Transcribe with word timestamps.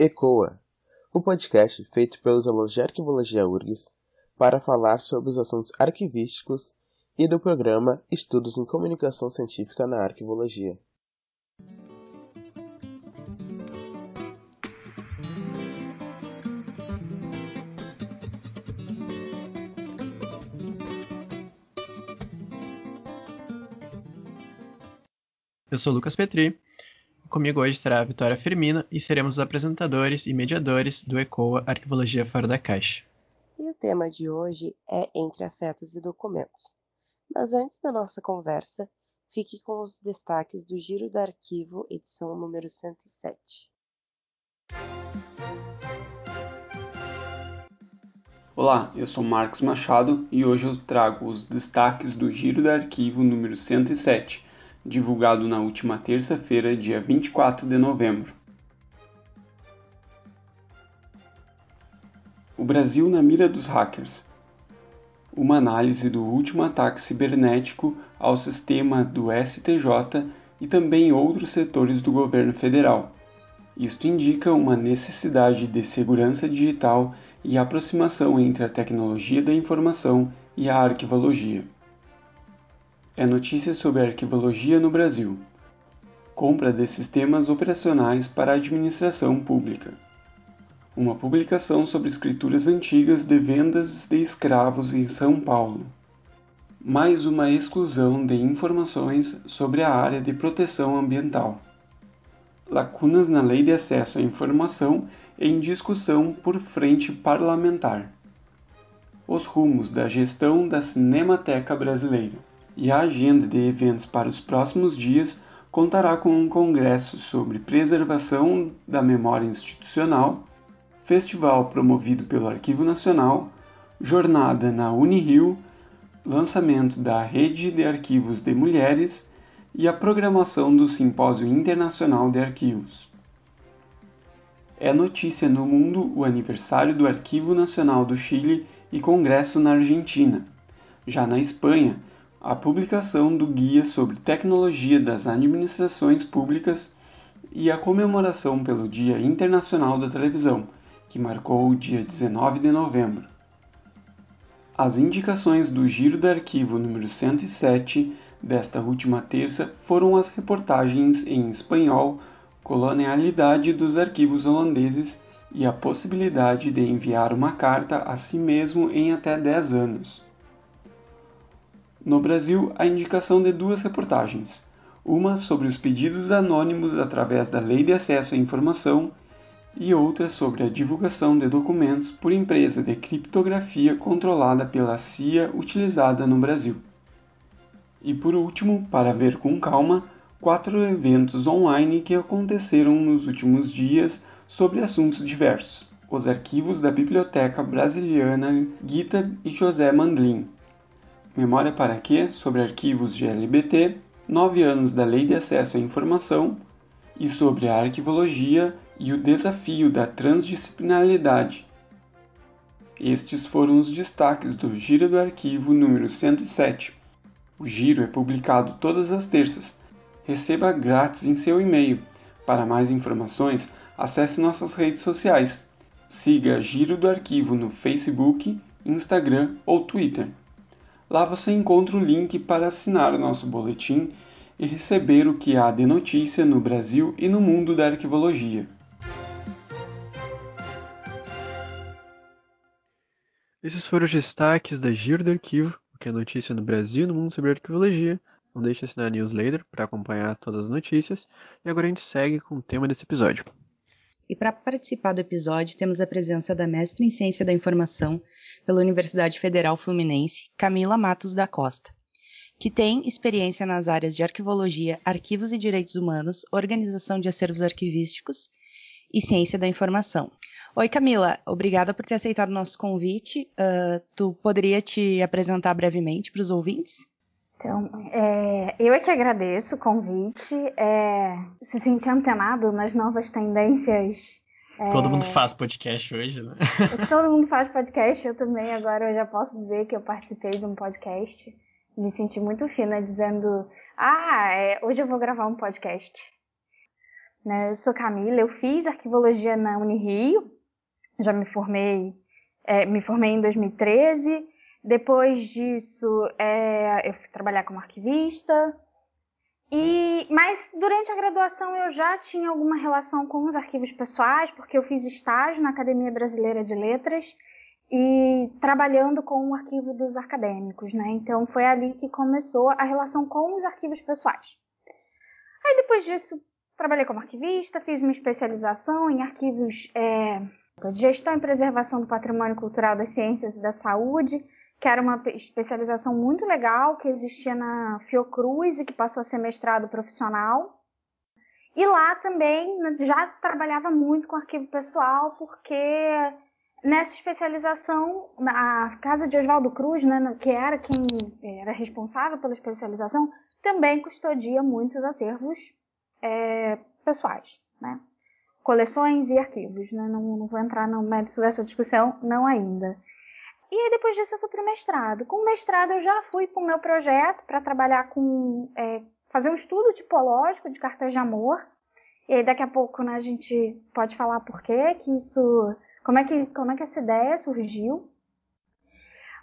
ECOA, 0.00 0.60
o 1.12 1.18
um 1.18 1.22
podcast 1.22 1.84
feito 1.86 2.22
pelos 2.22 2.46
alunos 2.46 2.72
de 2.72 2.80
Arquivologia 2.80 3.44
URGS 3.44 3.90
para 4.36 4.60
falar 4.60 5.00
sobre 5.00 5.28
os 5.28 5.36
assuntos 5.36 5.72
arquivísticos 5.76 6.72
e 7.18 7.26
do 7.26 7.40
programa 7.40 8.00
Estudos 8.08 8.56
em 8.56 8.64
Comunicação 8.64 9.28
Científica 9.28 9.88
na 9.88 10.04
Arquivologia. 10.04 10.78
Eu 25.68 25.78
sou 25.78 25.92
Lucas 25.92 26.14
Petri. 26.14 26.56
Comigo 27.28 27.60
hoje 27.60 27.76
estará 27.76 28.00
a 28.00 28.04
Vitória 28.04 28.38
Firmina 28.38 28.86
e 28.90 28.98
seremos 28.98 29.34
os 29.34 29.40
apresentadores 29.40 30.26
e 30.26 30.32
mediadores 30.32 31.04
do 31.04 31.18
ECOA 31.18 31.62
Arquivologia 31.66 32.24
Fora 32.24 32.48
da 32.48 32.58
Caixa. 32.58 33.04
E 33.58 33.70
o 33.70 33.74
tema 33.74 34.08
de 34.08 34.30
hoje 34.30 34.74
é 34.90 35.10
Entre 35.14 35.44
Afetos 35.44 35.94
e 35.94 36.00
Documentos. 36.00 36.74
Mas 37.34 37.52
antes 37.52 37.80
da 37.80 37.92
nossa 37.92 38.22
conversa, 38.22 38.88
fique 39.28 39.62
com 39.62 39.82
os 39.82 40.00
destaques 40.00 40.64
do 40.64 40.78
Giro 40.78 41.10
do 41.10 41.18
Arquivo, 41.18 41.86
edição 41.90 42.34
número 42.34 42.70
107. 42.70 43.70
Olá, 48.56 48.90
eu 48.96 49.06
sou 49.06 49.22
Marcos 49.22 49.60
Machado 49.60 50.26
e 50.32 50.46
hoje 50.46 50.66
eu 50.66 50.74
trago 50.74 51.26
os 51.26 51.42
destaques 51.42 52.16
do 52.16 52.30
Giro 52.30 52.62
do 52.62 52.70
Arquivo 52.70 53.22
número 53.22 53.54
107 53.54 54.47
divulgado 54.88 55.46
na 55.46 55.60
última 55.60 55.98
terça-feira, 55.98 56.74
dia 56.74 56.98
24 56.98 57.68
de 57.68 57.76
novembro. 57.76 58.32
O 62.56 62.64
Brasil 62.64 63.08
na 63.10 63.22
mira 63.22 63.48
dos 63.48 63.66
hackers. 63.66 64.24
Uma 65.36 65.58
análise 65.58 66.08
do 66.08 66.24
último 66.24 66.62
ataque 66.62 67.00
cibernético 67.00 67.96
ao 68.18 68.34
sistema 68.36 69.04
do 69.04 69.26
STJ 69.30 70.24
e 70.58 70.66
também 70.66 71.12
outros 71.12 71.50
setores 71.50 72.00
do 72.00 72.10
governo 72.10 72.54
federal. 72.54 73.12
Isto 73.76 74.08
indica 74.08 74.52
uma 74.54 74.74
necessidade 74.74 75.66
de 75.66 75.84
segurança 75.84 76.48
digital 76.48 77.14
e 77.44 77.58
aproximação 77.58 78.40
entre 78.40 78.64
a 78.64 78.68
tecnologia 78.68 79.42
da 79.42 79.52
informação 79.52 80.32
e 80.56 80.68
a 80.68 80.76
arquivologia 80.76 81.62
é 83.18 83.26
notícia 83.26 83.74
sobre 83.74 84.00
arquivologia 84.00 84.78
no 84.78 84.92
Brasil. 84.92 85.36
Compra 86.36 86.72
de 86.72 86.86
sistemas 86.86 87.48
operacionais 87.48 88.28
para 88.28 88.52
a 88.52 88.54
administração 88.54 89.40
pública. 89.40 89.92
Uma 90.96 91.16
publicação 91.16 91.84
sobre 91.84 92.06
escrituras 92.06 92.68
antigas 92.68 93.24
de 93.24 93.36
vendas 93.36 94.06
de 94.08 94.22
escravos 94.22 94.94
em 94.94 95.02
São 95.02 95.40
Paulo. 95.40 95.84
Mais 96.80 97.26
uma 97.26 97.50
exclusão 97.50 98.24
de 98.24 98.36
informações 98.36 99.42
sobre 99.48 99.82
a 99.82 99.92
área 99.92 100.20
de 100.20 100.32
proteção 100.32 100.96
ambiental. 100.96 101.60
Lacunas 102.70 103.28
na 103.28 103.42
Lei 103.42 103.64
de 103.64 103.72
Acesso 103.72 104.20
à 104.20 104.22
Informação 104.22 105.08
em 105.36 105.58
discussão 105.58 106.32
por 106.32 106.60
frente 106.60 107.10
parlamentar. 107.10 108.12
Os 109.26 109.44
rumos 109.44 109.90
da 109.90 110.06
gestão 110.06 110.68
da 110.68 110.80
Cinemateca 110.80 111.74
Brasileira 111.74 112.38
e 112.80 112.92
a 112.92 113.00
agenda 113.00 113.44
de 113.44 113.58
eventos 113.58 114.06
para 114.06 114.28
os 114.28 114.38
próximos 114.38 114.96
dias 114.96 115.42
contará 115.68 116.16
com 116.16 116.30
um 116.30 116.48
congresso 116.48 117.18
sobre 117.18 117.58
preservação 117.58 118.70
da 118.86 119.02
memória 119.02 119.48
institucional, 119.48 120.44
festival 121.02 121.64
promovido 121.66 122.22
pelo 122.22 122.46
Arquivo 122.46 122.84
Nacional, 122.84 123.50
jornada 124.00 124.70
na 124.70 124.92
Unirio, 124.92 125.58
lançamento 126.24 127.00
da 127.00 127.20
Rede 127.20 127.72
de 127.72 127.84
Arquivos 127.84 128.42
de 128.42 128.54
Mulheres 128.54 129.28
e 129.74 129.88
a 129.88 129.92
programação 129.92 130.74
do 130.74 130.86
Simpósio 130.86 131.48
Internacional 131.48 132.30
de 132.30 132.38
Arquivos. 132.38 133.10
É 134.78 134.92
notícia 134.92 135.48
no 135.48 135.66
mundo 135.66 136.12
o 136.14 136.24
aniversário 136.24 136.94
do 136.94 137.08
Arquivo 137.08 137.56
Nacional 137.56 138.04
do 138.04 138.16
Chile 138.16 138.64
e 138.92 139.00
Congresso 139.00 139.58
na 139.58 139.72
Argentina. 139.72 140.44
Já 141.04 141.26
na 141.26 141.40
Espanha, 141.40 141.96
a 142.40 142.54
publicação 142.54 143.36
do 143.36 143.48
Guia 143.48 143.84
sobre 143.84 144.14
Tecnologia 144.14 145.00
das 145.00 145.26
Administrações 145.26 146.22
Públicas 146.22 146.94
e 147.52 147.68
a 147.68 147.76
comemoração 147.76 148.62
pelo 148.62 148.88
Dia 148.88 149.18
Internacional 149.18 149.98
da 149.98 150.08
Televisão, 150.08 150.68
que 151.08 151.18
marcou 151.18 151.68
o 151.68 151.74
dia 151.74 152.04
19 152.04 152.60
de 152.60 152.70
novembro. 152.70 153.24
As 154.76 154.98
indicações 154.98 155.68
do 155.68 155.84
Giro 155.84 156.16
do 156.16 156.28
Arquivo 156.28 156.78
número 156.78 157.08
107 157.08 158.12
desta 158.40 158.80
última 158.80 159.20
terça 159.20 159.74
foram 159.82 160.16
as 160.16 160.28
reportagens 160.28 161.26
em 161.26 161.50
espanhol 161.50 162.20
Colonialidade 162.62 163.72
dos 163.72 163.96
arquivos 163.96 164.46
holandeses 164.46 165.20
e 165.52 165.66
a 165.66 165.72
possibilidade 165.72 166.70
de 166.70 166.82
enviar 166.82 167.32
uma 167.32 167.52
carta 167.52 167.96
a 168.02 168.14
si 168.14 168.38
mesmo 168.38 168.90
em 168.92 169.12
até 169.12 169.36
10 169.36 169.72
anos. 169.72 170.27
No 172.04 172.20
Brasil, 172.20 172.72
a 172.76 172.86
indicação 172.86 173.42
de 173.42 173.52
duas 173.52 173.82
reportagens, 173.82 174.62
uma 175.04 175.36
sobre 175.36 175.66
os 175.66 175.76
pedidos 175.76 176.30
anônimos 176.30 176.96
através 176.96 177.50
da 177.50 177.58
Lei 177.58 177.82
de 177.82 177.92
Acesso 177.92 178.34
à 178.34 178.38
Informação 178.38 179.10
e 179.76 179.92
outra 179.92 180.28
sobre 180.28 180.62
a 180.62 180.68
divulgação 180.68 181.36
de 181.36 181.48
documentos 181.48 182.10
por 182.10 182.32
empresa 182.32 182.82
de 182.82 182.94
criptografia 182.94 183.96
controlada 183.96 184.64
pela 184.64 184.96
CIA 184.96 185.50
utilizada 185.52 186.24
no 186.24 186.38
Brasil. 186.38 186.76
E 188.00 188.14
por 188.14 188.34
último, 188.34 188.86
para 188.90 189.12
ver 189.12 189.36
com 189.36 189.58
calma, 189.58 190.04
quatro 190.40 190.84
eventos 190.84 191.48
online 191.48 192.00
que 192.00 192.14
aconteceram 192.14 192.94
nos 192.94 193.26
últimos 193.26 193.72
dias 193.72 194.24
sobre 194.46 194.80
assuntos 194.80 195.24
diversos: 195.26 195.88
os 196.08 196.28
arquivos 196.28 196.80
da 196.80 196.92
Biblioteca 196.92 197.60
Brasiliana 197.62 198.66
Gita 198.86 199.30
e 199.44 199.50
José 199.50 199.90
Mandlin, 199.90 200.46
Memória 201.38 201.70
para 201.70 201.94
quê? 202.00 202.32
Sobre 202.32 202.60
arquivos 202.60 203.14
de 203.14 203.24
LBT, 203.24 203.96
9 204.26 204.60
anos 204.64 204.92
da 204.92 205.04
Lei 205.04 205.24
de 205.24 205.36
Acesso 205.36 205.76
à 205.76 205.80
Informação 205.80 206.56
e 207.16 207.28
sobre 207.28 207.68
a 207.68 207.76
arquivologia 207.76 208.74
e 208.98 209.12
o 209.12 209.22
desafio 209.22 209.88
da 209.88 210.04
transdisciplinaridade. 210.04 211.64
Estes 212.98 213.46
foram 213.46 213.78
os 213.78 213.88
destaques 213.92 214.56
do 214.56 214.74
Giro 214.74 215.08
do 215.08 215.16
Arquivo 215.16 215.72
número 215.72 216.10
107. 216.10 216.92
O 217.56 217.68
giro 217.68 218.02
é 218.02 218.08
publicado 218.08 218.74
todas 218.80 219.12
as 219.12 219.24
terças. 219.24 219.78
Receba 220.24 220.72
grátis 220.72 221.22
em 221.22 221.36
seu 221.36 221.60
e-mail. 221.60 222.00
Para 222.44 222.66
mais 222.66 222.90
informações, 222.90 223.72
acesse 223.96 224.40
nossas 224.40 224.74
redes 224.74 224.98
sociais. 224.98 225.68
Siga 226.08 226.60
Giro 226.60 226.96
do 226.96 227.08
Arquivo 227.08 227.54
no 227.54 227.70
Facebook, 227.70 228.58
Instagram 228.84 229.54
ou 229.64 229.84
Twitter. 229.84 230.26
Lá 231.10 231.24
você 231.24 231.52
encontra 231.52 231.96
o 231.96 232.04
link 232.04 232.38
para 232.38 232.66
assinar 232.66 233.14
o 233.14 233.18
nosso 233.18 233.46
boletim 233.46 234.12
e 234.58 234.66
receber 234.66 235.26
o 235.26 235.38
que 235.38 235.56
há 235.56 235.70
de 235.70 235.86
notícia 235.86 236.44
no 236.44 236.60
Brasil 236.60 237.14
e 237.16 237.28
no 237.28 237.40
mundo 237.40 237.74
da 237.74 237.86
arquivologia. 237.86 238.68
Esses 243.62 243.86
foram 243.86 244.04
os 244.04 244.12
destaques 244.12 244.80
da 244.80 244.92
Giro 244.92 245.24
do 245.24 245.30
Arquivo, 245.30 245.78
o 245.94 245.98
que 245.98 246.10
é 246.10 246.12
notícia 246.12 246.54
no 246.54 246.60
Brasil 246.60 247.04
e 247.04 247.06
no 247.06 247.14
mundo 247.14 247.34
sobre 247.34 247.52
arquivologia. 247.52 248.20
Não 248.54 248.60
deixe 248.60 248.80
de 248.80 248.84
assinar 248.84 249.06
a 249.06 249.10
newsletter 249.10 249.64
para 249.70 249.84
acompanhar 249.84 250.36
todas 250.36 250.64
as 250.64 250.68
notícias. 250.68 251.26
E 251.64 251.70
agora 251.70 251.86
a 251.86 251.88
gente 251.88 252.02
segue 252.02 252.38
com 252.38 252.56
o 252.56 252.62
tema 252.62 252.86
desse 252.86 253.04
episódio. 253.04 253.46
E 254.28 254.36
para 254.36 254.52
participar 254.52 255.14
do 255.14 255.22
episódio, 255.22 255.78
temos 255.78 256.02
a 256.02 256.06
presença 256.06 256.54
da 256.54 256.66
mestre 256.66 257.06
em 257.06 257.10
Ciência 257.10 257.46
da 257.46 257.52
Informação 257.52 258.20
pela 258.68 258.82
Universidade 258.82 259.40
Federal 259.40 259.78
Fluminense, 259.78 260.50
Camila 260.54 260.98
Matos 260.98 261.32
da 261.32 261.46
Costa, 261.46 261.90
que 262.60 262.70
tem 262.70 263.08
experiência 263.08 263.64
nas 263.64 263.88
áreas 263.88 264.14
de 264.14 264.22
arquivologia, 264.22 265.00
arquivos 265.06 265.52
e 265.52 265.56
direitos 265.56 265.94
humanos, 265.94 266.42
organização 266.52 267.18
de 267.18 267.30
acervos 267.30 267.62
arquivísticos 267.62 268.50
e 269.10 269.22
ciência 269.22 269.58
da 269.58 269.66
informação. 269.66 270.30
Oi, 270.76 270.86
Camila, 270.86 271.38
obrigada 271.46 271.94
por 271.94 272.04
ter 272.04 272.16
aceitado 272.16 272.50
o 272.50 272.52
nosso 272.52 272.76
convite. 272.76 273.48
Uh, 273.58 274.04
tu 274.14 274.34
poderia 274.42 274.82
te 274.82 275.22
apresentar 275.22 275.72
brevemente 275.72 276.30
para 276.30 276.42
os 276.42 276.50
ouvintes? 276.50 277.06
Então, 277.56 277.88
é, 278.12 278.76
eu 278.78 278.92
é 278.92 279.00
que 279.00 279.10
agradeço 279.10 279.76
o 279.76 279.78
convite. 279.78 280.54
É, 280.76 281.38
se 281.62 281.80
sentir 281.80 282.10
antenado 282.10 282.70
nas 282.70 282.92
novas 282.92 283.30
tendências. 283.30 284.46
É, 284.78 284.90
todo 284.90 285.10
mundo 285.10 285.24
faz 285.24 285.52
podcast 285.52 286.14
hoje, 286.14 286.40
né? 286.40 286.54
todo 287.08 287.30
mundo 287.30 287.48
faz 287.48 287.68
podcast, 287.68 288.26
eu 288.26 288.34
também. 288.34 288.72
Agora 288.72 289.10
eu 289.10 289.14
já 289.14 289.26
posso 289.26 289.58
dizer 289.58 289.86
que 289.86 289.96
eu 289.96 290.00
participei 290.00 290.52
de 290.52 290.64
um 290.64 290.74
podcast. 290.74 291.52
Me 291.96 292.10
senti 292.10 292.38
muito 292.38 292.68
fina 292.68 293.02
dizendo: 293.02 293.68
Ah, 293.96 294.52
é, 294.52 294.78
hoje 294.82 295.02
eu 295.02 295.06
vou 295.06 295.18
gravar 295.18 295.46
um 295.46 295.56
podcast. 295.56 296.12
Né? 297.44 297.70
Eu 297.70 297.74
sou 297.74 297.92
Camila, 297.92 298.40
eu 298.40 298.48
fiz 298.48 298.86
arquivologia 298.86 299.56
na 299.56 299.78
Unirio, 299.78 300.48
já 301.18 301.32
me 301.32 301.44
formei, 301.44 302.14
é, 302.64 302.86
me 302.86 303.00
formei 303.00 303.30
em 303.30 303.40
2013. 303.40 304.46
Depois 304.84 305.40
disso, 305.40 306.08
é, 306.38 307.08
eu 307.08 307.14
fui 307.14 307.28
trabalhar 307.30 307.64
como 307.64 307.80
arquivista. 307.80 308.76
E, 309.70 310.26
mas 310.30 310.70
durante 310.78 311.12
a 311.12 311.16
graduação 311.16 311.76
eu 311.76 311.90
já 311.90 312.16
tinha 312.16 312.48
alguma 312.48 312.76
relação 312.76 313.26
com 313.26 313.44
os 313.44 313.54
arquivos 313.54 313.92
pessoais, 313.92 314.50
porque 314.50 314.78
eu 314.78 314.82
fiz 314.82 315.04
estágio 315.04 315.62
na 315.62 315.70
Academia 315.70 316.10
Brasileira 316.10 316.64
de 316.64 316.74
Letras 316.74 317.36
e 317.90 318.50
trabalhando 318.60 319.22
com 319.22 319.48
o 319.48 319.54
arquivo 319.54 319.92
dos 319.94 320.16
acadêmicos, 320.16 320.92
né? 320.94 321.08
Então 321.10 321.46
foi 321.46 321.64
ali 321.64 321.94
que 321.94 322.08
começou 322.08 322.70
a 322.70 322.84
relação 322.84 323.26
com 323.26 323.56
os 323.56 323.64
arquivos 323.64 324.00
pessoais. 324.00 324.58
Aí 325.66 325.76
depois 325.76 326.04
disso 326.04 326.40
trabalhei 326.76 327.04
como 327.04 327.18
arquivista, 327.18 327.80
fiz 327.80 328.00
uma 328.00 328.12
especialização 328.12 329.10
em 329.10 329.20
arquivos 329.20 329.90
é, 329.94 330.40
de 330.92 331.00
gestão 331.00 331.34
e 331.34 331.40
preservação 331.40 332.00
do 332.00 332.06
patrimônio 332.06 332.56
cultural 332.56 332.96
das 332.96 333.08
ciências 333.08 333.56
e 333.56 333.60
da 333.60 333.72
saúde, 333.72 334.42
que 334.80 334.88
era 334.88 335.02
uma 335.02 335.20
especialização 335.26 336.14
muito 336.14 336.46
legal 336.46 336.96
que 336.96 337.08
existia 337.08 337.54
na 337.54 337.98
Fiocruz 338.00 338.78
e 338.78 338.84
que 338.84 338.92
passou 338.92 339.20
a 339.20 339.24
ser 339.24 339.38
mestrado 339.38 339.88
profissional. 339.88 340.82
E 341.74 341.84
lá 341.86 342.14
também 342.16 342.78
né, 342.78 342.96
já 343.00 343.26
trabalhava 343.40 343.90
muito 343.90 344.28
com 344.28 344.36
arquivo 344.36 344.66
pessoal, 344.66 345.32
porque 345.32 345.74
nessa 346.82 347.14
especialização, 347.14 348.30
a 348.46 348.96
casa 349.00 349.28
de 349.28 349.36
Oswaldo 349.36 349.70
Cruz, 349.70 350.04
né, 350.04 350.36
que 350.40 350.50
era 350.50 350.78
quem 350.78 351.06
era 351.42 351.72
responsável 351.72 352.38
pela 352.38 352.52
especialização, 352.52 353.30
também 353.62 354.00
custodia 354.00 354.62
muitos 354.62 355.04
acervos 355.04 355.74
é, 356.22 356.78
pessoais, 357.04 357.60
né? 357.80 358.00
coleções 358.68 359.30
e 359.30 359.38
arquivos. 359.38 359.90
Né? 359.92 360.06
Não, 360.08 360.36
não, 360.36 360.46
vou 360.46 360.60
entrar 360.60 360.86
no 360.86 361.02
mérito 361.02 361.40
dessa 361.40 361.64
discussão, 361.64 362.18
não 362.22 362.46
ainda. 362.46 362.98
E 363.70 363.76
aí 363.76 363.90
depois 363.90 364.16
disso 364.16 364.34
eu 364.34 364.38
fui 364.38 364.48
para 364.48 364.62
o 364.62 364.64
mestrado. 364.64 365.26
Com 365.26 365.36
o 365.36 365.44
mestrado 365.44 365.92
eu 365.92 366.00
já 366.00 366.22
fui 366.22 366.46
para 366.46 366.62
o 366.62 366.66
meu 366.66 366.78
projeto 366.78 367.44
para 367.44 367.60
trabalhar 367.60 368.08
com 368.08 368.70
é, 368.76 369.02
fazer 369.28 369.50
um 369.50 369.54
estudo 369.54 369.92
tipológico 369.92 370.70
de 370.70 370.80
cartas 370.80 371.12
de 371.12 371.18
amor. 371.18 371.66
E 372.28 372.34
aí 372.34 372.42
daqui 372.42 372.62
a 372.62 372.68
pouco 372.68 373.02
né, 373.02 373.14
a 373.14 373.20
gente 373.20 373.80
pode 373.94 374.16
falar 374.16 374.40
por 374.40 374.62
quê, 374.62 374.94
que 374.94 375.14
isso 375.16 375.74
como 376.08 376.18
é 376.18 376.24
que, 376.24 376.46
como 376.46 376.72
é 376.72 376.76
que 376.76 376.82
essa 376.82 377.00
ideia 377.00 377.36
surgiu? 377.36 378.10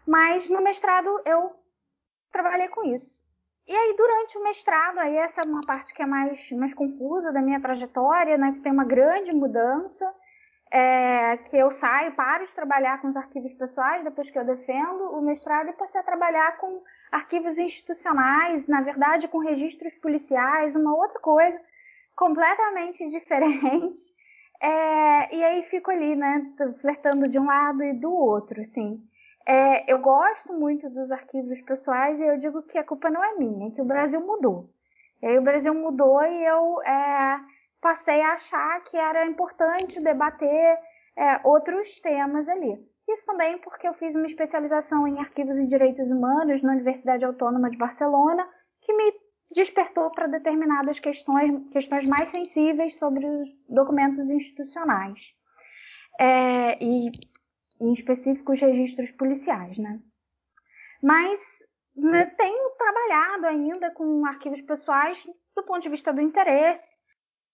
Mas 0.05 0.49
no 0.49 0.61
mestrado 0.61 1.21
eu 1.23 1.55
trabalhei 2.31 2.67
com 2.69 2.83
isso. 2.83 3.23
E 3.67 3.75
aí, 3.75 3.95
durante 3.95 4.37
o 4.37 4.43
mestrado, 4.43 4.99
aí 4.99 5.15
essa 5.15 5.41
é 5.41 5.43
uma 5.43 5.65
parte 5.65 5.93
que 5.93 6.01
é 6.01 6.05
mais, 6.05 6.51
mais 6.51 6.73
confusa 6.73 7.31
da 7.31 7.41
minha 7.41 7.59
trajetória, 7.59 8.37
né, 8.37 8.51
que 8.51 8.61
tem 8.61 8.71
uma 8.71 8.83
grande 8.83 9.31
mudança, 9.31 10.11
é, 10.75 11.37
que 11.37 11.55
eu 11.55 11.71
saio, 11.71 12.11
paro 12.15 12.43
de 12.43 12.53
trabalhar 12.53 12.99
com 13.01 13.07
os 13.07 13.15
arquivos 13.15 13.53
pessoais, 13.53 14.03
depois 14.03 14.29
que 14.29 14.37
eu 14.37 14.43
defendo 14.43 15.05
o 15.13 15.21
mestrado, 15.21 15.69
e 15.69 15.73
passei 15.73 16.01
a 16.01 16.03
trabalhar 16.03 16.57
com 16.57 16.83
arquivos 17.09 17.57
institucionais, 17.57 18.67
na 18.67 18.81
verdade, 18.81 19.29
com 19.29 19.37
registros 19.37 19.93
policiais, 19.93 20.75
uma 20.75 20.93
outra 20.93 21.17
coisa 21.21 21.57
completamente 22.13 23.07
diferente. 23.07 24.01
É, 24.61 25.33
e 25.33 25.43
aí 25.45 25.63
fico 25.63 25.91
ali, 25.91 26.13
né, 26.13 26.45
flertando 26.81 27.29
de 27.29 27.39
um 27.39 27.45
lado 27.45 27.81
e 27.81 27.93
do 27.93 28.13
outro, 28.13 28.59
assim. 28.59 29.01
É, 29.47 29.89
eu 29.89 29.99
gosto 29.99 30.51
muito 30.51 30.89
dos 30.89 31.09
arquivos 31.09 31.61
pessoais 31.61 32.19
e 32.19 32.25
eu 32.25 32.37
digo 32.37 32.61
que 32.63 32.77
a 32.77 32.83
culpa 32.83 33.09
não 33.09 33.23
é 33.23 33.35
minha, 33.35 33.69
é 33.69 33.71
que 33.71 33.81
o 33.81 33.85
Brasil 33.85 34.19
mudou. 34.19 34.69
E 35.21 35.27
aí 35.27 35.37
o 35.37 35.41
Brasil 35.41 35.73
mudou 35.73 36.21
e 36.21 36.45
eu 36.45 36.81
é, 36.83 37.39
passei 37.85 38.19
a 38.19 38.33
achar 38.33 38.81
que 38.81 38.97
era 38.97 39.27
importante 39.27 40.01
debater 40.01 40.79
é, 41.15 41.39
outros 41.43 41.99
temas 41.99 42.49
ali. 42.49 42.83
Isso 43.07 43.27
também 43.27 43.59
porque 43.59 43.87
eu 43.87 43.93
fiz 43.93 44.15
uma 44.15 44.25
especialização 44.25 45.07
em 45.07 45.19
arquivos 45.19 45.59
e 45.59 45.67
direitos 45.67 46.09
humanos 46.09 46.63
na 46.63 46.71
Universidade 46.71 47.23
Autônoma 47.23 47.69
de 47.69 47.77
Barcelona, 47.77 48.43
que 48.81 48.91
me 48.91 49.13
despertou 49.51 50.09
para 50.09 50.25
determinadas 50.25 50.99
questões, 50.99 51.51
questões 51.71 52.07
mais 52.07 52.29
sensíveis 52.29 52.97
sobre 52.97 53.23
os 53.23 53.47
documentos 53.69 54.31
institucionais. 54.31 55.35
É, 56.19 56.83
e 56.83 57.11
em 57.79 57.91
específicos 57.91 58.59
registros 58.61 59.11
policiais, 59.11 59.77
né? 59.77 59.99
Mas 61.03 61.39
né, 61.95 62.25
tenho 62.35 62.71
trabalhado 62.79 63.45
ainda 63.45 63.91
com 63.91 64.25
arquivos 64.25 64.61
pessoais 64.61 65.23
do 65.55 65.61
ponto 65.61 65.83
de 65.83 65.89
vista 65.89 66.11
do 66.11 66.19
interesse, 66.19 66.94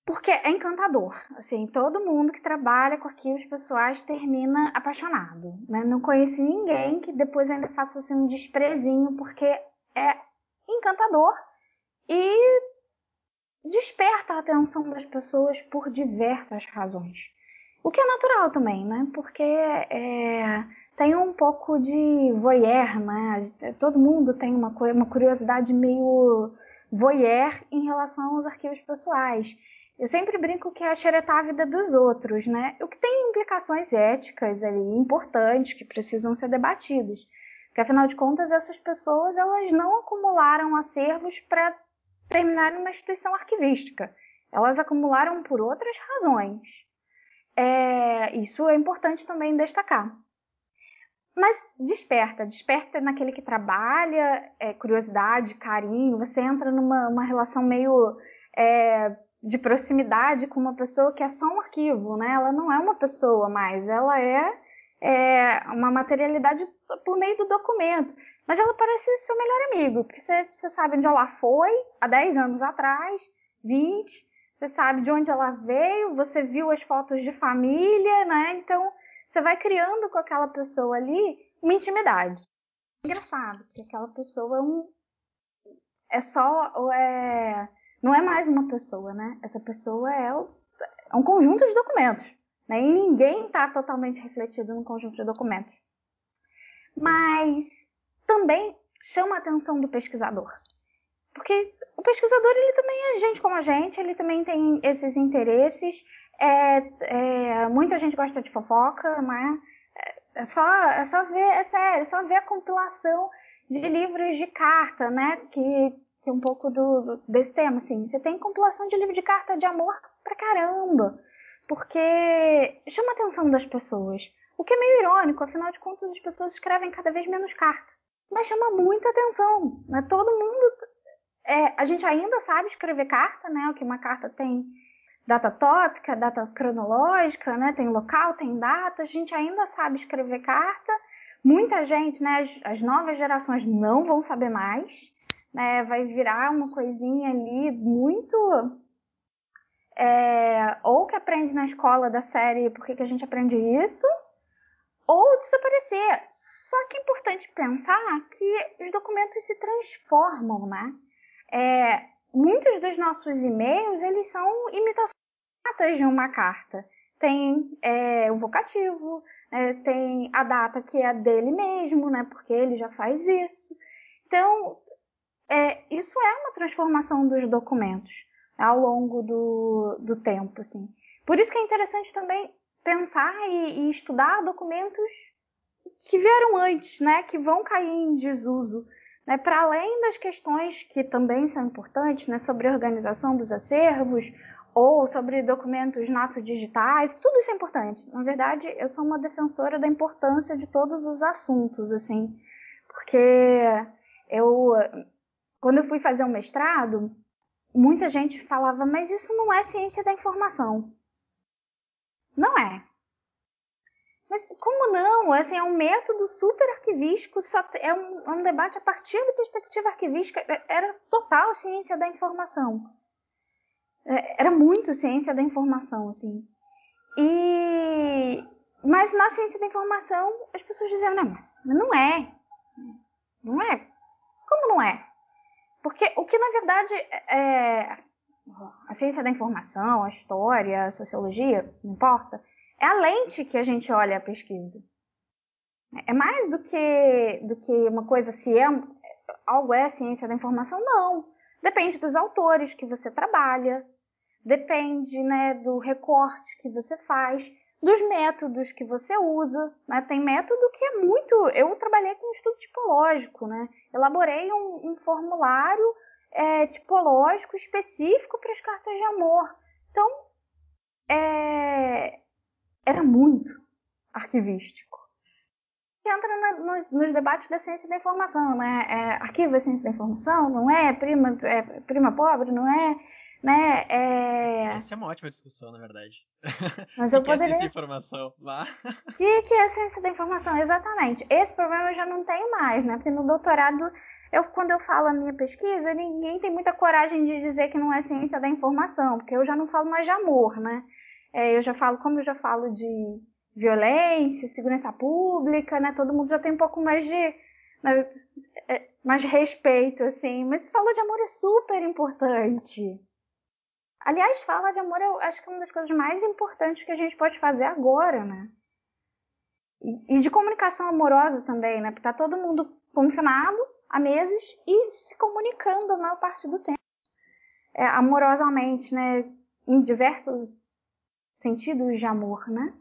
porque 0.05 0.31
é 0.31 0.49
encantador. 0.49 1.15
Assim, 1.37 1.67
todo 1.67 2.05
mundo 2.05 2.31
que 2.31 2.41
trabalha 2.41 2.97
com 2.97 3.07
arquivos 3.07 3.45
pessoais 3.45 4.03
termina 4.03 4.69
apaixonado. 4.73 5.53
Né? 5.67 5.83
Não 5.83 5.99
conheci 5.99 6.41
ninguém 6.41 6.99
que 6.99 7.11
depois 7.11 7.49
ainda 7.49 7.67
faça 7.69 7.99
assim, 7.99 8.15
um 8.15 8.27
desprezinho, 8.27 9.13
porque 9.13 9.45
é 9.45 10.17
encantador 10.67 11.33
e 12.09 12.61
desperta 13.63 14.33
a 14.33 14.39
atenção 14.39 14.89
das 14.89 15.05
pessoas 15.05 15.61
por 15.61 15.89
diversas 15.89 16.65
razões. 16.65 17.31
O 17.83 17.89
que 17.89 17.99
é 17.99 18.05
natural 18.05 18.51
também, 18.51 18.85
né? 18.85 19.07
Porque 19.13 19.41
é, 19.41 20.63
tem 20.95 21.15
um 21.15 21.33
pouco 21.33 21.79
de 21.79 22.31
voyeur, 22.33 22.99
né? 22.99 23.51
Todo 23.79 23.97
mundo 23.97 24.33
tem 24.33 24.53
uma, 24.53 24.69
uma 24.69 25.05
curiosidade 25.05 25.73
meio 25.73 26.51
voyeur 26.91 27.59
em 27.71 27.85
relação 27.85 28.35
aos 28.35 28.45
arquivos 28.45 28.79
pessoais. 28.81 29.55
Eu 30.01 30.07
sempre 30.07 30.35
brinco 30.39 30.71
que 30.71 30.83
é 30.83 30.95
xeretar 30.95 31.37
a 31.37 31.43
vida 31.43 31.63
dos 31.63 31.93
outros, 31.93 32.47
né? 32.47 32.75
O 32.81 32.87
que 32.87 32.97
tem 32.97 33.29
implicações 33.29 33.93
éticas 33.93 34.63
ali 34.63 34.97
importantes 34.97 35.75
que 35.75 35.85
precisam 35.85 36.33
ser 36.33 36.47
debatidas. 36.49 37.19
Porque 37.67 37.81
afinal 37.81 38.07
de 38.07 38.15
contas, 38.15 38.49
essas 38.49 38.79
pessoas 38.79 39.37
elas 39.37 39.71
não 39.71 39.99
acumularam 39.99 40.75
acervos 40.75 41.39
para 41.41 41.77
terminarem 42.27 42.79
numa 42.79 42.89
instituição 42.89 43.35
arquivística. 43.35 44.11
Elas 44.51 44.79
acumularam 44.79 45.43
por 45.43 45.61
outras 45.61 45.95
razões. 45.99 46.67
É, 47.55 48.35
isso 48.37 48.67
é 48.67 48.75
importante 48.75 49.23
também 49.23 49.55
destacar. 49.55 50.17
Mas 51.37 51.71
desperta, 51.79 52.43
desperta 52.43 52.99
naquele 52.99 53.31
que 53.31 53.41
trabalha, 53.43 54.51
é, 54.59 54.73
curiosidade, 54.73 55.53
carinho. 55.53 56.17
Você 56.17 56.41
entra 56.41 56.71
numa 56.71 57.23
relação 57.23 57.61
meio 57.61 58.17
é, 58.57 59.15
de 59.43 59.57
proximidade 59.57 60.47
com 60.47 60.59
uma 60.59 60.75
pessoa 60.75 61.11
que 61.11 61.23
é 61.23 61.27
só 61.27 61.45
um 61.45 61.59
arquivo, 61.59 62.17
né? 62.17 62.31
Ela 62.31 62.51
não 62.51 62.71
é 62.71 62.77
uma 62.77 62.95
pessoa 62.95 63.49
mais, 63.49 63.87
ela 63.87 64.19
é, 64.21 64.53
é 65.01 65.63
uma 65.67 65.91
materialidade 65.91 66.65
por 67.03 67.17
meio 67.17 67.37
do 67.37 67.47
documento. 67.47 68.15
Mas 68.47 68.59
ela 68.59 68.73
parece 68.73 69.17
seu 69.17 69.37
melhor 69.37 69.61
amigo, 69.73 70.03
porque 70.03 70.19
você, 70.19 70.47
você 70.51 70.69
sabe 70.69 70.97
onde 70.97 71.07
ela 71.07 71.27
foi 71.27 71.71
há 71.99 72.07
10 72.07 72.37
anos 72.37 72.61
atrás, 72.61 73.21
20, 73.63 74.27
você 74.61 74.67
sabe 74.67 75.01
de 75.01 75.11
onde 75.11 75.31
ela 75.31 75.51
veio, 75.51 76.15
você 76.15 76.43
viu 76.43 76.69
as 76.69 76.83
fotos 76.83 77.23
de 77.23 77.31
família, 77.31 78.25
né? 78.25 78.57
Então 78.57 78.91
você 79.27 79.41
vai 79.41 79.57
criando 79.57 80.09
com 80.09 80.19
aquela 80.19 80.47
pessoa 80.49 80.97
ali 80.97 81.39
uma 81.61 81.73
intimidade. 81.73 82.47
Engraçado, 83.03 83.63
porque 83.65 83.81
aquela 83.81 84.07
pessoa 84.09 84.57
é 84.57 84.61
um. 84.61 84.87
É 86.11 86.21
só. 86.21 86.91
É, 86.93 87.67
não 88.01 88.15
é 88.15 88.21
mais 88.21 88.47
uma 88.47 88.67
pessoa, 88.67 89.13
né? 89.13 89.37
Essa 89.43 89.59
pessoa 89.59 90.13
é, 90.13 90.27
é 90.27 91.15
um 91.15 91.23
conjunto 91.23 91.65
de 91.65 91.73
documentos. 91.73 92.25
Né? 92.67 92.81
E 92.81 92.87
ninguém 92.87 93.45
está 93.45 93.67
totalmente 93.69 94.19
refletido 94.21 94.73
no 94.73 94.83
conjunto 94.83 95.15
de 95.15 95.23
documentos. 95.23 95.79
Mas 96.95 97.91
também 98.25 98.75
chama 99.01 99.35
a 99.35 99.39
atenção 99.39 99.79
do 99.79 99.87
pesquisador. 99.87 100.51
Porque 101.33 101.75
o 101.97 102.01
pesquisador 102.01 102.51
ele 102.51 102.73
também 102.73 102.97
é 103.15 103.19
gente 103.19 103.41
como 103.41 103.55
a 103.55 103.61
gente, 103.61 103.99
ele 103.99 104.15
também 104.15 104.43
tem 104.43 104.79
esses 104.83 105.15
interesses. 105.15 106.03
É, 106.39 106.77
é, 107.01 107.69
muita 107.69 107.97
gente 107.97 108.15
gosta 108.15 108.41
de 108.41 108.51
fofoca, 108.51 109.21
né? 109.21 109.59
É 110.33 110.45
só, 110.45 110.65
é 110.91 111.03
só 111.03 111.23
ver, 111.25 111.39
é 111.39 111.63
sério, 111.63 112.01
é 112.01 112.05
só 112.05 112.23
ver 112.23 112.35
a 112.35 112.41
compilação 112.41 113.29
de 113.69 113.81
livros 113.87 114.37
de 114.37 114.47
carta, 114.47 115.09
né? 115.09 115.37
Que, 115.51 115.93
um 116.29 116.39
pouco 116.39 116.69
do, 116.69 117.01
do, 117.01 117.23
desse 117.27 117.51
tema, 117.51 117.77
assim. 117.77 118.05
Você 118.05 118.19
tem 118.19 118.37
compilação 118.37 118.87
de 118.87 118.97
livro 118.97 119.13
de 119.13 119.21
carta 119.21 119.57
de 119.57 119.65
amor 119.65 119.95
pra 120.23 120.35
caramba. 120.35 121.19
Porque 121.67 122.81
chama 122.89 123.11
a 123.11 123.13
atenção 123.13 123.49
das 123.49 123.65
pessoas. 123.65 124.31
O 124.57 124.63
que 124.63 124.73
é 124.73 124.79
meio 124.79 124.99
irônico, 125.01 125.43
afinal 125.43 125.71
de 125.71 125.79
contas, 125.79 126.11
as 126.11 126.19
pessoas 126.19 126.53
escrevem 126.53 126.91
cada 126.91 127.11
vez 127.11 127.25
menos 127.25 127.53
carta 127.53 127.91
mas 128.31 128.47
chama 128.47 128.71
muita 128.71 129.09
atenção. 129.09 129.83
Né? 129.87 130.01
Todo 130.03 130.31
mundo. 130.31 130.71
É, 131.45 131.73
a 131.75 131.83
gente 131.83 132.05
ainda 132.05 132.39
sabe 132.39 132.67
escrever 132.67 133.05
carta, 133.05 133.49
né? 133.49 133.67
O 133.69 133.73
que 133.73 133.83
uma 133.83 133.97
carta 133.97 134.29
tem 134.29 134.63
data 135.27 135.51
tópica, 135.51 136.15
data 136.15 136.47
cronológica, 136.55 137.57
né? 137.57 137.73
Tem 137.73 137.89
local, 137.89 138.35
tem 138.35 138.57
data. 138.57 139.01
A 139.01 139.05
gente 139.05 139.35
ainda 139.35 139.65
sabe 139.67 139.97
escrever 139.97 140.39
carta. 140.39 140.93
Muita 141.43 141.83
gente, 141.83 142.23
né? 142.23 142.39
As, 142.39 142.59
as 142.63 142.81
novas 142.81 143.17
gerações 143.17 143.65
não 143.65 144.03
vão 144.03 144.21
saber 144.21 144.49
mais. 144.49 145.13
Né? 145.53 145.83
Vai 145.83 146.05
virar 146.05 146.51
uma 146.51 146.71
coisinha 146.71 147.29
ali 147.29 147.71
muito 147.71 148.37
é, 149.97 150.77
ou 150.83 151.05
que 151.05 151.15
aprende 151.15 151.53
na 151.53 151.65
escola 151.65 152.09
da 152.09 152.21
série 152.21 152.69
por 152.69 152.85
que, 152.85 153.01
a 153.01 153.05
gente 153.05 153.23
aprende 153.23 153.55
isso, 153.55 154.07
ou 155.07 155.37
desaparecer. 155.37 156.23
Só 156.29 156.87
que 156.87 156.97
é 156.97 157.01
importante 157.01 157.51
pensar 157.53 158.29
que 158.31 158.83
os 158.83 158.91
documentos 158.91 159.43
se 159.43 159.55
transformam, 159.55 160.65
né? 160.67 160.93
É, 161.51 162.05
muitos 162.33 162.79
dos 162.79 162.97
nossos 162.97 163.43
e-mails, 163.43 164.01
eles 164.01 164.27
são 164.31 164.69
imitações 164.71 165.97
de 165.97 166.05
uma 166.05 166.29
carta. 166.29 166.83
Tem 167.19 167.77
é, 167.83 168.31
o 168.31 168.37
vocativo, 168.37 169.23
é, 169.51 169.73
tem 169.73 170.31
a 170.33 170.43
data 170.43 170.81
que 170.81 170.99
é 170.99 171.13
dele 171.13 171.51
mesmo, 171.51 172.09
né? 172.09 172.25
Porque 172.29 172.53
ele 172.53 172.75
já 172.75 172.89
faz 172.89 173.27
isso. 173.27 173.75
Então, 174.25 174.79
é, 175.51 175.83
isso 175.91 176.19
é 176.19 176.33
uma 176.41 176.53
transformação 176.53 177.27
dos 177.27 177.47
documentos 177.49 178.25
ao 178.57 178.79
longo 178.79 179.21
do, 179.21 179.97
do 179.99 180.15
tempo, 180.15 180.61
assim. 180.61 180.87
Por 181.25 181.39
isso 181.39 181.51
que 181.51 181.57
é 181.57 181.63
interessante 181.63 182.13
também 182.13 182.53
pensar 182.83 183.33
e, 183.49 183.81
e 183.81 183.89
estudar 183.89 184.41
documentos 184.43 185.11
que 186.07 186.17
vieram 186.17 186.57
antes, 186.57 186.99
né? 186.99 187.23
Que 187.23 187.37
vão 187.37 187.63
cair 187.63 187.87
em 187.87 188.15
desuso. 188.15 188.87
Né, 189.27 189.37
para 189.37 189.61
além 189.61 190.01
das 190.01 190.17
questões 190.17 190.81
que 190.81 191.03
também 191.03 191.45
são 191.45 191.67
importantes, 191.67 192.27
né, 192.27 192.39
sobre 192.39 192.67
organização 192.67 193.37
dos 193.37 193.51
acervos, 193.51 194.33
ou 194.73 195.07
sobre 195.11 195.43
documentos 195.43 196.07
nato 196.09 196.41
digitais, 196.41 197.15
tudo 197.15 197.37
isso 197.37 197.51
é 197.51 197.53
importante. 197.53 198.09
Na 198.11 198.23
verdade, 198.23 198.67
eu 198.77 198.89
sou 198.89 199.03
uma 199.03 199.19
defensora 199.19 199.77
da 199.77 199.87
importância 199.87 200.55
de 200.55 200.65
todos 200.65 201.05
os 201.05 201.21
assuntos, 201.21 201.91
assim, 201.91 202.35
porque 202.87 203.67
eu, 204.29 204.73
quando 205.61 205.77
eu 205.77 205.87
fui 205.87 205.99
fazer 205.99 206.23
um 206.23 206.29
mestrado, 206.29 207.15
muita 207.73 208.09
gente 208.09 208.45
falava, 208.47 208.85
mas 208.85 209.11
isso 209.11 209.33
não 209.37 209.53
é 209.53 209.61
ciência 209.61 210.03
da 210.03 210.11
informação. 210.11 210.91
Não 212.35 212.57
é. 212.57 212.83
Mas 214.27 214.47
como 214.59 214.91
não? 214.91 215.31
Assim, 215.33 215.55
é 215.55 215.63
um 215.63 215.75
método 215.75 216.27
super 216.27 216.67
arquivístico, 216.71 217.41
só 217.41 217.63
é 217.75 217.93
um, 217.93 218.21
é 218.21 218.29
um 218.31 218.41
debate 218.41 218.77
a 218.77 218.81
partir 218.81 219.23
da 219.25 219.33
perspectiva 219.33 219.89
arquivística, 219.89 220.39
é, 220.47 220.63
era 220.67 220.93
total 221.09 221.53
ciência 221.53 221.95
da 221.97 222.07
informação. 222.07 222.89
É, 224.05 224.41
era 224.41 224.49
muito 224.49 224.93
ciência 224.93 225.35
da 225.35 225.41
informação, 225.41 226.09
assim. 226.09 226.47
E 227.17 228.43
mas 228.83 229.13
na 229.13 229.29
ciência 229.29 229.59
da 229.59 229.67
informação 229.67 230.33
as 230.55 230.63
pessoas 230.63 230.89
diziam 230.89 231.13
não, 231.13 231.37
não 231.65 231.93
é, 231.93 232.33
não 233.43 233.61
é. 233.61 233.87
Como 234.47 234.69
não 234.69 234.81
é? 234.81 235.10
Porque 235.81 236.11
o 236.15 236.25
que 236.25 236.37
na 236.37 236.51
verdade 236.51 236.93
é 237.29 237.97
a 238.87 238.93
ciência 238.93 239.23
da 239.23 239.29
informação, 239.29 240.03
a 240.03 240.09
história, 240.09 240.85
a 240.85 240.91
sociologia, 240.91 241.73
não 241.83 241.93
importa, 241.93 242.43
é 242.79 242.85
a 242.85 242.93
lente 242.93 243.45
que 243.45 243.57
a 243.57 243.63
gente 243.63 243.91
olha 243.91 244.17
a 244.17 244.21
pesquisa. 244.21 244.83
É 246.07 246.13
mais 246.13 246.49
do 246.49 246.59
que 246.59 247.41
do 247.43 247.55
que 247.55 247.71
uma 247.89 248.05
coisa 248.05 248.31
se 248.31 248.57
é 248.57 248.65
algo 249.45 249.73
é 249.73 249.89
ciência 249.89 250.27
da 250.27 250.33
informação, 250.33 250.79
não. 250.83 251.25
Depende 251.61 251.97
dos 251.99 252.15
autores 252.15 252.73
que 252.73 252.85
você 252.85 253.11
trabalha, 253.11 253.85
depende 254.43 255.21
né, 255.21 255.53
do 255.55 255.77
recorte 255.77 256.57
que 256.59 256.69
você 256.69 256.97
faz, 256.97 257.51
dos 257.81 258.01
métodos 258.07 258.71
que 258.71 258.83
você 258.83 259.17
usa. 259.17 259.73
Né? 259.87 260.01
Tem 260.07 260.19
método 260.19 260.69
que 260.73 260.83
é 260.83 260.97
muito. 260.97 261.35
Eu 261.49 261.75
trabalhei 261.75 262.15
com 262.15 262.31
estudo 262.31 262.57
tipológico, 262.57 263.47
né? 263.47 263.67
elaborei 263.93 264.51
um, 264.51 264.91
um 264.91 264.95
formulário 264.97 265.95
é, 266.31 266.67
tipológico 266.67 267.55
específico 267.55 268.39
para 268.39 268.51
as 268.51 268.61
cartas 268.61 268.97
de 268.97 269.03
amor. 269.03 269.55
Então, 269.89 270.09
é, 271.09 272.19
era 272.85 273.03
muito 273.03 273.53
arquivístico 274.13 275.01
que 276.03 276.09
entra 276.09 276.37
na, 276.37 276.51
no, 276.59 276.85
nos 276.91 277.13
debates 277.13 277.47
da 277.47 277.59
ciência 277.59 277.87
da 277.87 277.97
informação, 277.97 278.55
né? 278.57 278.85
É, 278.89 279.23
arquivo 279.23 279.55
é 279.55 279.59
ciência 279.59 279.83
da 279.83 279.91
informação, 279.91 280.49
não 280.49 280.69
é? 280.69 280.93
Prima, 280.93 281.37
é, 281.43 281.61
prima 281.81 282.11
pobre, 282.11 282.51
não 282.51 282.67
é? 282.67 282.95
Né? 283.41 283.85
É... 283.89 284.63
Essa 284.75 284.93
é 284.93 284.97
uma 284.97 285.07
ótima 285.07 285.29
discussão, 285.29 285.71
na 285.71 285.79
verdade. 285.79 286.27
Mas 286.95 287.11
eu 287.11 287.21
poderia... 287.23 287.47
ciência 287.47 287.59
da 287.59 287.65
informação? 287.65 288.33
O 288.37 289.13
que, 289.17 289.41
que 289.41 289.53
é 289.53 289.67
ciência 289.67 290.01
da 290.01 290.09
informação? 290.09 290.57
Exatamente. 290.57 291.25
Esse 291.27 291.55
problema 291.55 291.89
eu 291.89 291.95
já 291.95 292.05
não 292.05 292.23
tenho 292.23 292.51
mais, 292.51 292.83
né? 292.85 292.95
Porque 292.97 293.09
no 293.09 293.25
doutorado, 293.25 293.91
eu, 294.31 294.43
quando 294.43 294.71
eu 294.71 294.79
falo 294.79 295.07
a 295.07 295.13
minha 295.13 295.33
pesquisa, 295.33 295.93
ninguém 295.93 296.39
tem 296.39 296.51
muita 296.51 296.71
coragem 296.71 297.23
de 297.23 297.41
dizer 297.41 297.69
que 297.69 297.79
não 297.79 297.91
é 297.91 298.01
ciência 298.01 298.39
da 298.39 298.47
informação, 298.47 299.17
porque 299.17 299.35
eu 299.35 299.43
já 299.43 299.55
não 299.55 299.67
falo 299.67 299.89
mais 299.89 300.05
de 300.05 300.11
amor, 300.11 300.59
né? 300.59 300.83
É, 301.33 301.57
eu 301.57 301.61
já 301.61 301.73
falo, 301.73 301.97
como 301.97 302.19
eu 302.19 302.23
já 302.23 302.35
falo 302.35 302.69
de 302.69 303.19
violência, 303.55 304.47
segurança 304.47 304.93
pública, 304.93 305.79
né? 305.79 305.93
Todo 305.93 306.13
mundo 306.13 306.29
já 306.29 306.37
tem 306.37 306.51
um 306.51 306.57
pouco 306.57 306.79
mais 306.79 307.05
de 307.05 307.35
né, 307.83 308.07
é, 308.67 308.87
mais 309.03 309.23
respeito, 309.23 310.03
assim. 310.03 310.45
Mas 310.45 310.67
falar 310.67 310.93
de 310.93 310.99
amor 310.99 311.19
é 311.21 311.27
super 311.27 311.81
importante. 311.81 312.99
Aliás, 314.03 314.43
falar 314.43 314.71
de 314.71 314.79
amor 314.79 314.99
eu 315.01 315.19
acho 315.21 315.41
que 315.41 315.49
é 315.49 315.51
uma 315.51 315.59
das 315.59 315.71
coisas 315.71 315.95
mais 315.95 316.23
importantes 316.23 316.83
que 316.83 316.91
a 316.91 316.95
gente 316.95 317.15
pode 317.15 317.39
fazer 317.39 317.65
agora, 317.65 318.23
né? 318.23 318.49
E, 320.09 320.19
de 320.19 320.29
comunicação 320.29 320.87
amorosa 320.87 321.43
também, 321.43 321.81
né? 321.81 321.91
Porque 321.91 322.03
tá 322.03 322.13
todo 322.13 322.37
mundo 322.37 322.77
confinado 322.93 323.57
há 323.89 323.99
meses 323.99 324.55
e 324.67 324.91
se 324.91 325.17
comunicando 325.17 325.93
a 325.93 325.97
maior 325.97 326.19
parte 326.19 326.47
do 326.47 326.59
tempo. 326.59 326.79
É, 327.75 327.85
amorosamente, 327.85 328.93
né? 328.93 329.23
Em 329.67 329.81
diversos 329.81 330.59
sentidos 331.33 331.99
de 331.99 332.05
amor, 332.05 332.47
né? 332.49 332.73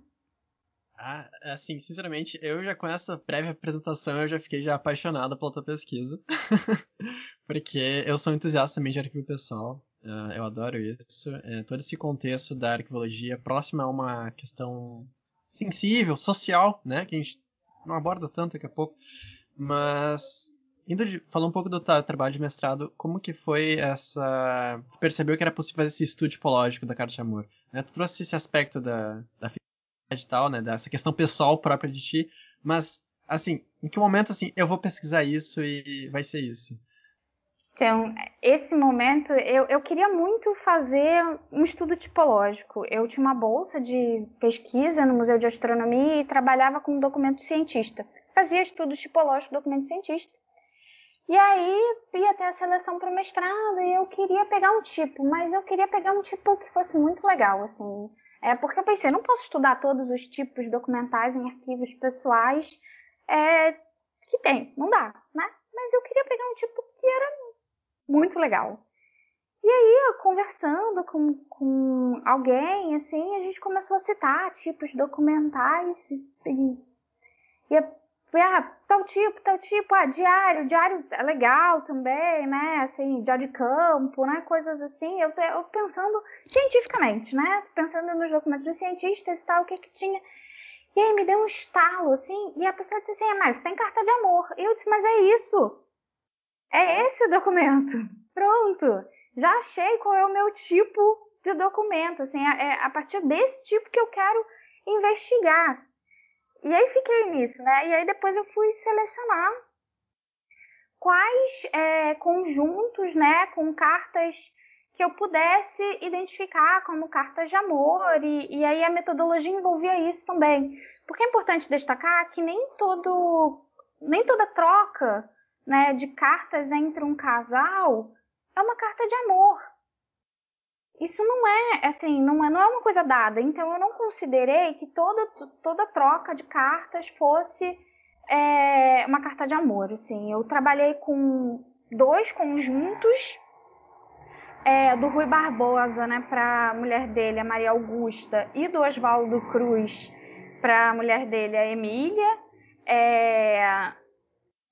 Ah, 0.94 1.30
assim, 1.44 1.80
sinceramente, 1.80 2.38
eu 2.42 2.62
já 2.62 2.74
com 2.74 2.86
essa 2.86 3.16
prévia 3.16 3.52
apresentação 3.52 4.20
eu 4.20 4.28
já 4.28 4.38
fiquei 4.38 4.62
já 4.62 4.74
apaixonado 4.74 5.38
pela 5.38 5.52
tua 5.52 5.64
pesquisa. 5.64 6.22
Porque 7.46 8.04
eu 8.06 8.18
sou 8.18 8.34
entusiasta 8.34 8.76
também 8.78 8.92
de 8.92 9.00
arquivo 9.00 9.24
pessoal. 9.24 9.82
Uh, 10.02 10.32
eu 10.34 10.44
adoro 10.44 10.78
isso. 10.78 11.30
É, 11.44 11.62
todo 11.62 11.80
esse 11.80 11.96
contexto 11.96 12.54
da 12.54 12.72
arquivologia 12.72 13.38
próxima 13.38 13.82
a 13.82 13.88
uma 13.88 14.30
questão 14.30 15.06
sensível, 15.52 16.16
social, 16.16 16.80
né? 16.84 17.04
Que 17.04 17.16
a 17.16 17.18
gente 17.18 17.38
não 17.84 17.94
aborda 17.94 18.28
tanto 18.28 18.54
daqui 18.54 18.66
a 18.66 18.70
pouco. 18.70 18.96
Mas 19.56 20.52
indo 20.88 21.04
de, 21.06 21.22
falar 21.30 21.46
um 21.46 21.52
pouco 21.52 21.68
do 21.68 21.78
trabalho 21.80 22.32
de 22.32 22.40
mestrado, 22.40 22.92
como 22.96 23.20
que 23.20 23.32
foi 23.32 23.74
essa. 23.78 24.82
Tu 24.92 24.98
percebeu 24.98 25.36
que 25.36 25.42
era 25.42 25.52
possível 25.52 25.76
fazer 25.76 25.88
esse 25.88 26.04
estudo 26.04 26.30
tipológico 26.30 26.84
da 26.84 26.94
carta 26.94 27.14
de 27.14 27.20
amor? 27.20 27.46
Né? 27.72 27.82
Tu 27.82 27.92
trouxe 27.92 28.22
esse 28.22 28.34
aspecto 28.34 28.80
da, 28.80 29.22
da 29.38 29.50
e 30.12 30.26
tal, 30.26 30.48
né, 30.48 30.60
dessa 30.60 30.90
questão 30.90 31.12
pessoal 31.12 31.56
própria 31.58 31.90
de 31.90 32.00
ti, 32.00 32.30
mas 32.64 33.00
assim, 33.28 33.64
em 33.80 33.88
que 33.88 33.98
momento 33.98 34.32
assim, 34.32 34.50
eu 34.56 34.66
vou 34.66 34.76
pesquisar 34.76 35.22
isso 35.22 35.62
e 35.62 36.08
vai 36.08 36.24
ser 36.24 36.40
isso? 36.40 36.76
Então, 37.80 38.14
esse 38.42 38.74
momento, 38.74 39.32
eu, 39.32 39.64
eu 39.64 39.80
queria 39.80 40.06
muito 40.06 40.54
fazer 40.56 41.24
um 41.50 41.62
estudo 41.62 41.96
tipológico. 41.96 42.84
Eu 42.90 43.08
tinha 43.08 43.24
uma 43.24 43.34
bolsa 43.34 43.80
de 43.80 44.28
pesquisa 44.38 45.06
no 45.06 45.14
Museu 45.14 45.38
de 45.38 45.46
Astronomia 45.46 46.20
e 46.20 46.26
trabalhava 46.26 46.78
como 46.78 47.00
documento 47.00 47.40
cientista. 47.40 48.06
Fazia 48.34 48.60
estudo 48.60 48.94
tipológico, 48.94 49.54
documento 49.54 49.86
cientista. 49.86 50.38
E 51.26 51.34
aí 51.34 51.94
ia 52.16 52.34
ter 52.34 52.42
a 52.42 52.52
seleção 52.52 52.98
para 52.98 53.08
o 53.08 53.14
mestrado 53.14 53.80
e 53.80 53.94
eu 53.94 54.04
queria 54.08 54.44
pegar 54.44 54.72
um 54.72 54.82
tipo, 54.82 55.24
mas 55.24 55.50
eu 55.54 55.62
queria 55.62 55.88
pegar 55.88 56.12
um 56.12 56.20
tipo 56.20 56.58
que 56.58 56.70
fosse 56.72 56.98
muito 56.98 57.26
legal, 57.26 57.62
assim. 57.62 58.10
É 58.42 58.54
porque 58.56 58.78
eu 58.78 58.84
pensei, 58.84 59.10
não 59.10 59.22
posso 59.22 59.44
estudar 59.44 59.80
todos 59.80 60.10
os 60.10 60.28
tipos 60.28 60.70
documentais 60.70 61.34
em 61.34 61.46
arquivos 61.48 61.94
pessoais 61.94 62.78
é, 63.26 63.72
que 64.28 64.38
tem, 64.42 64.74
não 64.76 64.90
dá, 64.90 65.14
né? 65.34 65.50
Mas 65.74 65.94
eu 65.94 66.02
queria 66.02 66.24
pegar 66.26 66.44
um 66.44 66.54
tipo 66.54 66.82
que 66.98 67.06
era 67.06 67.49
muito 68.10 68.38
legal. 68.38 68.78
E 69.62 69.68
aí, 69.68 70.14
conversando 70.22 71.04
com, 71.04 71.34
com 71.48 72.22
alguém, 72.24 72.94
assim, 72.94 73.36
a 73.36 73.40
gente 73.40 73.60
começou 73.60 73.96
a 73.96 73.98
citar 73.98 74.50
tipos 74.52 74.94
documentais 74.94 76.10
e, 76.46 76.78
e 77.70 77.76
ah, 78.38 78.62
tal 78.86 79.04
tipo, 79.04 79.40
tal 79.42 79.58
tipo, 79.58 79.94
ah, 79.94 80.06
diário, 80.06 80.66
diário 80.66 81.04
é 81.10 81.22
legal 81.22 81.82
também, 81.82 82.46
né? 82.46 82.80
Assim, 82.82 83.22
diário 83.22 83.46
de 83.46 83.52
campo, 83.52 84.24
né? 84.24 84.40
Coisas 84.42 84.80
assim. 84.80 85.20
Eu, 85.20 85.30
eu 85.30 85.64
pensando 85.64 86.22
cientificamente, 86.46 87.34
né? 87.34 87.62
Pensando 87.74 88.14
nos 88.16 88.30
documentos 88.30 88.66
dos 88.66 88.76
cientistas 88.76 89.40
e 89.40 89.44
tal, 89.44 89.62
o 89.62 89.66
que 89.66 89.78
que 89.78 89.90
tinha. 89.90 90.20
E 90.96 91.00
aí 91.00 91.14
me 91.14 91.24
deu 91.24 91.38
um 91.38 91.46
estalo, 91.46 92.12
assim, 92.12 92.52
e 92.56 92.66
a 92.66 92.72
pessoa 92.72 93.00
disse 93.00 93.12
assim, 93.12 93.24
ah, 93.24 93.36
mas 93.38 93.58
tem 93.58 93.76
carta 93.76 94.02
de 94.02 94.10
amor. 94.10 94.48
E 94.56 94.64
eu 94.64 94.74
disse, 94.74 94.88
mas 94.88 95.04
é 95.04 95.20
isso. 95.34 95.78
É 96.72 97.04
esse 97.04 97.28
documento. 97.28 97.98
Pronto. 98.34 99.04
Já 99.36 99.50
achei 99.58 99.98
qual 99.98 100.14
é 100.14 100.26
o 100.26 100.32
meu 100.32 100.52
tipo 100.52 101.30
de 101.42 101.54
documento, 101.54 102.22
assim, 102.22 102.38
é, 102.38 102.62
é 102.62 102.84
a 102.84 102.90
partir 102.90 103.20
desse 103.26 103.62
tipo 103.64 103.90
que 103.90 103.98
eu 103.98 104.06
quero 104.08 104.46
investigar. 104.86 105.86
E 106.62 106.74
aí 106.74 106.88
fiquei 106.90 107.30
nisso, 107.30 107.62
né? 107.62 107.88
E 107.88 107.94
aí 107.94 108.06
depois 108.06 108.36
eu 108.36 108.44
fui 108.44 108.72
selecionar 108.74 109.52
quais 110.98 111.66
é, 111.72 112.14
conjuntos, 112.16 113.14
né, 113.14 113.46
com 113.54 113.74
cartas 113.74 114.54
que 114.94 115.02
eu 115.02 115.10
pudesse 115.14 115.82
identificar 116.02 116.84
como 116.84 117.08
cartas 117.08 117.48
de 117.48 117.56
amor, 117.56 118.02
e, 118.22 118.58
e 118.58 118.64
aí 118.66 118.84
a 118.84 118.90
metodologia 118.90 119.50
envolvia 119.50 120.10
isso 120.10 120.26
também. 120.26 120.78
Porque 121.06 121.22
é 121.22 121.28
importante 121.28 121.70
destacar 121.70 122.30
que 122.32 122.42
nem 122.42 122.68
todo, 122.76 123.64
nem 124.02 124.24
toda 124.26 124.46
troca 124.48 125.26
né, 125.66 125.92
de 125.92 126.08
cartas 126.08 126.70
entre 126.72 127.04
um 127.04 127.14
casal 127.14 128.10
é 128.56 128.60
uma 128.60 128.76
carta 128.76 129.06
de 129.06 129.14
amor. 129.14 129.60
Isso 131.00 131.24
não 131.24 131.48
é, 131.48 131.86
assim, 131.86 132.20
não 132.20 132.44
é, 132.44 132.50
não 132.50 132.60
é 132.60 132.66
uma 132.66 132.82
coisa 132.82 133.02
dada. 133.02 133.40
Então 133.40 133.72
eu 133.72 133.78
não 133.78 133.92
considerei 133.92 134.74
que 134.74 134.86
toda, 134.86 135.26
toda 135.62 135.86
troca 135.86 136.34
de 136.34 136.42
cartas 136.44 137.08
fosse 137.08 137.78
é, 138.28 139.06
uma 139.06 139.20
carta 139.22 139.46
de 139.46 139.54
amor. 139.54 139.92
Assim, 139.92 140.30
eu 140.30 140.44
trabalhei 140.44 140.94
com 140.94 141.64
dois 141.90 142.30
conjuntos 142.32 143.38
é, 144.64 144.94
do 144.96 145.08
Rui 145.08 145.24
Barbosa, 145.24 146.06
né, 146.06 146.24
para 146.28 146.70
a 146.70 146.74
mulher 146.74 147.08
dele, 147.08 147.40
a 147.40 147.44
Maria 147.44 147.70
Augusta, 147.70 148.50
e 148.54 148.68
do 148.68 148.82
Oswaldo 148.82 149.40
Cruz 149.50 150.12
para 150.60 150.90
a 150.90 150.94
mulher 150.94 151.24
dele, 151.26 151.56
a 151.56 151.66
Emília. 151.66 152.38
É, 152.86 153.92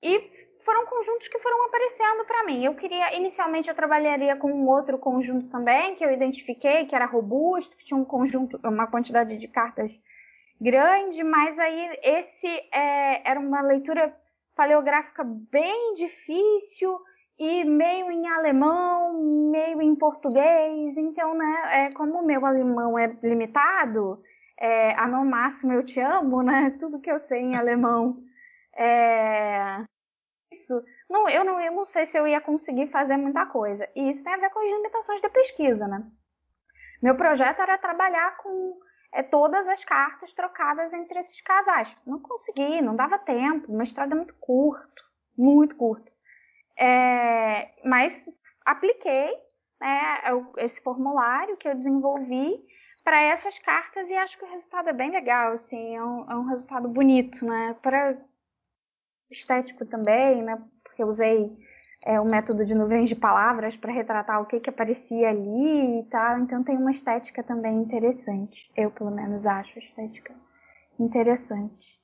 e 0.03 0.31
foram 0.63 0.85
conjuntos 0.85 1.27
que 1.27 1.39
foram 1.39 1.65
aparecendo 1.65 2.25
para 2.25 2.43
mim. 2.43 2.63
Eu 2.63 2.75
queria, 2.75 3.15
inicialmente, 3.15 3.69
eu 3.69 3.75
trabalharia 3.75 4.35
com 4.35 4.51
um 4.51 4.67
outro 4.67 4.97
conjunto 4.97 5.47
também, 5.49 5.95
que 5.95 6.05
eu 6.05 6.11
identifiquei, 6.11 6.85
que 6.85 6.95
era 6.95 7.05
robusto, 7.05 7.75
que 7.77 7.85
tinha 7.85 7.99
um 7.99 8.05
conjunto, 8.05 8.59
uma 8.63 8.87
quantidade 8.87 9.37
de 9.37 9.47
cartas 9.47 10.01
grande, 10.59 11.23
mas 11.23 11.57
aí 11.57 11.99
esse 12.03 12.47
é, 12.71 13.29
era 13.29 13.39
uma 13.39 13.61
leitura 13.61 14.13
paleográfica 14.55 15.23
bem 15.23 15.93
difícil 15.93 16.99
e 17.39 17.63
meio 17.63 18.11
em 18.11 18.27
alemão, 18.27 19.23
meio 19.49 19.81
em 19.81 19.95
português, 19.95 20.97
então, 20.97 21.33
né, 21.33 21.61
é, 21.71 21.91
como 21.91 22.19
o 22.19 22.25
meu 22.25 22.45
alemão 22.45 22.99
é 22.99 23.07
limitado, 23.23 24.21
é, 24.59 24.91
a 24.99 25.07
no 25.07 25.23
máximo 25.23 25.71
eu 25.71 25.85
te 25.85 26.01
amo, 26.01 26.43
né, 26.43 26.75
tudo 26.77 26.99
que 26.99 27.09
eu 27.09 27.17
sei 27.17 27.39
em 27.39 27.55
alemão, 27.55 28.17
é, 28.75 29.85
isso, 30.51 30.83
não, 31.09 31.29
eu, 31.29 31.43
não, 31.43 31.59
eu 31.61 31.71
não 31.71 31.85
sei 31.85 32.05
se 32.05 32.17
eu 32.17 32.27
ia 32.27 32.41
conseguir 32.41 32.87
fazer 32.87 33.17
muita 33.17 33.45
coisa, 33.45 33.87
e 33.95 34.09
isso 34.09 34.23
tem 34.23 34.33
a 34.33 34.37
ver 34.37 34.49
com 34.49 34.59
as 34.59 34.65
limitações 34.65 35.21
da 35.21 35.29
pesquisa, 35.29 35.87
né. 35.87 36.03
Meu 37.01 37.15
projeto 37.15 37.61
era 37.61 37.77
trabalhar 37.77 38.37
com 38.37 38.79
é, 39.13 39.23
todas 39.23 39.67
as 39.67 39.83
cartas 39.85 40.33
trocadas 40.33 40.91
entre 40.93 41.19
esses 41.19 41.39
casais. 41.41 41.95
Não 42.05 42.19
consegui, 42.19 42.81
não 42.81 42.95
dava 42.95 43.17
tempo, 43.17 43.71
o 43.71 43.77
mestrado 43.77 44.11
é 44.11 44.15
muito 44.15 44.35
curto, 44.35 45.03
muito 45.37 45.75
curto. 45.75 46.11
É, 46.77 47.71
mas 47.85 48.25
apliquei 48.65 49.31
né, 49.79 50.21
esse 50.57 50.81
formulário 50.81 51.57
que 51.57 51.67
eu 51.67 51.75
desenvolvi 51.75 52.61
para 53.03 53.21
essas 53.21 53.57
cartas 53.59 54.09
e 54.09 54.15
acho 54.15 54.37
que 54.37 54.45
o 54.45 54.49
resultado 54.49 54.89
é 54.89 54.93
bem 54.93 55.11
legal, 55.11 55.53
assim, 55.53 55.95
é 55.95 56.03
um, 56.03 56.31
é 56.31 56.35
um 56.35 56.45
resultado 56.45 56.87
bonito, 56.87 57.45
né? 57.45 57.75
Para 57.81 58.17
estético 59.31 59.85
também, 59.85 60.43
né? 60.43 60.61
Porque 60.83 61.03
eu 61.03 61.07
usei 61.07 61.51
é, 62.03 62.19
o 62.19 62.25
método 62.25 62.65
de 62.65 62.73
nuvens 62.73 63.09
de 63.09 63.15
palavras 63.15 63.75
para 63.75 63.91
retratar 63.91 64.41
o 64.41 64.45
que 64.45 64.59
que 64.59 64.69
aparecia 64.69 65.29
ali 65.29 65.99
e 65.99 66.03
tal, 66.09 66.39
então 66.39 66.63
tem 66.63 66.77
uma 66.77 66.91
estética 66.91 67.43
também 67.43 67.75
interessante. 67.75 68.69
Eu 68.75 68.91
pelo 68.91 69.11
menos 69.11 69.45
acho 69.45 69.77
a 69.77 69.81
estética 69.81 70.33
interessante. 70.99 71.99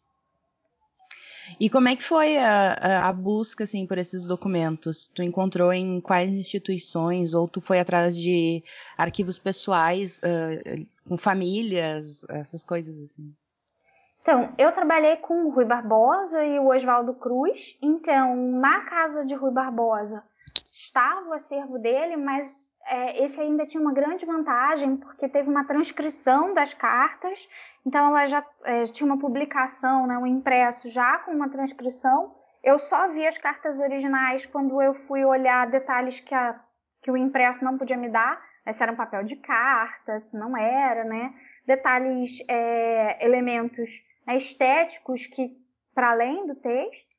E 1.60 1.70
como 1.70 1.88
é 1.88 1.96
que 1.96 2.03
foi 2.03 2.38
a, 2.38 3.08
a, 3.08 3.13
busca, 3.13 3.65
assim, 3.65 3.86
por 3.86 4.00
esses 4.00 4.25
documentos? 4.25 5.08
Tu 5.08 5.22
encontrou 5.22 5.72
em 5.72 6.01
quais 6.01 6.34
instituições 6.34 7.34
ou 7.34 7.48
tu 7.48 7.62
foi 7.62 7.79
atrás 7.79 8.17
de 8.17 8.63
arquivos 8.98 9.38
pessoais 9.38 10.20
uh, 10.20 10.89
com 11.08 11.17
famílias, 11.17 12.25
essas 12.29 12.63
coisas 12.63 12.98
assim? 13.00 13.32
Então, 14.25 14.50
eu 14.58 14.72
trabalhei 14.72 15.17
com 15.17 15.46
o 15.46 15.50
Rui 15.51 15.65
Barbosa 15.65 16.44
e 16.44 16.58
o 16.58 16.70
Oswaldo 16.70 17.13
Cruz. 17.13 17.78
Então, 17.80 18.36
na 18.36 18.82
casa 18.82 19.23
de 19.23 19.36
Rui 19.36 19.52
Barbosa 19.52 20.23
estava 20.73 21.30
o 21.30 21.34
acervo 21.34 21.78
dele, 21.78 22.17
mas 22.17 22.76
é, 22.88 23.23
esse 23.23 23.39
ainda 23.39 23.67
tinha 23.67 23.80
uma 23.80 23.93
grande 23.93 24.26
vantagem, 24.26 24.97
porque 24.97 25.30
teve 25.30 25.47
uma 25.47 25.63
transcrição 25.65 26.56
das 26.56 26.73
cartas, 26.73 27.47
então 27.86 28.08
ela 28.08 28.26
já 28.26 28.43
é, 28.63 28.86
tinha 28.86 29.06
uma 29.06 29.19
publicação, 29.19 30.08
né, 30.08 30.17
um 30.17 30.26
impresso 30.26 30.89
já 30.89 31.19
com 31.19 31.32
uma 31.32 31.47
transcrição. 31.47 32.34
Eu 32.63 32.80
só 32.80 33.08
vi 33.10 33.28
as 33.28 33.38
cartas 33.38 33.80
originais 33.80 34.43
quando 34.47 34.82
eu 34.82 34.95
fui 35.06 35.23
olhar 35.23 35.69
detalhes 35.69 36.19
que, 36.19 36.34
a, 36.34 36.60
que 37.04 37.12
o 37.12 37.17
impresso 37.17 37.63
não 37.63 37.78
podia 37.78 37.95
me 37.95 38.10
dar, 38.10 38.43
se 38.73 38.82
era 38.82 38.91
um 38.91 38.95
papel 38.95 39.23
de 39.23 39.36
carta, 39.36 40.19
se 40.19 40.36
não 40.36 40.58
era, 40.58 41.04
né? 41.04 41.32
Detalhes, 41.67 42.43
é, 42.47 43.23
elementos 43.23 44.04
né, 44.26 44.38
estéticos 44.38 45.28
que 45.28 45.56
para 45.94 46.12
além 46.12 46.46
do 46.46 46.56
texto. 46.56 47.16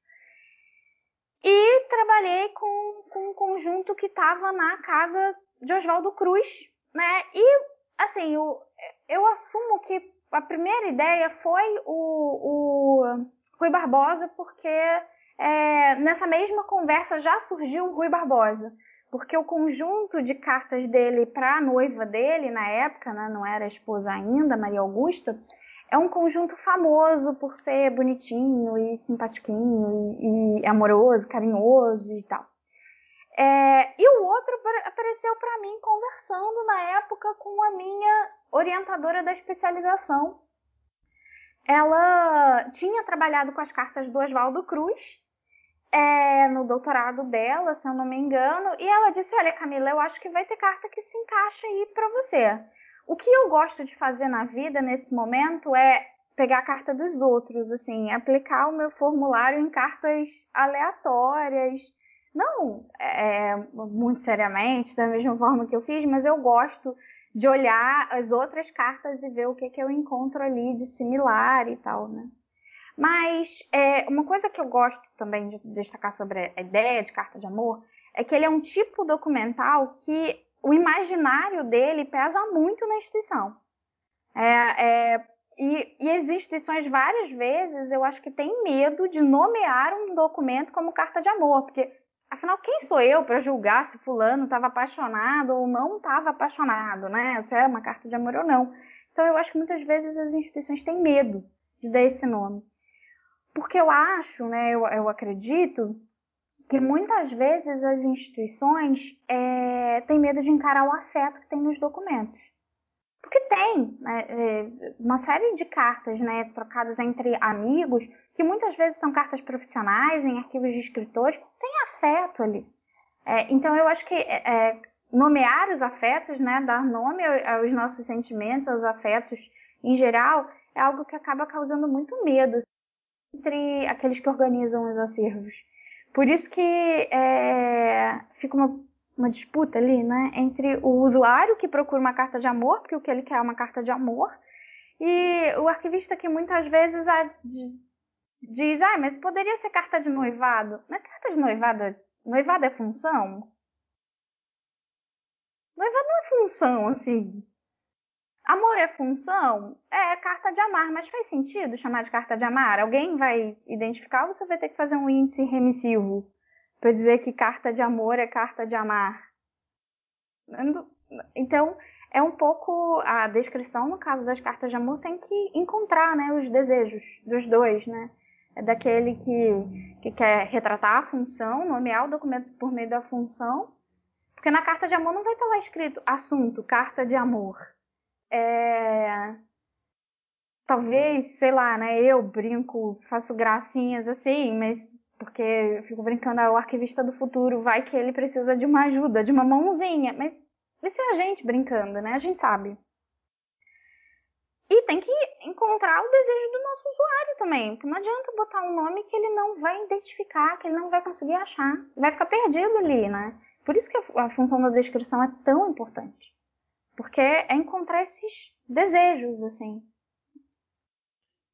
E 1.42 1.80
trabalhei 1.88 2.48
com, 2.50 3.02
com 3.10 3.30
um 3.30 3.34
conjunto 3.34 3.94
que 3.94 4.06
estava 4.06 4.52
na 4.52 4.76
casa 4.78 5.36
de 5.62 5.72
Oswaldo 5.72 6.12
Cruz, 6.12 6.70
né? 6.94 7.22
E 7.34 7.76
assim, 7.98 8.34
eu, 8.34 8.60
eu 9.08 9.26
assumo 9.26 9.80
que 9.80 10.00
a 10.32 10.42
primeira 10.42 10.88
ideia 10.88 11.30
foi 11.42 11.80
o, 11.84 13.00
o 13.06 13.26
Rui 13.58 13.70
Barbosa, 13.70 14.28
porque 14.36 14.68
é, 14.68 15.94
nessa 15.96 16.26
mesma 16.26 16.64
conversa 16.64 17.18
já 17.18 17.38
surgiu 17.40 17.86
o 17.86 17.94
Rui 17.94 18.08
Barbosa, 18.08 18.72
porque 19.10 19.36
o 19.36 19.44
conjunto 19.44 20.22
de 20.22 20.34
cartas 20.34 20.86
dele 20.86 21.26
para 21.26 21.56
a 21.56 21.60
noiva 21.60 22.04
dele 22.04 22.50
na 22.50 22.68
época, 22.68 23.12
né, 23.12 23.28
não 23.28 23.46
era 23.46 23.66
esposa 23.66 24.10
ainda, 24.10 24.56
Maria 24.56 24.80
Augusta, 24.80 25.38
é 25.90 25.96
um 25.96 26.08
conjunto 26.08 26.56
famoso 26.56 27.34
por 27.34 27.56
ser 27.56 27.90
bonitinho 27.90 28.76
e 28.76 28.98
simpatiquinho 28.98 30.16
e, 30.20 30.60
e 30.60 30.66
amoroso, 30.66 31.28
carinhoso 31.28 32.12
e 32.12 32.22
tal. 32.22 32.44
É, 33.38 33.94
e 34.00 34.08
o 34.08 34.24
outro 34.24 34.58
apareceu 34.84 35.36
para 35.36 35.60
mim 35.60 35.78
conversando 35.80 36.64
na 36.64 36.80
época 36.98 37.34
com 37.34 37.62
a 37.62 37.70
minha 37.72 38.30
orientadora 38.50 39.22
da 39.22 39.32
especialização. 39.32 40.40
Ela 41.68 42.70
tinha 42.70 43.04
trabalhado 43.04 43.52
com 43.52 43.60
as 43.60 43.72
cartas 43.72 44.08
do 44.08 44.18
Oswaldo 44.18 44.62
Cruz 44.62 45.20
é, 45.92 46.48
no 46.48 46.64
doutorado 46.64 47.24
dela, 47.24 47.74
se 47.74 47.86
eu 47.86 47.94
não 47.94 48.04
me 48.04 48.16
engano, 48.16 48.70
e 48.78 48.88
ela 48.88 49.10
disse: 49.10 49.34
Olha, 49.36 49.52
Camila, 49.52 49.90
eu 49.90 50.00
acho 50.00 50.20
que 50.20 50.28
vai 50.28 50.44
ter 50.44 50.56
carta 50.56 50.88
que 50.88 51.00
se 51.02 51.16
encaixa 51.18 51.66
aí 51.66 51.86
para 51.94 52.08
você. 52.08 52.60
O 53.06 53.16
que 53.16 53.30
eu 53.30 53.48
gosto 53.48 53.84
de 53.84 53.96
fazer 53.96 54.28
na 54.28 54.44
vida 54.44 54.82
nesse 54.82 55.14
momento 55.14 55.74
é 55.76 56.06
pegar 56.34 56.58
a 56.58 56.66
carta 56.66 56.94
dos 56.94 57.22
outros, 57.22 57.72
assim, 57.72 58.10
aplicar 58.10 58.68
o 58.68 58.76
meu 58.76 58.90
formulário 58.90 59.60
em 59.60 59.70
cartas 59.70 60.28
aleatórias 60.52 61.80
não 62.34 62.86
é, 63.00 63.56
muito 63.72 64.20
seriamente, 64.20 64.94
da 64.94 65.06
mesma 65.06 65.36
forma 65.38 65.66
que 65.66 65.74
eu 65.74 65.80
fiz, 65.80 66.04
mas 66.04 66.26
eu 66.26 66.36
gosto 66.36 66.94
de 67.34 67.48
olhar 67.48 68.08
as 68.10 68.30
outras 68.30 68.70
cartas 68.70 69.22
e 69.22 69.30
ver 69.30 69.46
o 69.46 69.54
que, 69.54 69.70
que 69.70 69.82
eu 69.82 69.90
encontro 69.90 70.42
ali 70.42 70.74
de 70.74 70.84
similar 70.84 71.68
e 71.68 71.76
tal, 71.76 72.08
né? 72.08 72.28
Mas 72.96 73.58
é, 73.72 74.06
uma 74.08 74.24
coisa 74.24 74.48
que 74.48 74.60
eu 74.60 74.68
gosto 74.68 75.02
também 75.16 75.48
de 75.48 75.60
destacar 75.64 76.12
sobre 76.12 76.52
a 76.56 76.60
ideia 76.60 77.02
de 77.02 77.12
carta 77.12 77.38
de 77.38 77.46
amor 77.46 77.82
é 78.14 78.24
que 78.24 78.34
ele 78.34 78.46
é 78.46 78.48
um 78.48 78.60
tipo 78.60 79.04
documental 79.04 79.94
que 80.04 80.45
o 80.62 80.72
imaginário 80.74 81.64
dele 81.64 82.04
pesa 82.04 82.40
muito 82.46 82.86
na 82.86 82.96
instituição. 82.96 83.56
É, 84.34 84.84
é, 85.14 85.26
e, 85.58 85.96
e, 86.00 86.10
as 86.10 86.28
instituições 86.28 86.86
várias 86.86 87.30
vezes 87.32 87.90
eu 87.90 88.04
acho 88.04 88.20
que 88.20 88.30
têm 88.30 88.62
medo 88.62 89.08
de 89.08 89.22
nomear 89.22 89.94
um 89.94 90.14
documento 90.14 90.72
como 90.72 90.92
carta 90.92 91.22
de 91.22 91.28
amor, 91.28 91.62
porque 91.62 91.90
Afinal, 92.28 92.58
quem 92.58 92.80
sou 92.80 93.00
eu 93.00 93.24
para 93.24 93.40
julgar 93.40 93.84
se 93.84 93.98
fulano 93.98 94.44
estava 94.44 94.66
apaixonado 94.66 95.50
ou 95.54 95.66
não 95.66 95.98
estava 95.98 96.30
apaixonado, 96.30 97.08
né? 97.08 97.40
Se 97.42 97.54
é 97.54 97.66
uma 97.66 97.80
carta 97.80 98.08
de 98.08 98.14
amor 98.16 98.34
ou 98.34 98.44
não. 98.44 98.74
Então 99.12 99.24
eu 99.24 99.36
acho 99.36 99.52
que 99.52 99.58
muitas 99.58 99.82
vezes 99.84 100.16
as 100.18 100.34
instituições 100.34 100.82
têm 100.82 101.00
medo 101.00 101.44
de 101.80 101.90
dar 101.90 102.02
esse 102.02 102.26
nome. 102.26 102.62
Porque 103.54 103.80
eu 103.80 103.88
acho, 103.90 104.46
né, 104.46 104.74
eu, 104.74 104.86
eu 104.88 105.08
acredito 105.08 105.96
que 106.68 106.80
muitas 106.80 107.32
vezes 107.32 107.82
as 107.84 108.02
instituições 108.02 109.16
é, 109.28 110.00
têm 110.02 110.18
medo 110.18 110.40
de 110.40 110.50
encarar 110.50 110.84
o 110.84 110.92
afeto 110.92 111.40
que 111.40 111.48
tem 111.48 111.60
nos 111.60 111.78
documentos. 111.78 112.40
Porque 113.22 113.40
tem 113.40 113.98
né, 114.00 114.26
é, 114.28 114.92
uma 115.00 115.18
série 115.18 115.54
de 115.54 115.64
cartas 115.64 116.20
né, 116.20 116.44
trocadas 116.54 116.98
entre 116.98 117.36
amigos, 117.40 118.06
que 118.34 118.42
muitas 118.42 118.76
vezes 118.76 118.98
são 118.98 119.12
cartas 119.12 119.40
profissionais, 119.40 120.24
em 120.24 120.38
arquivos 120.38 120.72
de 120.72 120.80
escritores, 120.80 121.36
tem 121.36 121.70
afeto 121.84 122.42
ali. 122.42 122.66
É, 123.24 123.52
então 123.52 123.76
eu 123.76 123.88
acho 123.88 124.06
que 124.06 124.14
é, 124.14 124.42
é 124.48 124.80
nomear 125.12 125.70
os 125.70 125.82
afetos, 125.82 126.38
né, 126.38 126.62
dar 126.66 126.84
nome 126.84 127.24
aos 127.24 127.72
nossos 127.72 128.06
sentimentos, 128.06 128.68
aos 128.68 128.84
afetos 128.84 129.38
em 129.82 129.96
geral, 129.96 130.50
é 130.74 130.80
algo 130.80 131.04
que 131.04 131.16
acaba 131.16 131.46
causando 131.46 131.86
muito 131.88 132.24
medo 132.24 132.58
entre 133.34 133.86
aqueles 133.86 134.20
que 134.20 134.28
organizam 134.28 134.88
os 134.88 134.96
acervos. 134.98 135.54
Por 136.16 136.26
isso 136.28 136.50
que 136.50 136.60
é, 136.60 138.20
fica 138.40 138.56
uma 138.56 138.68
uma 139.16 139.30
disputa 139.30 139.78
ali, 139.78 140.02
né, 140.02 140.30
entre 140.34 140.76
o 140.82 141.02
usuário 141.02 141.56
que 141.56 141.66
procura 141.66 142.00
uma 142.00 142.12
carta 142.12 142.38
de 142.38 142.46
amor, 142.46 142.80
porque 142.80 142.94
o 142.94 143.00
que 143.00 143.10
ele 143.10 143.22
quer 143.22 143.36
é 143.36 143.40
uma 143.40 143.54
carta 143.54 143.82
de 143.82 143.90
amor, 143.90 144.30
e 145.00 145.54
o 145.58 145.68
arquivista 145.68 146.16
que 146.16 146.28
muitas 146.28 146.66
vezes 146.68 147.06
diz, 148.42 148.82
ah, 148.82 148.98
mas 148.98 149.18
poderia 149.18 149.56
ser 149.56 149.70
carta 149.70 149.98
de 150.00 150.10
noivado. 150.10 150.82
Mas 150.88 151.02
carta 151.02 151.32
de 151.32 151.38
noivado, 151.38 151.96
noivado 152.24 152.64
é 152.66 152.70
função? 152.70 153.50
Noivado 155.76 156.06
não 156.08 156.18
é 156.18 156.24
função, 156.24 156.88
assim. 156.88 157.42
Amor 158.46 158.78
é 158.78 158.86
função? 158.86 159.76
É 159.90 160.14
carta 160.18 160.52
de 160.52 160.60
amar, 160.60 160.92
mas 160.92 161.08
faz 161.08 161.26
sentido 161.26 161.76
chamar 161.76 162.04
de 162.04 162.12
carta 162.12 162.36
de 162.36 162.44
amar? 162.44 162.78
Alguém 162.78 163.16
vai 163.16 163.56
identificar 163.66 164.24
ou 164.24 164.32
você 164.32 164.46
vai 164.46 164.56
ter 164.56 164.68
que 164.68 164.76
fazer 164.76 164.94
um 164.94 165.10
índice 165.10 165.42
remissivo 165.42 166.30
para 166.80 166.92
dizer 166.92 167.18
que 167.18 167.32
carta 167.32 167.72
de 167.72 167.82
amor 167.82 168.20
é 168.20 168.26
carta 168.28 168.64
de 168.64 168.76
amar? 168.76 169.20
Então, 171.34 171.76
é 172.12 172.22
um 172.22 172.30
pouco 172.30 173.02
a 173.04 173.26
descrição, 173.26 173.88
no 173.88 173.98
caso 173.98 174.24
das 174.24 174.38
cartas 174.38 174.70
de 174.70 174.76
amor, 174.76 175.00
tem 175.00 175.18
que 175.18 175.50
encontrar 175.52 176.14
né, 176.14 176.32
os 176.32 176.48
desejos 176.48 177.02
dos 177.26 177.48
dois, 177.48 177.84
né? 177.84 178.10
É 178.54 178.62
daquele 178.62 179.16
que, 179.16 180.00
que 180.02 180.12
quer 180.12 180.46
retratar 180.46 180.98
a 180.98 181.06
função, 181.06 181.66
nomear 181.66 182.06
o 182.06 182.10
documento 182.10 182.48
por 182.60 182.70
meio 182.70 182.88
da 182.88 183.02
função, 183.02 183.72
porque 184.36 184.52
na 184.52 184.62
carta 184.62 184.86
de 184.86 184.94
amor 184.94 185.12
não 185.12 185.24
vai 185.24 185.32
estar 185.32 185.46
lá 185.46 185.58
escrito 185.58 186.00
assunto, 186.06 186.62
carta 186.62 187.04
de 187.04 187.16
amor 187.16 187.75
é... 188.30 189.36
Talvez, 190.66 191.38
sei 191.38 191.52
lá, 191.52 191.78
né? 191.78 192.02
Eu 192.02 192.22
brinco, 192.22 192.98
faço 193.08 193.34
gracinhas 193.34 194.08
assim, 194.08 194.56
mas 194.58 194.78
porque 195.18 195.42
eu 195.42 195.82
fico 195.84 196.02
brincando, 196.02 196.40
ah, 196.40 196.52
o 196.52 196.56
arquivista 196.56 197.02
do 197.02 197.12
futuro 197.12 197.62
vai 197.62 197.82
que 197.82 197.96
ele 197.96 198.12
precisa 198.12 198.56
de 198.56 198.66
uma 198.66 198.84
ajuda, 198.84 199.24
de 199.24 199.32
uma 199.32 199.44
mãozinha, 199.44 200.12
mas 200.12 200.32
isso 200.84 201.00
é 201.00 201.10
a 201.10 201.14
gente 201.14 201.46
brincando, 201.46 202.00
né? 202.00 202.12
A 202.12 202.18
gente 202.18 202.40
sabe. 202.40 202.76
E 204.68 204.82
tem 204.82 205.00
que 205.00 205.12
encontrar 205.44 206.02
o 206.02 206.10
desejo 206.10 206.52
do 206.52 206.62
nosso 206.62 206.88
usuário 206.88 207.36
também, 207.38 207.76
porque 207.76 207.86
não 207.86 207.96
adianta 207.96 208.32
botar 208.36 208.62
um 208.62 208.74
nome 208.74 209.04
que 209.04 209.16
ele 209.16 209.30
não 209.30 209.60
vai 209.60 209.84
identificar, 209.84 210.58
que 210.58 210.66
ele 210.66 210.76
não 210.76 210.90
vai 210.90 211.02
conseguir 211.02 211.34
achar, 211.34 211.76
vai 211.96 212.10
ficar 212.12 212.26
perdido 212.26 212.76
ali, 212.78 213.08
né? 213.08 213.38
Por 213.64 213.76
isso 213.76 213.88
que 213.88 213.96
a 213.96 214.30
função 214.30 214.60
da 214.60 214.70
descrição 214.70 215.22
é 215.22 215.32
tão 215.44 215.70
importante. 215.70 216.35
Porque 216.96 217.20
é 217.20 217.54
encontrar 217.54 218.02
esses 218.02 218.52
desejos, 218.68 219.42
assim. 219.42 219.82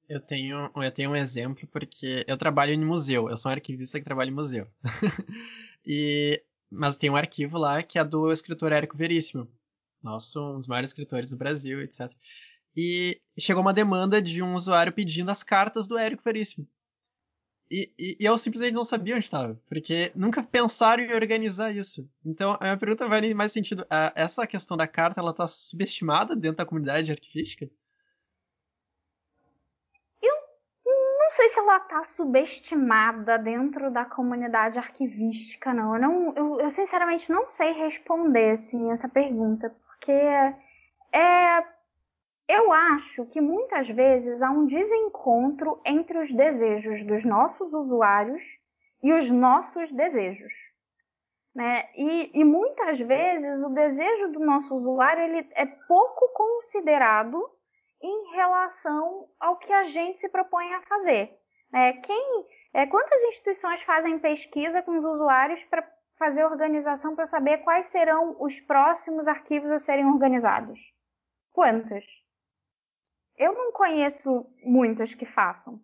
Eu 0.08 0.20
tenho, 0.20 0.70
eu 0.76 0.92
tenho 0.92 1.10
um 1.10 1.16
exemplo 1.16 1.66
porque 1.68 2.24
eu 2.28 2.36
trabalho 2.36 2.72
em 2.72 2.84
museu, 2.84 3.28
eu 3.28 3.36
sou 3.36 3.50
um 3.50 3.54
arquivista 3.54 3.98
que 3.98 4.04
trabalha 4.04 4.28
em 4.28 4.34
museu. 4.34 4.66
e, 5.86 6.42
mas 6.70 6.96
tem 6.96 7.08
um 7.08 7.16
arquivo 7.16 7.58
lá 7.58 7.82
que 7.82 7.98
é 7.98 8.04
do 8.04 8.30
escritor 8.30 8.72
Érico 8.72 8.96
Veríssimo, 8.96 9.48
nosso, 10.02 10.54
um 10.54 10.58
dos 10.58 10.68
maiores 10.68 10.90
escritores 10.90 11.30
do 11.30 11.36
Brasil, 11.36 11.80
etc. 11.80 12.12
E 12.76 13.20
chegou 13.38 13.62
uma 13.62 13.72
demanda 13.72 14.20
de 14.20 14.42
um 14.42 14.54
usuário 14.54 14.92
pedindo 14.92 15.30
as 15.30 15.42
cartas 15.42 15.86
do 15.86 15.96
Érico 15.96 16.22
Veríssimo. 16.22 16.68
E, 17.72 17.90
e, 17.98 18.16
e, 18.20 18.26
eu 18.26 18.36
simplesmente 18.36 18.74
não 18.74 18.84
sabia 18.84 19.14
onde 19.14 19.24
estava, 19.24 19.58
porque 19.66 20.12
nunca 20.14 20.42
pensaram 20.42 21.02
em 21.02 21.14
organizar 21.14 21.74
isso. 21.74 22.06
Então, 22.22 22.54
a 22.60 22.64
minha 22.64 22.76
pergunta 22.76 23.08
vai 23.08 23.20
em 23.20 23.32
mais 23.32 23.50
sentido. 23.50 23.86
essa 24.14 24.46
questão 24.46 24.76
da 24.76 24.86
carta, 24.86 25.20
ela 25.20 25.30
está 25.30 25.48
subestimada 25.48 26.36
dentro 26.36 26.58
da 26.58 26.66
comunidade 26.66 27.10
arquivística? 27.12 27.70
Eu 30.20 30.34
não 30.84 31.30
sei 31.30 31.48
se 31.48 31.58
ela 31.58 31.78
está 31.78 32.02
subestimada 32.02 33.38
dentro 33.38 33.90
da 33.90 34.04
comunidade 34.04 34.78
arquivística, 34.78 35.72
não. 35.72 35.94
Eu, 35.94 36.00
não 36.02 36.34
eu, 36.36 36.60
eu, 36.60 36.70
sinceramente 36.70 37.32
não 37.32 37.50
sei 37.50 37.72
responder, 37.72 38.50
assim, 38.50 38.90
essa 38.90 39.08
pergunta, 39.08 39.74
porque 39.86 40.12
é 40.12 41.64
eu 42.48 42.72
acho 42.72 43.26
que 43.26 43.40
muitas 43.40 43.88
vezes 43.88 44.42
há 44.42 44.50
um 44.50 44.66
desencontro 44.66 45.80
entre 45.84 46.18
os 46.18 46.32
desejos 46.32 47.04
dos 47.04 47.24
nossos 47.24 47.72
usuários 47.72 48.42
e 49.02 49.12
os 49.12 49.30
nossos 49.30 49.90
desejos. 49.90 50.52
Né? 51.54 51.88
E, 51.94 52.40
e, 52.40 52.44
muitas 52.44 52.98
vezes 52.98 53.62
o 53.62 53.70
desejo 53.70 54.32
do 54.32 54.40
nosso 54.40 54.74
usuário 54.74 55.22
ele 55.22 55.48
é 55.52 55.66
pouco 55.66 56.28
considerado 56.28 57.38
em 58.00 58.34
relação 58.34 59.28
ao 59.38 59.58
que 59.58 59.72
a 59.72 59.84
gente 59.84 60.18
se 60.18 60.28
propõe 60.30 60.72
a 60.72 60.82
fazer. 60.82 61.38
É, 61.74 61.92
quem, 61.92 62.46
é, 62.72 62.86
quantas 62.86 63.22
instituições 63.24 63.82
fazem 63.82 64.18
pesquisa 64.18 64.82
com 64.82 64.96
os 64.96 65.04
usuários 65.04 65.62
para 65.64 65.86
fazer 66.18 66.44
organização 66.44 67.14
para 67.14 67.26
saber 67.26 67.58
quais 67.58 67.86
serão 67.86 68.36
os 68.40 68.60
próximos 68.60 69.28
arquivos 69.28 69.70
a 69.70 69.78
serem 69.78 70.06
organizados? 70.06 70.80
Quantas? 71.52 72.06
Eu 73.36 73.52
não 73.52 73.72
conheço 73.72 74.46
muitas 74.64 75.14
que 75.14 75.26
façam. 75.26 75.80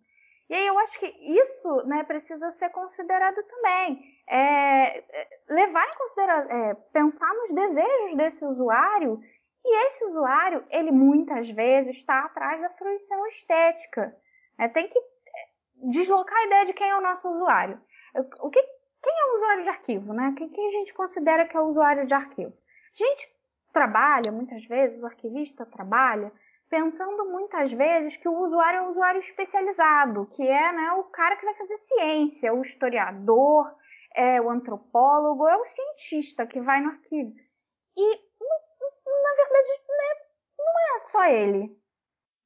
E 0.49 0.53
aí 0.53 0.65
eu 0.65 0.79
acho 0.79 0.99
que 0.99 1.05
isso 1.05 1.83
né, 1.85 2.03
precisa 2.03 2.49
ser 2.49 2.69
considerado 2.69 3.41
também. 3.43 4.03
É, 4.27 4.97
é 4.97 5.27
levar 5.47 5.87
em 5.87 5.97
consideração, 5.97 6.51
é, 6.51 6.73
pensar 6.91 7.33
nos 7.35 7.53
desejos 7.53 8.15
desse 8.15 8.43
usuário, 8.45 9.21
e 9.63 9.85
esse 9.85 10.05
usuário, 10.05 10.65
ele 10.69 10.91
muitas 10.91 11.49
vezes 11.49 11.97
está 11.97 12.25
atrás 12.25 12.59
da 12.61 12.69
fruição 12.71 13.25
estética. 13.27 14.15
É, 14.57 14.67
tem 14.67 14.87
que 14.87 14.97
é, 14.97 15.89
deslocar 15.91 16.37
a 16.37 16.45
ideia 16.45 16.65
de 16.65 16.73
quem 16.73 16.89
é 16.89 16.97
o 16.97 17.01
nosso 17.01 17.29
usuário. 17.29 17.79
O 18.41 18.49
que, 18.49 18.61
quem 19.03 19.13
é 19.13 19.25
o 19.25 19.35
usuário 19.35 19.63
de 19.63 19.69
arquivo? 19.69 20.13
Né? 20.13 20.33
Quem, 20.35 20.49
quem 20.49 20.65
a 20.65 20.71
gente 20.71 20.93
considera 20.93 21.45
que 21.45 21.55
é 21.55 21.59
o 21.59 21.67
usuário 21.67 22.07
de 22.07 22.13
arquivo? 22.13 22.51
A 22.51 22.97
gente 22.97 23.29
trabalha, 23.71 24.31
muitas 24.31 24.65
vezes, 24.65 25.01
o 25.03 25.05
arquivista 25.05 25.65
trabalha 25.65 26.31
pensando 26.69 27.25
muitas 27.25 27.71
vezes 27.71 28.15
que 28.15 28.27
o 28.27 28.37
usuário 28.45 28.77
é 28.77 28.81
um 28.83 28.89
usuário 28.91 29.19
especializado, 29.19 30.27
que 30.27 30.47
é 30.47 30.71
né, 30.71 30.91
o 30.93 31.05
cara 31.05 31.35
que 31.35 31.45
vai 31.45 31.55
fazer 31.55 31.77
ciência, 31.77 32.53
o 32.53 32.61
historiador, 32.61 33.73
é 34.15 34.39
o 34.39 34.49
antropólogo, 34.49 35.47
é 35.47 35.57
o 35.57 35.65
cientista 35.65 36.45
que 36.45 36.61
vai 36.61 36.81
no 36.81 36.89
arquivo. 36.89 37.33
E, 37.97 38.15
na 39.05 39.35
verdade, 39.35 39.71
né, 39.89 40.25
não 40.57 40.97
é 40.97 41.05
só 41.05 41.25
ele. 41.25 41.79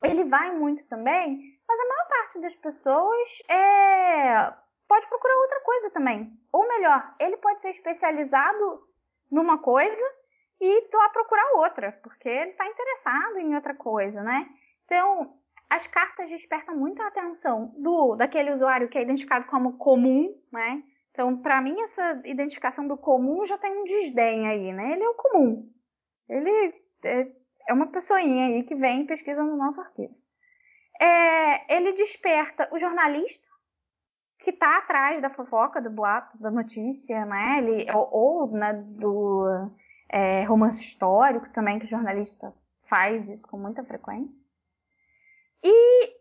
Ele 0.04 0.24
vai 0.26 0.52
muito 0.52 0.86
também, 0.88 1.60
mas 1.68 1.80
a 1.80 1.88
maior 1.88 2.08
parte 2.08 2.42
das 2.42 2.56
pessoas 2.56 3.30
é, 3.50 4.54
pode 4.88 5.08
procurar 5.08 5.38
outra 5.38 5.60
coisa 5.62 5.90
também. 5.92 6.32
Ou 6.52 6.68
melhor, 6.68 7.16
ele 7.20 7.38
pode 7.38 7.62
ser 7.62 7.70
especializado 7.70 8.88
numa 9.32 9.58
coisa 9.58 10.23
e 10.64 10.90
lá 10.96 11.10
procurar 11.10 11.56
outra, 11.56 11.92
porque 12.04 12.30
ele 12.30 12.52
está 12.52 12.66
interessado 12.66 13.38
em 13.40 13.56
outra 13.56 13.76
coisa, 13.76 14.24
né? 14.24 14.48
Então, 14.86 15.38
as 15.70 15.88
cartas 15.88 16.30
despertam 16.30 16.78
muito 16.78 17.02
a 17.02 17.08
atenção 17.08 17.74
do 17.78 18.16
daquele 18.16 18.52
usuário 18.52 18.88
que 18.88 18.98
é 18.98 19.02
identificado 19.02 19.46
como 19.48 19.78
comum, 19.78 20.34
né? 20.52 20.84
Então, 21.12 21.38
para 21.38 21.62
mim, 21.62 21.80
essa 21.82 22.22
identificação 22.26 22.88
do 22.88 22.98
comum 22.98 23.46
já 23.46 23.58
tem 23.58 23.78
um 23.78 23.84
desdém 23.84 24.48
aí, 24.48 24.72
né? 24.72 24.94
Ele 24.94 25.04
é 25.04 25.10
o 25.10 25.16
comum. 25.16 25.70
Ele 26.30 26.74
é, 27.04 27.28
é 27.68 27.74
uma 27.74 27.88
pessoinha 27.88 28.48
aí 28.48 28.64
que 28.64 28.76
vem 28.76 29.02
e 29.02 29.08
pesquisa 29.08 29.44
no 29.44 29.58
nosso 29.58 29.82
arquivo. 29.82 30.16
É, 31.00 31.76
ele 31.76 31.94
desperta 31.94 32.70
o 32.72 32.80
jornalista 32.80 33.50
que 34.40 34.50
está 34.50 34.78
atrás 34.78 35.22
da 35.22 35.30
fofoca, 35.30 35.82
do 35.82 35.90
boato, 35.90 36.38
da 36.40 36.52
notícia, 36.52 37.26
né? 37.26 37.60
Ele, 37.60 37.92
ou, 37.92 38.10
ou 38.12 38.52
né, 38.52 38.74
do 38.74 39.72
é, 40.14 40.44
romance 40.44 40.84
histórico 40.84 41.50
também, 41.50 41.80
que 41.80 41.88
jornalista 41.88 42.54
faz 42.84 43.28
isso 43.30 43.48
com 43.48 43.58
muita 43.58 43.84
frequência. 43.84 44.40
E 45.64 46.14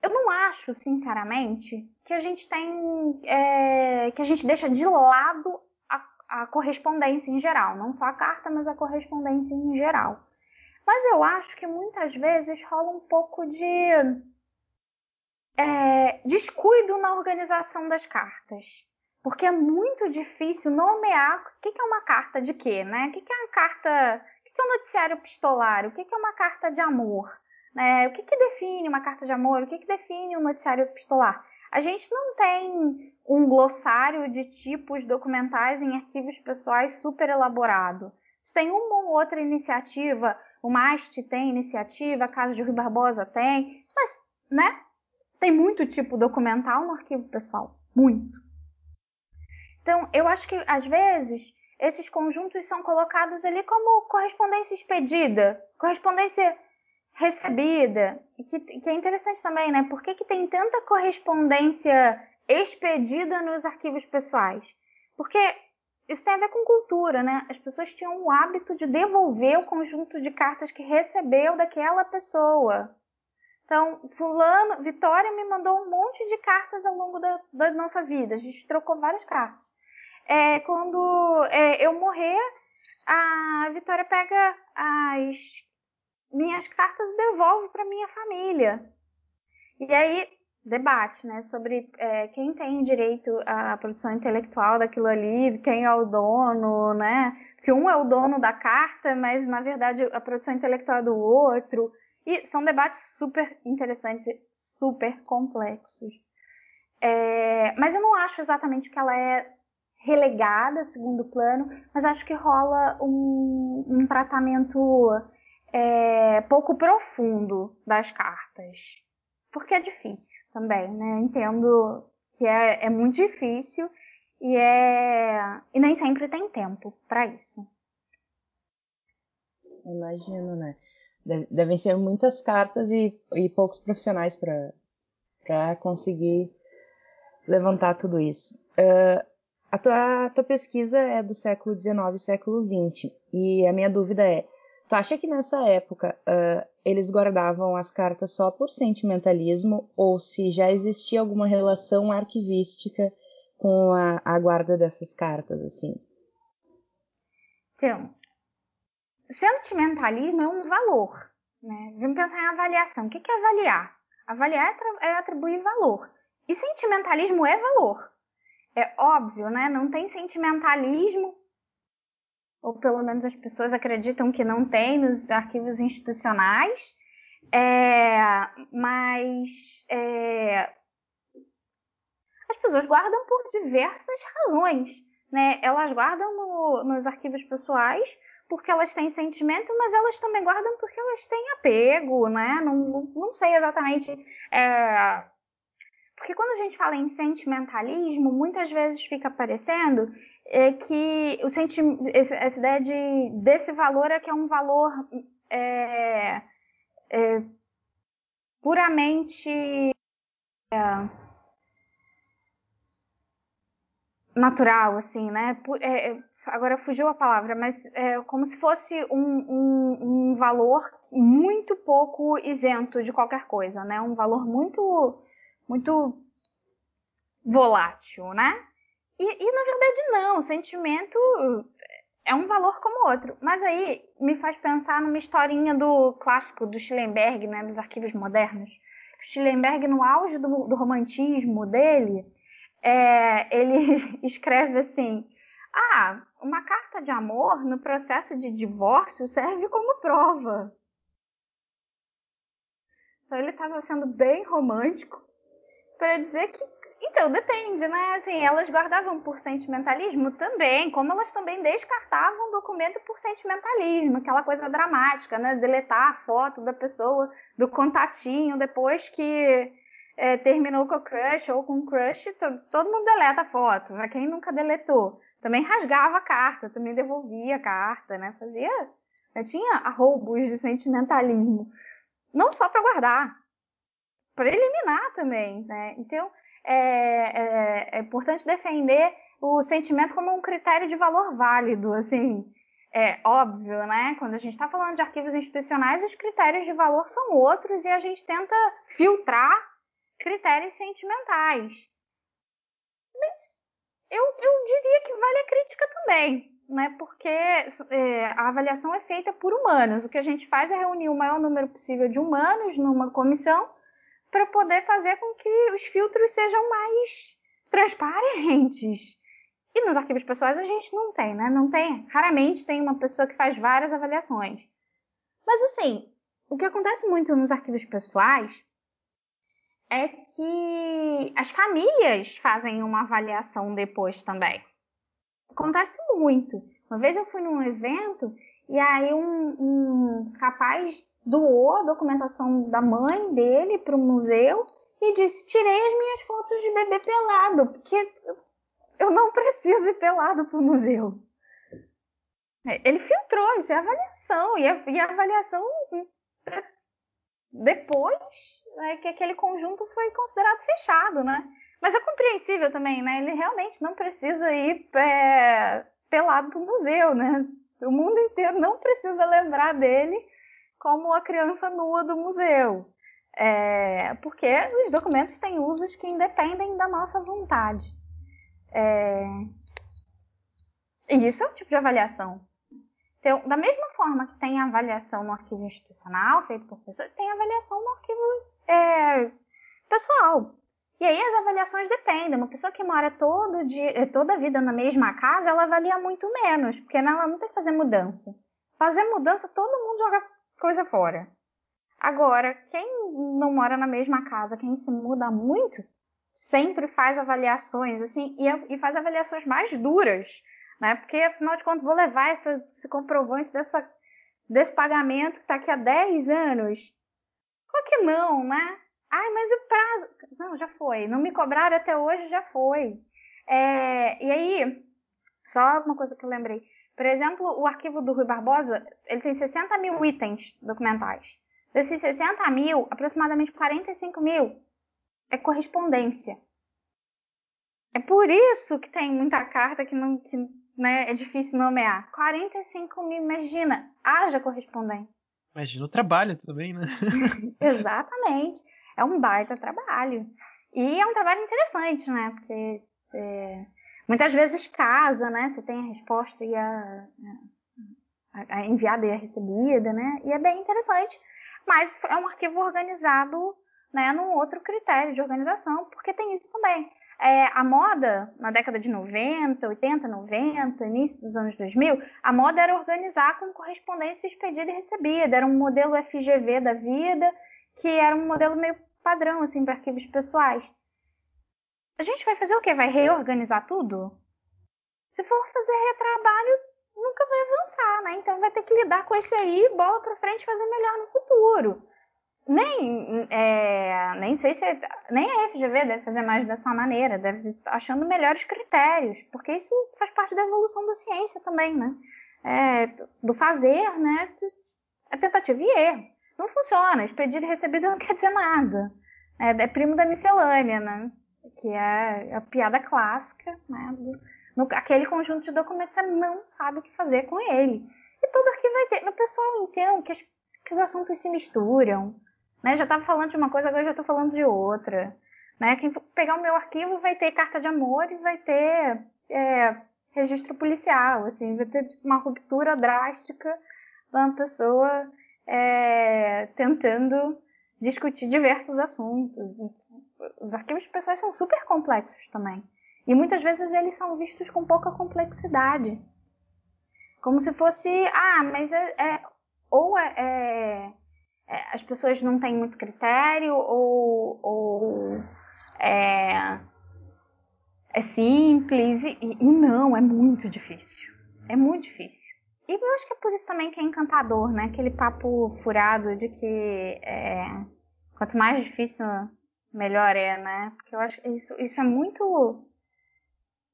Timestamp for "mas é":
178.72-180.72, 217.54-218.18, 361.80-362.00, 461.66-462.16, 548.44-548.94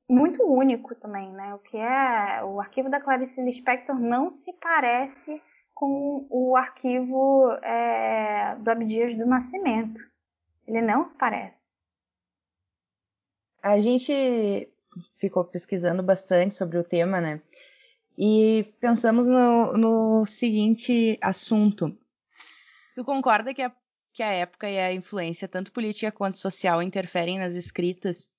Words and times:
muito 0.09 0.43
único 0.43 0.95
também, 0.97 1.31
né? 1.33 1.55
O 1.55 1.59
que 1.59 1.77
é 1.77 2.43
o 2.43 2.61
arquivo 2.61 2.91
da 2.91 3.01
Clarice 3.01 3.41
Lispector 3.41 3.97
não 3.97 4.31
se 4.31 4.53
parece 4.55 5.41
com 5.73 6.27
o 6.29 6.57
arquivo 6.57 7.53
é, 7.63 8.57
do 8.57 8.71
Abdias 8.71 9.15
do 9.15 9.25
Nascimento. 9.25 10.01
Ele 10.67 10.83
não 10.83 11.05
se 11.05 11.17
parece. 11.17 11.81
A 13.63 13.79
gente 13.79 14.69
ficou 15.19 15.45
pesquisando 15.45 16.03
bastante 16.03 16.55
sobre 16.55 16.79
o 16.79 16.85
tema, 16.85 17.21
né? 17.21 17.41
E 18.19 18.75
pensamos 18.81 19.27
no, 19.27 19.73
no 19.75 20.27
seguinte 20.27 21.19
assunto. 21.23 21.97
Tu 22.95 23.05
concorda 23.05 23.55
que 23.55 23.63
a, 23.63 23.73
que 24.12 24.23
a 24.23 24.31
época 24.31 24.68
e 24.68 24.79
a 24.79 24.92
influência, 24.92 25.49
tanto 25.49 25.73
política 25.73 26.12
quanto 26.12 26.38
social, 26.38 26.83
interferem 26.83 27.38
nas 27.38 27.55
escritas? 27.55 28.31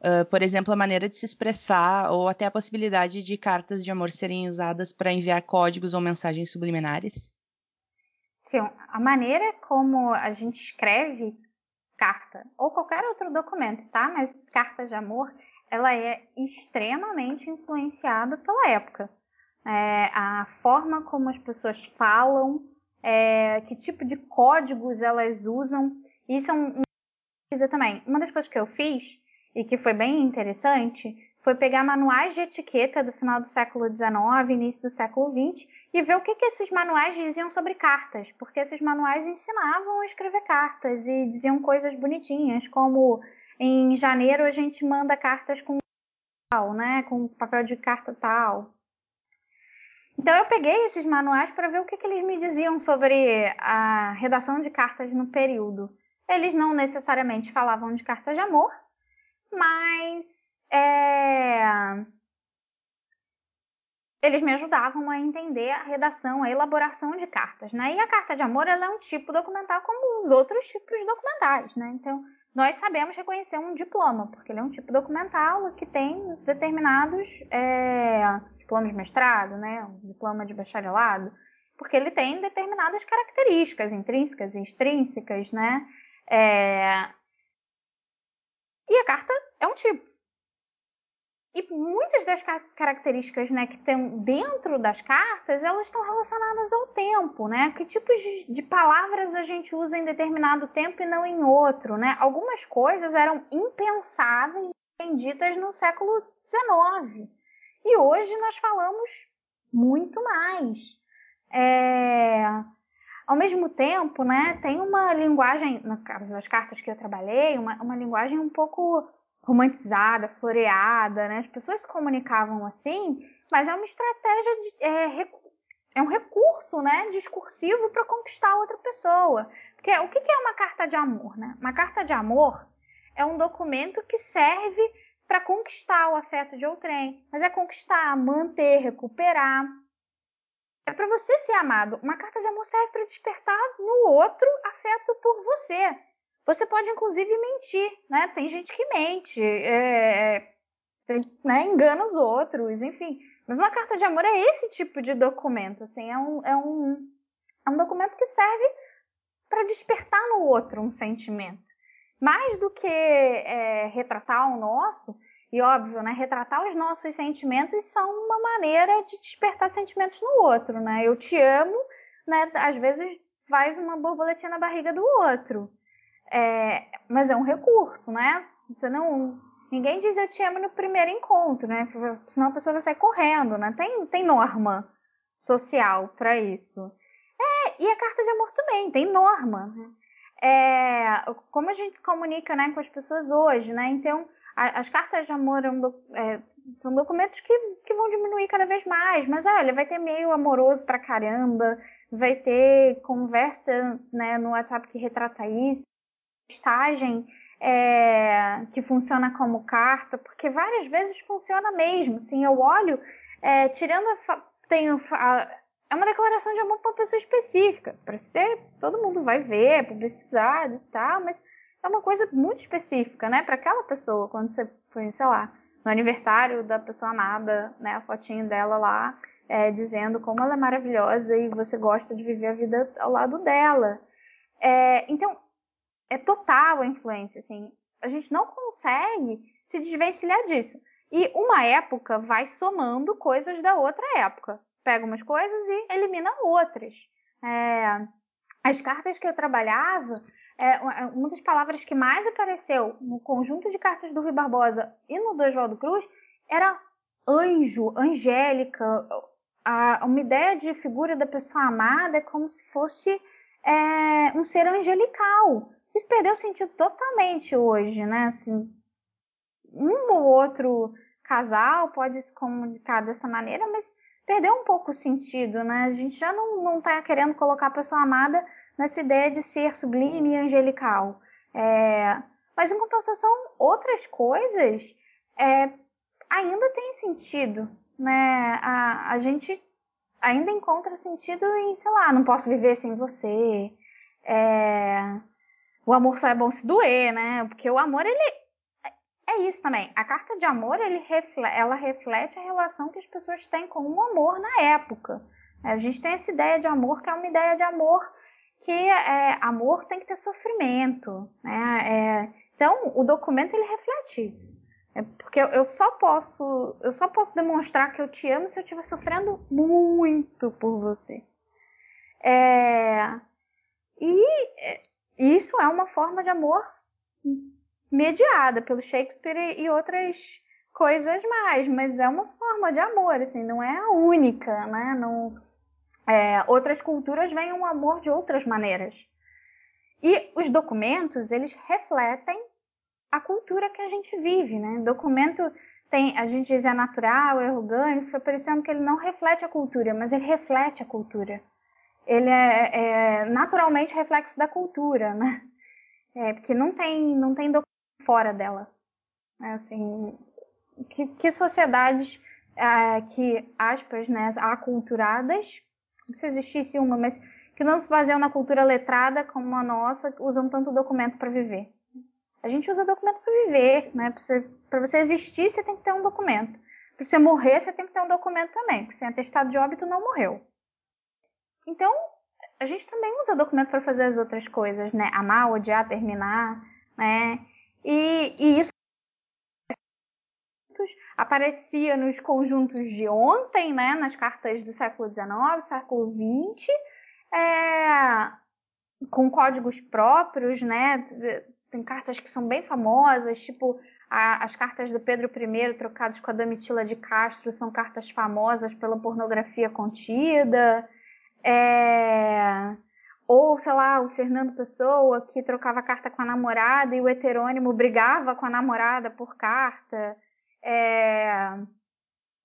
Uh, 0.00 0.24
por 0.30 0.42
exemplo, 0.42 0.72
a 0.72 0.76
maneira 0.76 1.08
de 1.08 1.16
se 1.16 1.26
expressar 1.26 2.10
ou 2.10 2.28
até 2.28 2.46
a 2.46 2.50
possibilidade 2.50 3.22
de 3.22 3.36
cartas 3.36 3.84
de 3.84 3.90
amor 3.90 4.10
serem 4.10 4.48
usadas 4.48 4.92
para 4.92 5.12
enviar 5.12 5.42
códigos 5.42 5.92
ou 5.92 6.00
mensagens 6.00 6.50
subliminares? 6.50 7.32
Sim, 8.50 8.66
a 8.88 8.98
maneira 8.98 9.52
como 9.68 10.12
a 10.14 10.30
gente 10.32 10.60
escreve 10.60 11.38
carta 11.98 12.44
ou 12.56 12.70
qualquer 12.70 13.04
outro 13.04 13.30
documento, 13.30 13.86
tá? 13.90 14.08
Mas 14.08 14.42
cartas 14.50 14.88
de 14.88 14.94
amor, 14.94 15.32
ela 15.70 15.94
é 15.94 16.22
extremamente 16.36 17.48
influenciada 17.48 18.38
pela 18.38 18.70
época 18.70 19.10
é, 19.64 20.10
a 20.14 20.46
forma 20.62 21.02
como 21.02 21.28
as 21.28 21.38
pessoas 21.38 21.84
falam, 21.96 22.62
é, 23.02 23.60
que 23.62 23.74
tipo 23.74 24.04
de 24.04 24.16
códigos 24.16 25.02
elas 25.02 25.46
usam. 25.46 25.92
Isso 26.28 26.50
é 26.50 26.54
um, 26.54 26.80
um 26.80 27.68
também. 27.68 28.02
Uma 28.06 28.20
das 28.20 28.30
coisas 28.30 28.50
que 28.50 28.58
eu 28.58 28.66
fiz 28.66 29.20
e 29.54 29.64
que 29.64 29.76
foi 29.76 29.92
bem 29.92 30.22
interessante 30.22 31.16
foi 31.42 31.54
pegar 31.54 31.82
manuais 31.82 32.34
de 32.34 32.42
etiqueta 32.42 33.02
do 33.02 33.12
final 33.12 33.40
do 33.40 33.46
século 33.46 33.88
XIX, 33.88 34.50
início 34.50 34.82
do 34.82 34.90
século 34.90 35.32
XX 35.32 35.66
e 35.92 36.02
ver 36.02 36.16
o 36.16 36.20
que, 36.20 36.34
que 36.34 36.44
esses 36.44 36.70
manuais 36.70 37.14
diziam 37.14 37.48
sobre 37.50 37.74
cartas, 37.74 38.30
porque 38.32 38.60
esses 38.60 38.80
manuais 38.80 39.26
ensinavam 39.26 40.00
a 40.00 40.04
escrever 40.04 40.42
cartas 40.42 41.06
e 41.06 41.26
diziam 41.26 41.60
coisas 41.60 41.94
bonitinhas, 41.94 42.68
como 42.68 43.20
em 43.58 43.96
janeiro 43.96 44.44
a 44.44 44.50
gente 44.50 44.84
manda 44.84 45.16
cartas 45.16 45.62
com 45.62 45.78
tal, 46.50 46.74
né, 46.74 47.02
com 47.04 47.28
papel 47.28 47.64
de 47.64 47.76
carta 47.76 48.14
tal, 48.14 48.74
Então 50.20 50.36
eu 50.36 50.44
peguei 50.44 50.84
esses 50.84 51.06
manuais 51.06 51.50
para 51.50 51.68
ver 51.68 51.80
o 51.80 51.86
que, 51.86 51.96
que 51.96 52.06
eles 52.06 52.22
me 52.22 52.36
diziam 52.36 52.78
sobre 52.78 53.46
a 53.58 54.12
redação 54.12 54.60
de 54.60 54.68
cartas 54.68 55.10
no 55.10 55.28
período. 55.28 55.90
Eles 56.28 56.52
não 56.52 56.74
necessariamente 56.74 57.50
falavam 57.50 57.94
de 57.94 58.04
cartas 58.04 58.36
de 58.36 58.40
amor, 58.42 58.70
mas 59.50 60.26
é... 60.70 62.04
eles 64.22 64.42
me 64.42 64.52
ajudavam 64.52 65.08
a 65.08 65.18
entender 65.18 65.70
a 65.70 65.84
redação, 65.84 66.42
a 66.42 66.50
elaboração 66.50 67.16
de 67.16 67.26
cartas, 67.26 67.72
né? 67.72 67.94
E 67.94 67.98
a 67.98 68.06
carta 68.06 68.36
de 68.36 68.42
amor 68.42 68.68
ela 68.68 68.84
é 68.84 68.88
um 68.90 68.98
tipo 68.98 69.32
documental 69.32 69.80
como 69.80 70.26
os 70.26 70.30
outros 70.30 70.66
tipos 70.66 71.02
documentais, 71.06 71.74
né? 71.76 71.92
Então 71.94 72.22
nós 72.54 72.76
sabemos 72.76 73.16
reconhecer 73.16 73.58
um 73.58 73.72
diploma, 73.72 74.26
porque 74.26 74.52
ele 74.52 74.60
é 74.60 74.62
um 74.62 74.70
tipo 74.70 74.92
documental 74.92 75.72
que 75.72 75.86
tem 75.86 76.34
determinados 76.44 77.42
é, 77.50 78.38
diploma 78.70 78.86
de 78.86 78.94
mestrado, 78.94 79.56
né, 79.56 79.82
um 79.84 79.98
diploma 80.06 80.46
de 80.46 80.54
bacharelado, 80.54 81.32
porque 81.76 81.96
ele 81.96 82.10
tem 82.12 82.40
determinadas 82.40 83.04
características 83.04 83.92
intrínsecas 83.92 84.54
e 84.54 84.62
extrínsecas, 84.62 85.50
né? 85.50 85.84
É... 86.30 87.08
E 88.88 88.96
a 89.00 89.04
carta 89.04 89.32
é 89.58 89.66
um 89.66 89.74
tipo. 89.74 90.08
E 91.52 91.66
muitas 91.68 92.24
das 92.24 92.44
características 92.76 93.50
né, 93.50 93.66
que 93.66 93.74
estão 93.74 94.18
dentro 94.20 94.78
das 94.78 95.02
cartas, 95.02 95.64
elas 95.64 95.86
estão 95.86 96.00
relacionadas 96.04 96.72
ao 96.72 96.86
tempo, 96.88 97.48
né? 97.48 97.72
Que 97.72 97.84
tipos 97.84 98.16
de, 98.48 98.62
palavras 98.62 99.34
a 99.34 99.42
gente 99.42 99.74
usa 99.74 99.98
em 99.98 100.04
determinado 100.04 100.68
tempo 100.68 101.02
e 101.02 101.06
não 101.06 101.26
em 101.26 101.42
outro, 101.42 101.96
né? 101.96 102.16
Algumas 102.20 102.64
coisas 102.64 103.14
eram 103.14 103.44
impensáveis 103.50 104.70
ditas 105.16 105.56
no 105.56 105.72
século 105.72 106.22
XIX. 106.44 107.28
E 107.84 107.96
hoje 107.96 108.36
nós 108.38 108.56
falamos 108.56 109.10
muito 109.72 110.22
mais. 110.22 110.98
É... 111.52 112.44
Ao 113.26 113.36
mesmo 113.36 113.68
tempo, 113.68 114.24
né, 114.24 114.58
tem 114.60 114.80
uma 114.80 115.14
linguagem, 115.14 115.80
no 115.84 115.98
caso 116.02 116.32
das 116.32 116.48
cartas 116.48 116.80
que 116.80 116.90
eu 116.90 116.96
trabalhei, 116.96 117.56
uma, 117.58 117.80
uma 117.80 117.96
linguagem 117.96 118.38
um 118.38 118.48
pouco 118.48 119.08
romantizada, 119.44 120.28
floreada, 120.40 121.28
né? 121.28 121.38
As 121.38 121.46
pessoas 121.46 121.80
se 121.80 121.88
comunicavam 121.88 122.66
assim, 122.66 123.24
mas 123.50 123.68
é 123.68 123.74
uma 123.74 123.84
estratégia 123.84 124.60
de, 124.60 124.84
é, 124.84 125.28
é 125.94 126.02
um 126.02 126.06
recurso, 126.06 126.80
né, 126.82 127.08
discursivo 127.10 127.90
para 127.90 128.04
conquistar 128.04 128.54
outra 128.56 128.76
pessoa. 128.78 129.48
Porque 129.76 129.96
o 129.96 130.08
que 130.08 130.18
é 130.18 130.38
uma 130.38 130.54
carta 130.54 130.86
de 130.86 130.96
amor, 130.96 131.36
né? 131.38 131.56
Uma 131.60 131.72
carta 131.72 132.04
de 132.04 132.12
amor 132.12 132.66
é 133.16 133.24
um 133.24 133.38
documento 133.38 134.02
que 134.06 134.18
serve 134.18 134.82
para 135.30 135.40
conquistar 135.40 136.10
o 136.10 136.16
afeto 136.16 136.56
de 136.56 136.66
outrem, 136.66 137.24
mas 137.30 137.40
é 137.40 137.48
conquistar, 137.48 138.16
manter, 138.16 138.78
recuperar. 138.78 139.64
É 140.84 140.92
para 140.92 141.06
você 141.06 141.38
ser 141.38 141.52
amado. 141.52 142.00
Uma 142.02 142.16
carta 142.16 142.40
de 142.40 142.48
amor 142.48 142.64
serve 142.64 142.90
para 142.90 143.04
despertar 143.04 143.60
no 143.78 144.08
outro 144.08 144.48
afeto 144.64 145.14
por 145.22 145.44
você. 145.44 145.96
Você 146.44 146.66
pode, 146.66 146.90
inclusive, 146.90 147.30
mentir, 147.38 147.92
né? 148.10 148.26
Tem 148.34 148.48
gente 148.48 148.72
que 148.72 148.84
mente, 148.86 149.40
é, 149.40 150.52
né, 151.44 151.62
engana 151.62 152.06
os 152.06 152.14
outros, 152.14 152.82
enfim. 152.82 153.20
Mas 153.46 153.56
uma 153.56 153.70
carta 153.70 153.96
de 153.96 154.04
amor 154.04 154.24
é 154.24 154.36
esse 154.50 154.68
tipo 154.70 155.00
de 155.00 155.14
documento, 155.14 155.84
assim, 155.84 156.10
é 156.10 156.18
um, 156.18 156.44
é 156.44 156.56
um, 156.56 157.08
é 157.68 157.70
um 157.70 157.76
documento 157.76 158.16
que 158.16 158.26
serve 158.26 158.68
para 159.48 159.62
despertar 159.62 160.28
no 160.30 160.40
outro 160.40 160.82
um 160.82 160.90
sentimento 160.90 161.69
mais 162.20 162.58
do 162.58 162.70
que 162.70 162.86
é, 162.86 163.86
retratar 163.86 164.52
o 164.52 164.60
nosso, 164.60 165.16
e 165.52 165.60
óbvio, 165.60 166.02
né, 166.02 166.12
retratar 166.12 166.64
os 166.64 166.74
nossos 166.74 167.14
sentimentos 167.14 167.84
são 167.84 168.08
uma 168.08 168.38
maneira 168.40 169.02
de 169.02 169.18
despertar 169.18 169.68
sentimentos 169.68 170.20
no 170.20 170.44
outro, 170.44 170.78
né? 170.80 171.04
Eu 171.04 171.16
te 171.16 171.36
amo, 171.40 171.76
né? 172.26 172.50
Às 172.54 172.76
vezes 172.76 173.18
faz 173.48 173.76
uma 173.76 173.96
borboletinha 173.96 174.50
na 174.50 174.58
barriga 174.58 174.92
do 174.92 175.04
outro. 175.04 175.68
É, 176.32 176.86
mas 177.08 177.30
é 177.30 177.36
um 177.36 177.42
recurso, 177.42 178.12
né? 178.12 178.46
Você 178.68 178.88
não, 178.88 179.40
ninguém 179.72 179.98
diz 179.98 180.16
eu 180.16 180.28
te 180.28 180.40
amo 180.44 180.60
no 180.60 180.70
primeiro 180.70 181.10
encontro, 181.10 181.66
né? 181.66 181.88
Senão 182.28 182.48
a 182.48 182.52
pessoa 182.52 182.74
vai 182.74 182.82
sair 182.82 182.94
correndo, 182.94 183.58
né? 183.58 183.74
Tem, 183.76 184.06
tem 184.06 184.24
norma 184.24 184.88
social 185.36 186.14
para 186.16 186.38
isso. 186.38 186.92
É, 187.40 187.82
e 187.82 187.90
a 187.90 187.96
carta 187.96 188.22
de 188.22 188.30
amor 188.30 188.52
também 188.52 188.90
tem 188.92 189.10
norma. 189.10 189.66
Né? 189.74 189.90
É, 190.42 191.24
como 191.50 191.70
a 191.70 191.74
gente 191.74 191.96
se 191.96 192.02
comunica 192.02 192.56
né, 192.56 192.70
com 192.72 192.80
as 192.80 192.88
pessoas 192.88 193.30
hoje, 193.30 193.72
né? 193.72 193.88
Então, 193.90 194.26
a, 194.56 194.80
as 194.80 194.88
cartas 194.88 195.26
de 195.26 195.32
amor 195.32 195.64
é 195.64 195.70
um, 195.70 195.94
é, 196.14 196.40
são 196.76 196.94
documentos 196.94 197.40
que, 197.40 197.56
que 197.84 197.94
vão 197.94 198.08
diminuir 198.08 198.48
cada 198.48 198.66
vez 198.66 198.84
mais, 198.84 199.26
mas 199.26 199.44
olha, 199.46 199.72
vai 199.72 199.86
ter 199.86 199.98
meio 199.98 200.32
amoroso 200.32 200.84
pra 200.84 200.98
caramba, 200.98 201.78
vai 202.10 202.34
ter 202.36 203.00
conversa 203.02 204.00
né, 204.12 204.38
no 204.38 204.50
WhatsApp 204.50 204.88
que 204.88 204.98
retrata 204.98 205.46
isso, 205.46 205.84
postagem 206.48 207.26
é, 207.60 208.66
que 208.72 208.80
funciona 208.82 209.36
como 209.36 209.64
carta, 209.64 210.16
porque 210.16 210.48
várias 210.48 210.86
vezes 210.86 211.20
funciona 211.20 211.70
mesmo. 211.72 212.16
Assim, 212.16 212.44
eu 212.44 212.58
olho, 212.58 212.98
é, 213.42 213.68
tirando 213.68 214.06
a, 214.28 214.42
tenho 214.68 215.00
a, 215.10 215.48
é 215.90 215.94
uma 215.96 216.06
declaração 216.06 216.54
de 216.54 216.60
amor 216.60 216.78
para 216.78 216.92
uma 216.92 216.96
pessoa 216.96 217.18
específica. 217.18 217.98
Para 218.04 218.16
ser, 218.16 218.60
todo 218.80 219.02
mundo 219.02 219.24
vai 219.24 219.42
ver, 219.42 219.88
publicidade 219.88 220.76
e 220.76 220.90
tal, 220.92 221.20
mas 221.22 221.40
é 221.82 221.88
uma 221.88 222.00
coisa 222.00 222.28
muito 222.32 222.58
específica, 222.58 223.28
né? 223.28 223.42
Para 223.42 223.56
aquela 223.56 223.82
pessoa, 223.82 224.28
quando 224.28 224.50
você 224.50 224.70
foi, 224.90 225.10
sei 225.10 225.26
lá, 225.26 225.52
no 225.84 225.90
aniversário 225.90 226.62
da 226.62 226.78
pessoa 226.78 227.10
amada, 227.10 227.74
né? 227.80 227.96
A 227.96 228.00
fotinho 228.02 228.48
dela 228.48 228.78
lá, 228.78 229.18
é, 229.48 229.72
dizendo 229.72 230.20
como 230.20 230.40
ela 230.40 230.54
é 230.54 230.56
maravilhosa 230.56 231.36
e 231.36 231.48
você 231.48 231.76
gosta 231.76 232.14
de 232.14 232.22
viver 232.22 232.46
a 232.46 232.54
vida 232.54 232.92
ao 233.00 233.10
lado 233.10 233.38
dela. 233.38 234.00
É, 234.60 235.10
então, 235.12 235.36
é 236.08 236.18
total 236.18 236.82
a 236.82 236.86
influência, 236.86 237.40
assim. 237.40 237.68
A 238.00 238.06
gente 238.06 238.32
não 238.32 238.46
consegue 238.46 239.40
se 239.66 239.80
desvencilhar 239.80 240.44
disso. 240.44 240.80
E 241.10 241.32
uma 241.34 241.64
época 241.64 242.20
vai 242.20 242.46
somando 242.46 243.16
coisas 243.16 243.60
da 243.60 243.74
outra 243.74 244.06
época 244.18 244.60
pega 244.84 245.04
umas 245.04 245.22
coisas 245.22 245.68
e 245.68 245.86
elimina 245.92 246.30
outras. 246.42 246.94
É, 247.44 248.06
as 248.62 248.80
cartas 248.80 249.18
que 249.18 249.26
eu 249.26 249.34
trabalhava, 249.34 250.22
é, 250.58 250.78
uma 251.14 251.28
das 251.28 251.40
palavras 251.40 251.84
que 251.84 251.94
mais 251.94 252.26
apareceu 252.26 252.96
no 253.00 253.18
conjunto 253.20 253.70
de 253.70 253.78
cartas 253.78 254.12
do 254.12 254.20
Rui 254.20 254.32
Barbosa 254.32 254.92
e 255.08 255.18
no 255.18 255.34
do 255.34 255.42
Oswaldo 255.42 255.76
Cruz 255.76 256.06
era 256.48 256.78
anjo, 257.26 257.94
angélica. 257.96 259.08
A, 259.64 260.04
uma 260.04 260.20
ideia 260.20 260.56
de 260.56 260.74
figura 260.74 261.16
da 261.16 261.26
pessoa 261.26 261.64
amada 261.64 262.18
é 262.18 262.20
como 262.20 262.48
se 262.48 262.70
fosse 262.70 263.20
é, 263.64 264.36
um 264.36 264.44
ser 264.44 264.66
angelical. 264.66 265.72
Isso 265.94 266.06
perdeu 266.06 266.36
sentido 266.36 266.70
totalmente 266.72 267.56
hoje, 267.56 268.04
né? 268.04 268.26
Assim, 268.26 268.72
um 269.72 270.12
ou 270.12 270.24
outro 270.24 270.94
casal 271.24 271.90
pode 271.90 272.20
se 272.20 272.32
comunicar 272.32 273.02
dessa 273.02 273.28
maneira, 273.28 273.66
mas 273.68 273.84
perdeu 274.30 274.54
um 274.54 274.64
pouco 274.64 274.92
o 274.92 274.94
sentido, 274.94 275.64
né? 275.64 275.86
A 275.86 275.90
gente 275.90 276.16
já 276.16 276.32
não, 276.32 276.62
não 276.62 276.80
tá 276.80 277.02
querendo 277.02 277.34
colocar 277.34 277.66
a 277.66 277.72
pessoa 277.72 278.00
amada 278.00 278.46
nessa 278.78 279.00
ideia 279.00 279.28
de 279.28 279.42
ser 279.42 279.74
sublime 279.74 280.30
e 280.30 280.36
angelical. 280.36 281.20
É, 281.52 282.16
mas 282.56 282.70
em 282.70 282.78
compensação, 282.78 283.28
outras 283.58 284.06
coisas 284.06 284.94
é, 285.36 285.70
ainda 286.30 286.70
têm 286.70 286.92
sentido, 286.92 287.68
né? 287.98 288.60
A, 288.62 289.10
a 289.14 289.18
gente 289.18 289.60
ainda 290.20 290.52
encontra 290.52 290.94
sentido 290.94 291.44
em, 291.44 291.74
sei 291.74 291.90
lá, 291.90 292.12
não 292.12 292.22
posso 292.22 292.48
viver 292.48 292.76
sem 292.76 292.94
você. 292.94 293.72
É, 294.24 295.20
o 295.84 295.92
amor 295.92 296.18
só 296.18 296.28
é 296.28 296.36
bom 296.36 296.52
se 296.52 296.64
doer, 296.64 297.12
né? 297.12 297.46
Porque 297.48 297.68
o 297.68 297.78
amor, 297.78 298.06
ele, 298.06 298.32
é 299.30 299.48
isso 299.48 299.62
também. 299.62 299.90
A 299.94 300.04
carta 300.04 300.36
de 300.36 300.44
amor, 300.44 300.78
reflete, 300.78 301.38
ela 301.38 301.74
reflete 301.74 302.38
a 302.38 302.42
relação 302.42 302.88
que 302.88 302.98
as 302.98 303.06
pessoas 303.06 303.46
têm 303.46 303.66
com 303.66 303.80
o 303.80 304.00
amor 304.00 304.38
na 304.38 304.62
época. 304.62 305.22
A 305.62 305.76
gente 305.76 306.00
tem 306.00 306.12
essa 306.12 306.30
ideia 306.30 306.58
de 306.58 306.66
amor 306.66 307.02
que 307.02 307.10
é 307.10 307.14
uma 307.14 307.26
ideia 307.26 307.56
de 307.56 307.62
amor 307.62 308.10
que 308.62 308.70
é, 308.70 309.38
amor 309.40 309.84
tem 309.86 310.00
que 310.00 310.06
ter 310.06 310.16
sofrimento. 310.16 311.30
Né? 311.42 311.80
É, 311.86 312.40
então, 312.54 312.92
o 312.94 313.04
documento 313.04 313.54
ele 313.54 313.66
reflete 313.66 314.26
isso. 314.28 314.60
É 314.94 315.02
porque 315.02 315.40
eu, 315.40 315.64
só 315.64 315.92
posso 315.92 316.76
eu 316.80 316.90
só 316.90 317.06
posso 317.06 317.34
demonstrar 317.34 317.92
que 317.92 318.02
eu 318.02 318.08
te 318.08 318.28
amo 318.30 318.48
se 318.48 318.58
eu 318.58 318.64
estiver 318.64 318.82
sofrendo 318.82 319.40
muito 319.50 320.50
por 320.50 320.80
você. 320.80 321.22
É, 322.22 323.20
e 324.00 324.26
é, 324.58 324.82
isso 325.16 325.58
é 325.60 325.68
uma 325.68 325.86
forma 325.86 326.24
de 326.24 326.28
amor 326.28 326.62
mediada 327.90 328.62
pelo 328.62 328.80
Shakespeare 328.80 329.58
e 329.58 329.68
outras 329.68 330.40
coisas 330.72 331.22
mais, 331.24 331.66
mas 331.66 331.98
é 331.98 332.08
uma 332.08 332.26
forma 332.26 332.72
de 332.72 332.80
amor, 332.80 333.20
assim, 333.20 333.42
não 333.42 333.62
é 333.62 333.76
a 333.76 333.90
única, 333.90 334.66
né? 334.66 334.96
Não, 334.98 335.36
é, 336.06 336.44
outras 336.46 336.80
culturas 336.80 337.32
veem 337.32 337.52
o 337.52 337.66
amor 337.66 338.00
de 338.00 338.10
outras 338.10 338.44
maneiras. 338.44 339.06
E 340.02 340.30
os 340.34 340.48
documentos, 340.48 341.30
eles 341.30 341.52
refletem 341.68 342.40
a 343.10 343.20
cultura 343.20 343.68
que 343.70 343.82
a 343.82 343.88
gente 343.88 344.16
vive, 344.18 344.58
né? 344.58 344.78
Documento 344.80 345.42
tem, 345.90 346.16
a 346.16 346.26
gente 346.26 346.46
diz 346.46 346.64
é 346.64 346.72
natural, 346.72 347.40
é 347.40 347.52
orgânico, 347.52 348.10
foi 348.10 348.20
parecendo 348.20 348.62
que 348.62 348.70
ele 348.70 348.80
não 348.80 348.96
reflete 348.96 349.44
a 349.44 349.48
cultura, 349.48 349.92
mas 349.92 350.12
ele 350.12 350.24
reflete 350.24 350.82
a 350.82 350.86
cultura. 350.86 351.42
Ele 352.06 352.30
é, 352.30 352.70
é 352.72 353.24
naturalmente 353.26 353.94
reflexo 353.94 354.38
da 354.38 354.46
cultura, 354.46 355.12
né? 355.14 355.42
É, 356.14 356.32
porque 356.32 356.54
não 356.54 356.72
tem, 356.72 357.14
não 357.16 357.34
tem 357.34 357.52
fora 358.04 358.32
dela. 358.32 358.70
É 359.42 359.52
assim, 359.52 360.18
que, 360.90 361.06
que 361.06 361.30
sociedades 361.30 362.20
é, 362.56 363.00
que, 363.02 363.54
aspas, 363.58 364.08
né, 364.08 364.32
aculturadas, 364.36 365.62
se 366.12 366.26
existisse 366.26 366.78
uma, 366.78 366.96
mas 366.96 367.18
que 367.56 367.64
não 367.64 367.80
se 367.80 367.88
baseiam 367.88 368.18
na 368.18 368.30
cultura 368.30 368.64
letrada 368.64 369.22
como 369.24 369.54
a 369.54 369.62
nossa, 369.62 370.14
usam 370.18 370.48
tanto 370.48 370.72
documento 370.72 371.18
para 371.18 371.30
viver. 371.30 371.72
A 372.42 372.48
gente 372.48 372.70
usa 372.70 372.84
documento 372.84 373.20
para 373.20 373.44
viver, 373.44 373.90
né? 373.94 374.10
Para 374.10 374.22
você, 374.22 374.50
você, 374.80 374.98
existir, 374.98 375.50
você 375.50 375.62
tem 375.62 375.76
que 375.76 375.82
ter 375.82 375.92
um 375.92 376.02
documento. 376.02 376.58
Para 376.96 377.04
você 377.04 377.18
morrer, 377.18 377.60
você 377.60 377.72
tem 377.72 377.86
que 377.86 377.92
ter 377.92 378.00
um 378.00 378.08
documento 378.08 378.52
também, 378.52 378.84
porque 378.84 378.96
sem 378.96 379.08
atestado 379.08 379.50
de 379.50 379.58
óbito 379.58 379.84
não 379.84 380.00
morreu. 380.00 380.40
Então, 381.66 381.92
a 382.58 382.64
gente 382.64 382.86
também 382.88 383.14
usa 383.20 383.36
documento 383.36 383.68
para 383.68 383.82
fazer 383.82 384.04
as 384.04 384.16
outras 384.16 384.48
coisas, 384.48 384.92
né? 384.92 385.10
Amar, 385.12 385.52
odiar, 385.52 385.86
terminar, 385.86 386.62
né? 386.96 387.44
E, 387.84 388.34
e 388.38 388.60
isso 388.60 388.70
aparecia 391.16 391.96
nos 391.96 392.18
conjuntos 392.18 392.88
de 392.88 393.06
ontem, 393.08 393.72
né? 393.72 393.94
Nas 393.94 394.16
cartas 394.16 394.62
do 394.62 394.72
século 394.72 395.12
XIX, 395.12 395.64
século 395.66 396.12
XX, 396.54 396.68
é, 397.34 398.32
com 399.10 399.30
códigos 399.30 399.80
próprios, 399.80 400.62
né? 400.62 401.04
tem 401.70 401.84
cartas 401.84 402.18
que 402.18 402.28
são 402.28 402.48
bem 402.48 402.62
famosas, 402.62 403.40
tipo 403.40 403.78
a, 404.10 404.44
as 404.44 404.56
cartas 404.56 404.90
do 404.90 404.98
Pedro 404.98 405.30
I 405.32 405.74
trocadas 405.74 406.18
com 406.18 406.30
a 406.30 406.34
Domitila 406.34 406.84
de 406.84 406.96
Castro 406.96 407.52
são 407.52 407.70
cartas 407.70 408.10
famosas 408.10 408.74
pela 408.74 408.98
pornografia 408.98 409.70
contida. 409.70 410.88
É... 411.44 412.76
Ou, 413.32 413.56
sei 413.60 413.72
lá, 413.72 414.00
o 414.00 414.08
Fernando 414.08 414.56
Pessoa, 414.56 415.20
que 415.20 415.40
trocava 415.40 415.80
carta 415.84 416.10
com 416.10 416.20
a 416.20 416.24
namorada 416.24 416.96
e 416.96 417.00
o 417.00 417.08
heterônimo 417.08 417.72
brigava 417.72 418.34
com 418.34 418.44
a 418.44 418.50
namorada 418.50 419.08
por 419.08 419.36
carta. 419.36 420.16
É... 420.60 421.56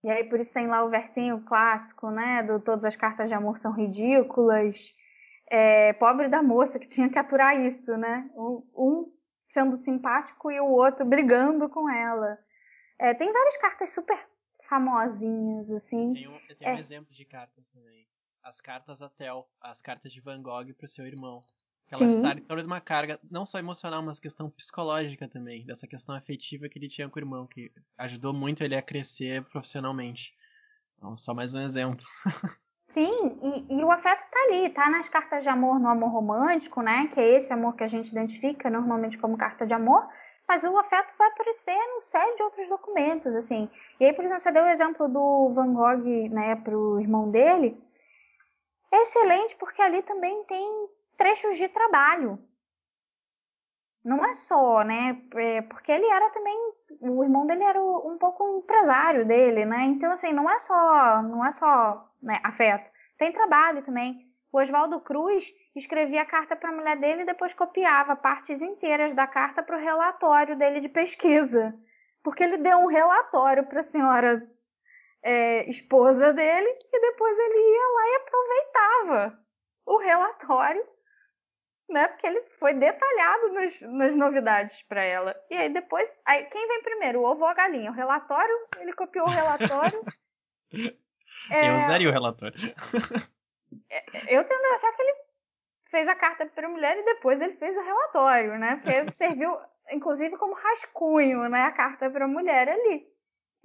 E 0.03 0.11
aí, 0.11 0.23
por 0.25 0.39
isso 0.39 0.53
tem 0.53 0.67
lá 0.67 0.83
o 0.83 0.89
versinho 0.91 1.41
clássico, 1.41 2.11
né? 2.11 2.43
Do 2.43 2.59
todas 2.59 2.85
as 2.85 2.95
cartas 2.95 3.27
de 3.27 3.33
amor 3.33 3.57
são 3.57 3.71
ridículas. 3.71 4.95
É, 5.49 5.91
pobre 5.93 6.27
da 6.27 6.43
moça 6.43 6.77
que 6.77 6.87
tinha 6.87 7.09
que 7.09 7.17
aturar 7.17 7.59
isso, 7.65 7.97
né? 7.97 8.29
Um 8.35 9.11
sendo 9.49 9.75
simpático 9.75 10.51
e 10.51 10.59
o 10.59 10.67
outro 10.67 11.03
brigando 11.03 11.67
com 11.67 11.89
ela. 11.89 12.37
É, 12.99 13.15
tem 13.15 13.33
várias 13.33 13.57
cartas 13.57 13.89
super 13.89 14.19
famosinhas, 14.69 15.71
assim. 15.71 16.13
Tem 16.13 16.27
um, 16.27 16.37
tem 16.59 16.67
um 16.67 16.75
é. 16.75 16.79
exemplo 16.79 17.11
de 17.11 17.25
cartas 17.25 17.73
também. 17.73 18.05
As 18.45 18.61
cartas 18.61 19.01
a 19.01 19.09
Tel, 19.09 19.49
as 19.59 19.81
cartas 19.81 20.13
de 20.13 20.21
Van 20.21 20.39
Gogh 20.39 20.71
pro 20.77 20.87
seu 20.87 21.07
irmão. 21.07 21.43
Ela 21.89 22.05
está 22.05 22.35
toda 22.47 22.63
uma 22.63 22.79
carga, 22.79 23.19
não 23.29 23.43
só 23.43 23.57
emocional, 23.57 24.03
mas 24.03 24.19
questão 24.19 24.51
psicológica 24.51 25.27
também, 25.27 25.65
dessa 25.65 25.87
questão 25.87 26.13
afetiva 26.13 26.69
que 26.69 26.77
ele 26.77 26.87
tinha 26.87 27.09
com 27.09 27.17
o 27.17 27.21
irmão, 27.21 27.47
que 27.47 27.71
ajudou 27.97 28.35
muito 28.35 28.63
ele 28.63 28.75
a 28.75 28.83
crescer 28.83 29.43
profissionalmente. 29.45 30.31
Então, 30.95 31.17
só 31.17 31.33
mais 31.33 31.55
um 31.55 31.59
exemplo. 31.59 32.05
Sim, 32.89 33.39
e, 33.41 33.79
e, 33.79 33.83
o 33.83 33.91
afeto 33.91 34.19
está 34.19 34.39
ali, 34.43 34.69
tá 34.69 34.91
nas 34.91 35.09
cartas 35.09 35.41
de 35.41 35.49
amor 35.49 35.79
no 35.79 35.89
amor 35.89 36.11
romântico, 36.11 36.83
né? 36.83 37.07
Que 37.07 37.19
é 37.19 37.37
esse 37.37 37.51
amor 37.51 37.75
que 37.75 37.83
a 37.83 37.87
gente 37.87 38.11
identifica 38.11 38.69
normalmente 38.69 39.17
como 39.17 39.37
carta 39.37 39.65
de 39.65 39.73
amor, 39.73 40.07
mas 40.47 40.63
o 40.63 40.77
afeto 40.77 41.13
vai 41.17 41.29
aparecer 41.29 41.75
num 41.75 42.03
série 42.03 42.35
de 42.35 42.43
outros 42.43 42.69
documentos, 42.69 43.35
assim. 43.35 43.67
E 43.99 44.05
aí, 44.05 44.13
por 44.13 44.23
exemplo, 44.23 44.43
você 44.43 44.51
deu 44.51 44.63
o 44.63 44.69
exemplo 44.69 45.07
do 45.07 45.49
Van 45.49 45.73
Gogh, 45.73 46.29
né, 46.29 46.55
pro 46.57 47.01
irmão 47.01 47.31
dele. 47.31 47.83
É 48.91 49.01
excelente 49.01 49.55
porque 49.57 49.81
ali 49.81 50.01
também 50.01 50.43
tem 50.45 50.89
trechos 51.17 51.57
de 51.57 51.67
trabalho. 51.67 52.39
Não 54.03 54.23
é 54.23 54.33
só, 54.33 54.83
né? 54.83 55.19
É 55.35 55.61
porque 55.63 55.91
ele 55.91 56.05
era 56.05 56.29
também, 56.29 56.55
o 57.01 57.23
irmão 57.23 57.47
dele 57.47 57.63
era 57.63 57.81
um 57.81 58.17
pouco 58.19 58.59
empresário 58.59 59.25
dele, 59.25 59.65
né? 59.65 59.83
Então 59.85 60.11
assim, 60.11 60.31
não 60.31 60.49
é 60.49 60.59
só, 60.59 61.23
não 61.23 61.43
é 61.43 61.51
só 61.51 62.07
né, 62.21 62.39
afeto. 62.43 62.89
Tem 63.17 63.31
trabalho 63.31 63.83
também. 63.83 64.25
O 64.51 64.59
Oswaldo 64.59 65.01
Cruz 65.01 65.53
escrevia 65.75 66.21
a 66.21 66.25
carta 66.25 66.55
para 66.55 66.69
a 66.69 66.71
mulher 66.71 66.97
dele 66.97 67.23
e 67.23 67.25
depois 67.25 67.53
copiava 67.53 68.15
partes 68.15 68.61
inteiras 68.61 69.13
da 69.13 69.27
carta 69.27 69.61
para 69.61 69.75
o 69.75 69.81
relatório 69.81 70.55
dele 70.55 70.79
de 70.79 70.87
pesquisa. 70.87 71.73
Porque 72.23 72.43
ele 72.43 72.57
deu 72.57 72.77
um 72.77 72.87
relatório 72.87 73.65
para 73.65 73.81
a 73.81 73.83
senhora 73.83 74.47
é, 75.25 75.67
esposa 75.67 76.31
dele 76.31 76.69
e 76.93 77.01
depois 77.01 77.37
ele 77.37 77.57
ia 77.57 77.87
lá 77.93 78.07
e 78.07 78.15
aproveitava 78.15 79.39
o 79.87 79.97
relatório, 79.97 80.87
né? 81.89 82.07
Porque 82.09 82.27
ele 82.27 82.41
foi 82.59 82.75
detalhado 82.75 83.53
nas, 83.53 83.81
nas 83.81 84.15
novidades 84.15 84.83
para 84.83 85.03
ela. 85.03 85.35
E 85.49 85.55
aí 85.55 85.73
depois, 85.73 86.07
aí, 86.25 86.45
quem 86.45 86.67
vem 86.67 86.83
primeiro, 86.83 87.21
o 87.21 87.23
ovo 87.23 87.41
ou 87.41 87.47
a 87.47 87.55
galinha? 87.55 87.89
O 87.89 87.95
relatório, 87.95 88.55
ele 88.77 88.93
copiou 88.93 89.25
o 89.25 89.31
relatório. 89.31 89.99
É... 91.51 91.69
Eu 91.69 91.75
usaria 91.75 92.09
o 92.09 92.11
relatório. 92.11 92.57
É, 93.89 94.35
eu 94.35 94.43
tendo 94.45 94.65
a 94.65 94.75
achar 94.75 94.91
que 94.93 95.01
ele 95.01 95.15
fez 95.91 96.07
a 96.07 96.15
carta 96.15 96.45
para 96.45 96.65
a 96.65 96.69
mulher 96.69 96.97
e 96.97 97.03
depois 97.03 97.41
ele 97.41 97.55
fez 97.57 97.75
o 97.75 97.83
relatório, 97.83 98.57
né? 98.57 98.77
Porque 98.77 99.11
serviu, 99.11 99.55
inclusive, 99.91 100.37
como 100.37 100.55
rascunho, 100.55 101.47
né? 101.49 101.63
A 101.63 101.71
carta 101.71 102.09
para 102.09 102.25
a 102.25 102.27
mulher 102.27 102.69
ali. 102.69 103.05